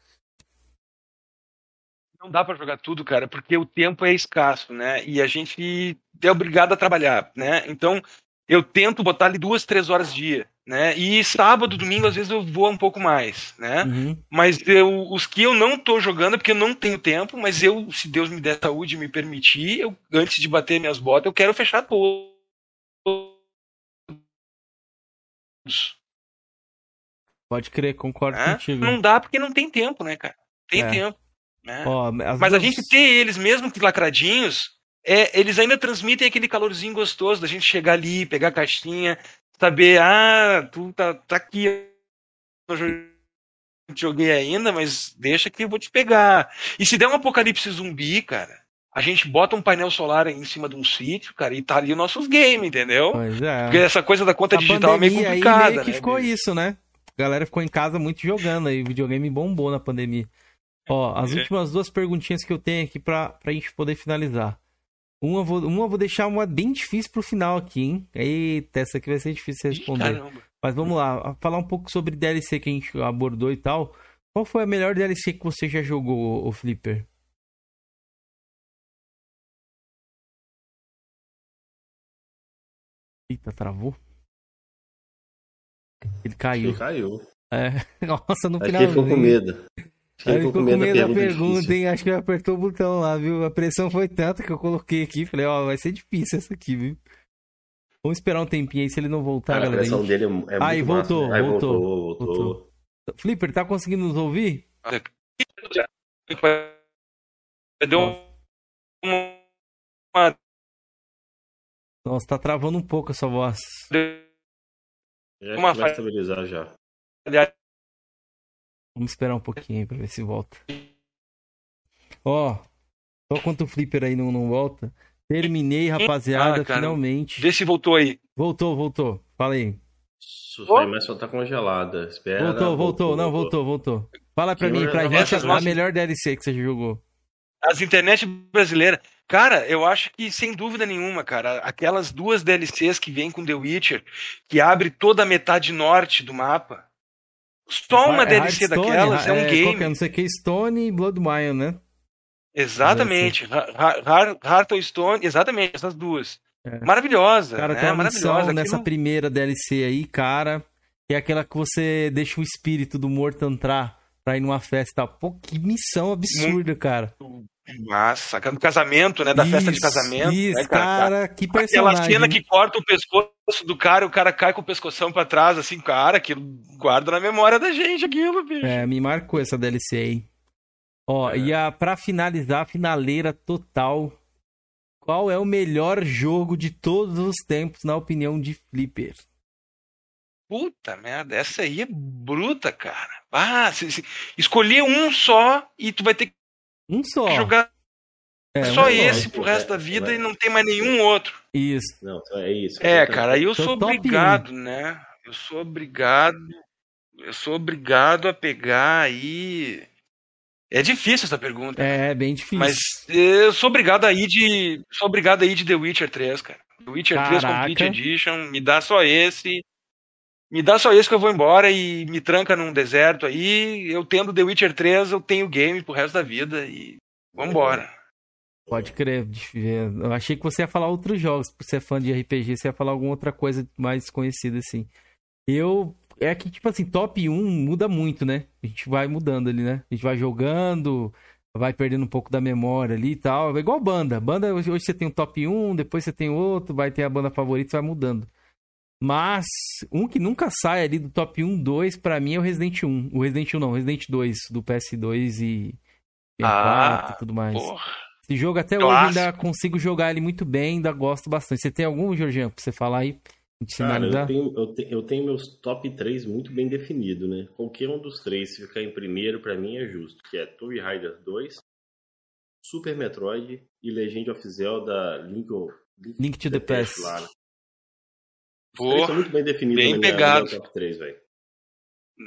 [2.22, 5.06] Não dá pra jogar tudo, cara, porque o tempo é escasso, né?
[5.06, 7.64] E a gente é obrigado a trabalhar, né?
[7.68, 8.02] Então,
[8.50, 10.98] eu tento botar ali duas, três horas dia, né?
[10.98, 13.84] E sábado, domingo, às vezes eu vou um pouco mais, né?
[13.84, 14.18] Uhum.
[14.32, 17.62] Mas eu, os que eu não tô jogando é porque eu não tenho tempo, mas
[17.62, 21.28] eu, se Deus me der saúde e me permitir, eu, antes de bater minhas botas,
[21.28, 22.37] eu quero fechar todos.
[27.50, 28.84] Pode crer, concordo contigo.
[28.84, 30.36] Não dá porque não tem tempo, né, cara?
[30.70, 30.90] Tem É.
[30.90, 31.20] tempo.
[31.64, 31.84] Né?
[32.40, 34.72] Mas a duas- gente ter eles, mesmo que lacradinhos,
[35.06, 39.18] é, eles ainda transmitem aquele calorzinho gostoso da gente chegar ali, pegar a caixinha,
[39.60, 41.66] saber, ah, tu tá, tá aqui.
[41.66, 41.90] Eu
[42.70, 43.10] não jo-
[43.96, 46.50] joguei ainda, mas deixa que eu vou te pegar.
[46.80, 48.62] E se der um apocalipse zumbi, cara,
[48.98, 51.92] a gente bota um painel solar em cima de um sítio, cara, e tá ali
[51.92, 53.12] os nossos games, entendeu?
[53.12, 53.64] Pois é.
[53.66, 55.70] Porque essa coisa da conta A digital é meio pandemia aí complicada.
[55.72, 56.78] meio que né, ficou isso, né?
[57.18, 58.82] A galera ficou em casa muito jogando aí.
[58.82, 60.26] O videogame bombou na pandemia.
[60.90, 61.40] Ó, as É.
[61.40, 64.58] últimas duas perguntinhas que eu tenho aqui pra, pra gente poder finalizar.
[65.22, 68.08] Uma eu vou, uma vou deixar uma bem difícil pro final aqui, hein?
[68.16, 70.04] Eita, essa aqui vai ser difícil de responder.
[70.16, 70.42] caramba.
[70.64, 73.96] Mas vamos lá, falar um pouco sobre DLC que a gente abordou e tal.
[74.34, 77.06] Qual foi a melhor DLC que você já jogou, o Flipper?
[83.30, 83.96] Eita, travou?
[86.24, 86.70] Ele caiu.
[86.70, 87.22] Ele caiu.
[87.52, 87.70] É.
[88.06, 88.82] Nossa, no final.
[88.82, 89.66] ele ficou com medo.
[90.26, 91.76] Ele ficou com medo da pergunta, difícil.
[91.76, 91.88] hein?
[91.90, 93.44] Acho que ele apertou o botão lá, viu?
[93.46, 95.26] A pressão foi tanta que eu coloquei aqui.
[95.26, 96.98] Falei, ó, vai ser difícil essa aqui, viu?
[98.04, 99.82] Vamos esperar um tempinho aí se ele não voltar, Cara, a galera.
[99.82, 101.36] pressão gente- dele é muito Aí, massa, voltou, né?
[101.36, 102.44] Aí voltou, voltou, voltou.
[102.46, 102.72] voltou.
[103.20, 104.68] Flipper, tá conseguindo nos ouvir?
[107.88, 108.00] Deu
[109.04, 110.38] uma-
[112.08, 113.60] Nossa, tá travando um pouco essa voz.
[115.42, 116.74] Já acho Uma vai estabilizar já.
[118.96, 120.58] Vamos esperar um pouquinho aí pra ver se volta.
[122.26, 122.56] Ó,
[123.32, 124.92] só quanto o Flipper aí não, não volta.
[125.30, 127.42] Terminei, rapaziada, Ah, finalmente.
[127.42, 128.20] Vê se voltou aí.
[128.36, 129.24] Voltou, voltou.
[129.38, 129.78] Fala aí.
[130.20, 132.06] Sua imagem só tá congelada.
[132.08, 132.46] Espera.
[132.46, 134.10] Voltou, voltou, não, voltou, voltou.
[134.34, 137.04] Fala pra Que mim, pra gente, a nossas- melhor DLC que você jogou.
[137.62, 139.00] As internet brasileiras.
[139.28, 143.54] Cara, eu acho que sem dúvida nenhuma, cara, aquelas duas DLCs que vêm com The
[143.54, 144.04] Witcher,
[144.48, 146.86] que abre toda a metade norte do mapa.
[147.70, 149.64] Só uma É DLC daquelas é um qual que é?
[149.66, 149.84] game.
[149.90, 151.76] Não sei o que, Stone e Bloodmine, né?
[152.56, 153.48] Exatamente.
[153.52, 156.40] Har- Hearthstone, exatamente, essas duas.
[156.66, 156.80] É.
[156.84, 157.58] Maravilhosa.
[157.58, 157.80] Cara, né?
[157.82, 158.54] tem uma missão Maravilhosa.
[158.54, 160.64] nessa Aquilo- primeira DLC aí, cara,
[161.08, 165.06] que é aquela que você deixa o espírito do morto entrar pra ir numa festa.
[165.06, 167.14] Pô, que missão absurda, cara.
[167.86, 169.34] Massa, no casamento, né?
[169.34, 170.32] Da festa de Isso, casamento.
[170.32, 172.04] Isso, né, cara, que Aquela personagem.
[172.06, 175.58] cena que corta o pescoço do cara, o cara cai com o pescoção pra trás,
[175.58, 176.42] assim, cara, aquilo
[176.78, 178.66] guarda na memória da gente aquilo, bicho.
[178.66, 180.24] É, me marcou essa DLC aí.
[181.06, 181.38] Ó, é.
[181.38, 184.12] e a, pra finalizar, a finaleira total.
[185.00, 189.14] Qual é o melhor jogo de todos os tempos, na opinião de Flipper?
[190.50, 193.22] Puta merda, essa aí é bruta, cara.
[193.32, 194.04] Ah, se, se,
[194.38, 196.34] escolher um só e tu vai ter que
[196.90, 197.30] um só.
[197.36, 197.70] jogar
[198.56, 199.30] é, só um esse só.
[199.30, 201.34] pro resto da vida é, e não tem mais nenhum outro.
[201.54, 201.98] Isso.
[202.02, 202.80] Não, é isso.
[202.82, 205.00] É, cara, aí eu sou obrigado, né?
[205.26, 206.38] Eu sou obrigado.
[207.20, 209.84] Eu sou obrigado a pegar aí.
[210.70, 211.82] É difícil essa pergunta.
[211.82, 212.60] É, bem difícil.
[212.60, 212.78] Mas
[213.08, 214.82] eu sou obrigado aí de.
[214.92, 216.60] Sou obrigado aí de The Witcher 3, cara.
[216.84, 217.40] The Witcher Caraca.
[217.40, 219.64] 3 Complete Edition, me dá só esse.
[220.50, 223.92] Me dá só isso que eu vou embora e me tranca num deserto aí.
[223.92, 226.98] Eu tendo The Witcher 3, eu tenho game pro resto da vida e
[227.34, 227.90] vambora.
[228.68, 229.28] Pode crer.
[229.54, 232.74] Eu achei que você ia falar outros jogos, por ser fã de RPG, você ia
[232.74, 234.88] falar alguma outra coisa mais conhecida assim.
[235.48, 235.96] Eu.
[236.20, 238.46] É que, tipo assim, top 1 muda muito, né?
[238.64, 239.84] A gente vai mudando ali, né?
[239.90, 241.14] A gente vai jogando,
[241.56, 243.56] vai perdendo um pouco da memória ali e tal.
[243.56, 244.20] É igual banda.
[244.20, 247.30] Banda, hoje você tem um top 1, depois você tem outro, vai ter a banda
[247.30, 248.28] favorita, vai mudando.
[249.02, 249.46] Mas
[249.92, 253.10] um que nunca sai ali do top 1, 2, pra mim é o Resident 1.
[253.14, 255.76] O Resident 1 não, o Resident 2 do PS2 e
[256.42, 257.54] PS4 ah, e tudo mais.
[257.54, 258.08] Porra.
[258.24, 259.10] Esse jogo até Clássico.
[259.10, 261.62] hoje ainda consigo jogar ele muito bem, ainda gosto bastante.
[261.62, 263.20] Você tem algum, Jorginho, pra você falar aí?
[263.76, 267.48] Cara, eu tenho, eu, te, eu tenho meus top 3 muito bem definido, né?
[267.56, 270.22] Qualquer um dos três, se ficar em primeiro, para mim é justo.
[270.30, 271.56] Que é Tomb Raider 2,
[272.64, 275.50] Super Metroid e Legend of Zelda Link,
[275.98, 277.02] Link, Link to the, the Past.
[277.02, 277.28] Lá, né?
[278.78, 280.50] Porra, muito bem definido bem pegado.
[280.50, 281.18] top 3, velho.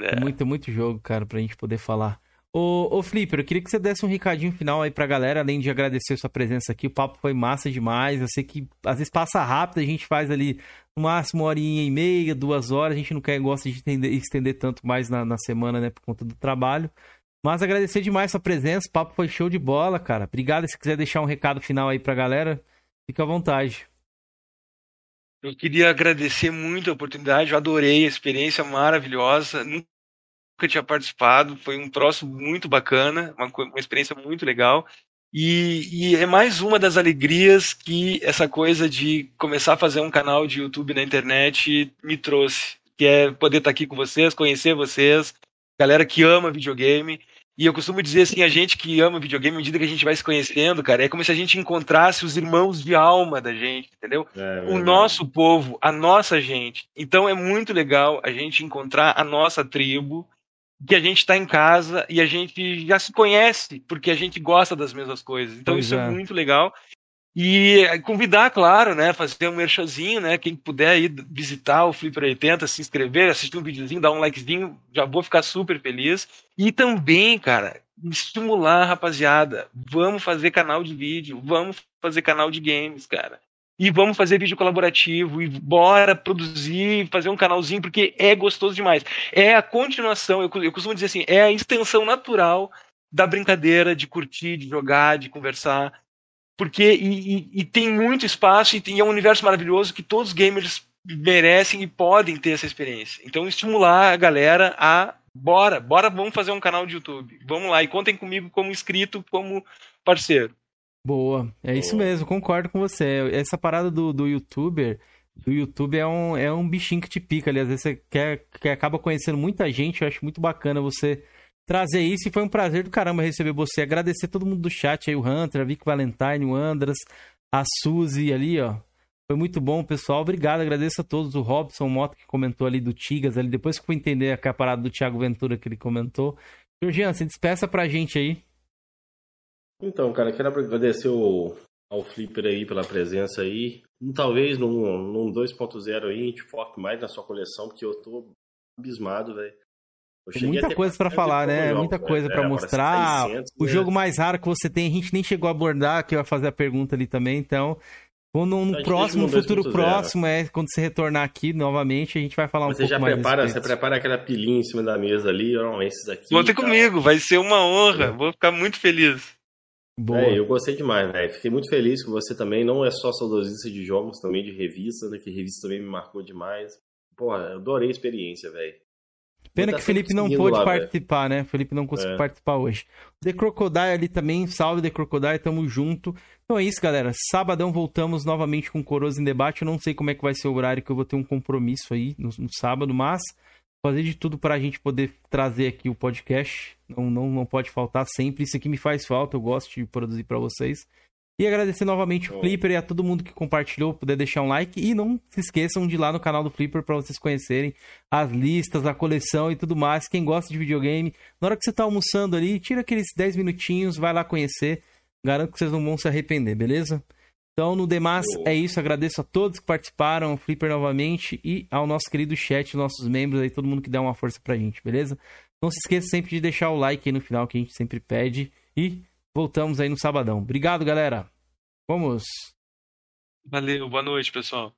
[0.03, 0.21] É.
[0.21, 2.21] Muito, muito jogo, cara, pra gente poder falar.
[2.53, 5.61] Ô, ô Flipper, eu queria que você desse um recadinho final aí pra galera, além
[5.61, 6.89] de agradecer a sua presença aqui.
[6.89, 8.21] O papo foi massa demais.
[8.21, 10.61] Eu sei que às vezes passa rápido, a gente faz ali
[10.97, 12.95] no máximo uma horinha e meia, duas horas.
[12.95, 16.03] A gente não quer, gosta de estender, estender tanto mais na, na semana, né, por
[16.03, 16.91] conta do trabalho.
[17.45, 20.25] Mas agradecer demais a sua presença, o papo foi show de bola, cara.
[20.25, 20.69] Obrigado.
[20.69, 22.63] Se quiser deixar um recado final aí pra galera,
[23.09, 23.89] fica à vontade.
[25.43, 29.87] Eu queria agradecer muito a oportunidade, eu adorei a experiência maravilhosa, nunca
[30.69, 34.87] tinha participado, foi um troço muito bacana, uma, uma experiência muito legal.
[35.33, 40.11] E, e, é mais uma das alegrias que essa coisa de começar a fazer um
[40.11, 44.75] canal de YouTube na internet me trouxe, que é poder estar aqui com vocês, conhecer
[44.75, 45.33] vocês,
[45.79, 47.19] galera que ama videogame
[47.61, 50.03] e eu costumo dizer assim, a gente que ama videogame, à medida que a gente
[50.03, 53.53] vai se conhecendo, cara, é como se a gente encontrasse os irmãos de alma da
[53.53, 54.27] gente, entendeu?
[54.35, 56.89] É, o nosso povo, a nossa gente.
[56.97, 60.27] Então é muito legal a gente encontrar a nossa tribo,
[60.89, 64.41] que a gente está em casa e a gente já se conhece, porque a gente
[64.41, 65.59] gosta das mesmas coisas.
[65.59, 65.99] Então pois isso é.
[65.99, 66.73] é muito legal.
[67.35, 72.67] E convidar, claro, né, fazer um merchazinho, né, quem puder ir visitar o Flipper 80,
[72.67, 76.27] se inscrever, assistir um videozinho, dar um likezinho, já vou ficar super feliz.
[76.59, 83.07] E também, cara, estimular rapaziada, vamos fazer canal de vídeo, vamos fazer canal de games,
[83.07, 83.41] cara.
[83.79, 89.05] E vamos fazer vídeo colaborativo, e bora produzir, fazer um canalzinho, porque é gostoso demais.
[89.33, 92.71] É a continuação, eu costumo dizer assim, é a extensão natural
[93.11, 95.93] da brincadeira, de curtir, de jogar, de conversar
[96.61, 100.29] porque e, e, e tem muito espaço e, tem, é um universo maravilhoso que todos
[100.29, 103.23] os gamers merecem e podem ter essa experiência.
[103.25, 107.41] Então estimular a galera a bora, bora, vamos fazer um canal de YouTube.
[107.47, 109.65] Vamos lá e contem comigo como inscrito, como
[110.05, 110.55] parceiro.
[111.03, 113.31] Boa, é isso mesmo, concordo com você.
[113.33, 115.01] Essa parada do, do youtuber,
[115.35, 117.61] do YouTube é um, é um bichinho que te pica ali.
[117.61, 121.25] Às vezes você quer, quer acaba conhecendo muita gente, eu acho muito bacana você
[121.71, 123.83] trazer isso e foi um prazer do caramba receber você.
[123.83, 126.97] Agradecer todo mundo do chat aí, o Hunter, a Vic Valentine, o Andras,
[127.55, 128.77] a Suzy ali, ó.
[129.31, 130.23] Foi muito bom, pessoal.
[130.23, 131.37] Obrigado, agradeço a todos.
[131.37, 133.49] O Robson Mota que comentou ali do Tigas ali.
[133.49, 136.37] Depois que eu fui entender a parada do Thiago Ventura que ele comentou.
[136.83, 138.43] Georgiano, se despeça pra gente aí.
[139.81, 141.57] Então, cara, quero agradecer o,
[141.89, 143.85] ao Flipper aí pela presença aí.
[144.13, 148.27] Talvez num, num 2.0 aí a gente foque mais na sua coleção, porque eu tô
[148.77, 149.55] abismado, velho.
[150.33, 151.73] Tem muita coisa para falar, né?
[151.73, 153.27] Muita coisa para é, mostrar.
[153.27, 153.71] 600, o né?
[153.71, 156.25] jogo mais raro que você tem, a gente nem chegou a abordar, que eu ia
[156.25, 157.77] fazer a pergunta ali também, então.
[158.33, 162.69] Quando um próximo, futuro próximo, é quando você retornar aqui novamente, a gente vai falar
[162.69, 163.15] Mas um pouco já mais.
[163.15, 166.29] Prepara, você prepara aquela pilinha em cima da mesa ali, ó, esses aqui.
[166.33, 168.11] Conta comigo, vai ser uma honra, é.
[168.13, 169.37] vou ficar muito feliz.
[169.99, 170.21] Boa.
[170.21, 171.33] É, eu gostei demais, velho.
[171.33, 172.65] Fiquei muito feliz com você também.
[172.65, 175.19] Não é só saudosista de jogos, também de revista, né?
[175.19, 176.73] Que revista também me marcou demais.
[177.17, 178.75] Porra, adorei a experiência, velho.
[179.55, 181.41] Pena que o Felipe não pôde lá, participar, véio.
[181.41, 181.43] né?
[181.43, 182.19] O Felipe não conseguiu é.
[182.19, 182.85] participar hoje.
[183.21, 186.15] The Crocodile ali também, salve The Crocodile, tamo junto.
[186.45, 187.13] Então é isso, galera.
[187.31, 189.63] Sabadão voltamos novamente com Coroas em Debate.
[189.63, 191.25] Eu não sei como é que vai ser o horário que eu vou ter um
[191.25, 193.21] compromisso aí no, no sábado, mas
[193.83, 196.77] fazer de tudo para a gente poder trazer aqui o podcast.
[196.89, 198.45] Não, não, não pode faltar sempre.
[198.45, 200.87] Isso aqui me faz falta, eu gosto de produzir para vocês.
[201.41, 204.79] E agradecer novamente o Flipper e a todo mundo que compartilhou, puder deixar um like.
[204.79, 207.73] E não se esqueçam de ir lá no canal do Flipper para vocês conhecerem
[208.11, 210.07] as listas, a coleção e tudo mais.
[210.07, 213.97] Quem gosta de videogame, na hora que você tá almoçando ali, tira aqueles 10 minutinhos,
[213.97, 214.83] vai lá conhecer.
[215.25, 217.03] Garanto que vocês não vão se arrepender, beleza?
[217.55, 218.79] Então, no demais, é isso.
[218.79, 223.41] Agradeço a todos que participaram, ao Flipper novamente e ao nosso querido chat, nossos membros
[223.41, 225.19] aí, todo mundo que dá uma força pra gente, beleza?
[225.63, 227.99] Não se esqueça sempre de deixar o like aí no final, que a gente sempre
[227.99, 228.53] pede.
[228.77, 229.01] E
[229.35, 230.39] Voltamos aí no sabadão.
[230.39, 231.31] Obrigado, galera.
[231.89, 232.25] Vamos.
[233.45, 234.75] Valeu, boa noite, pessoal.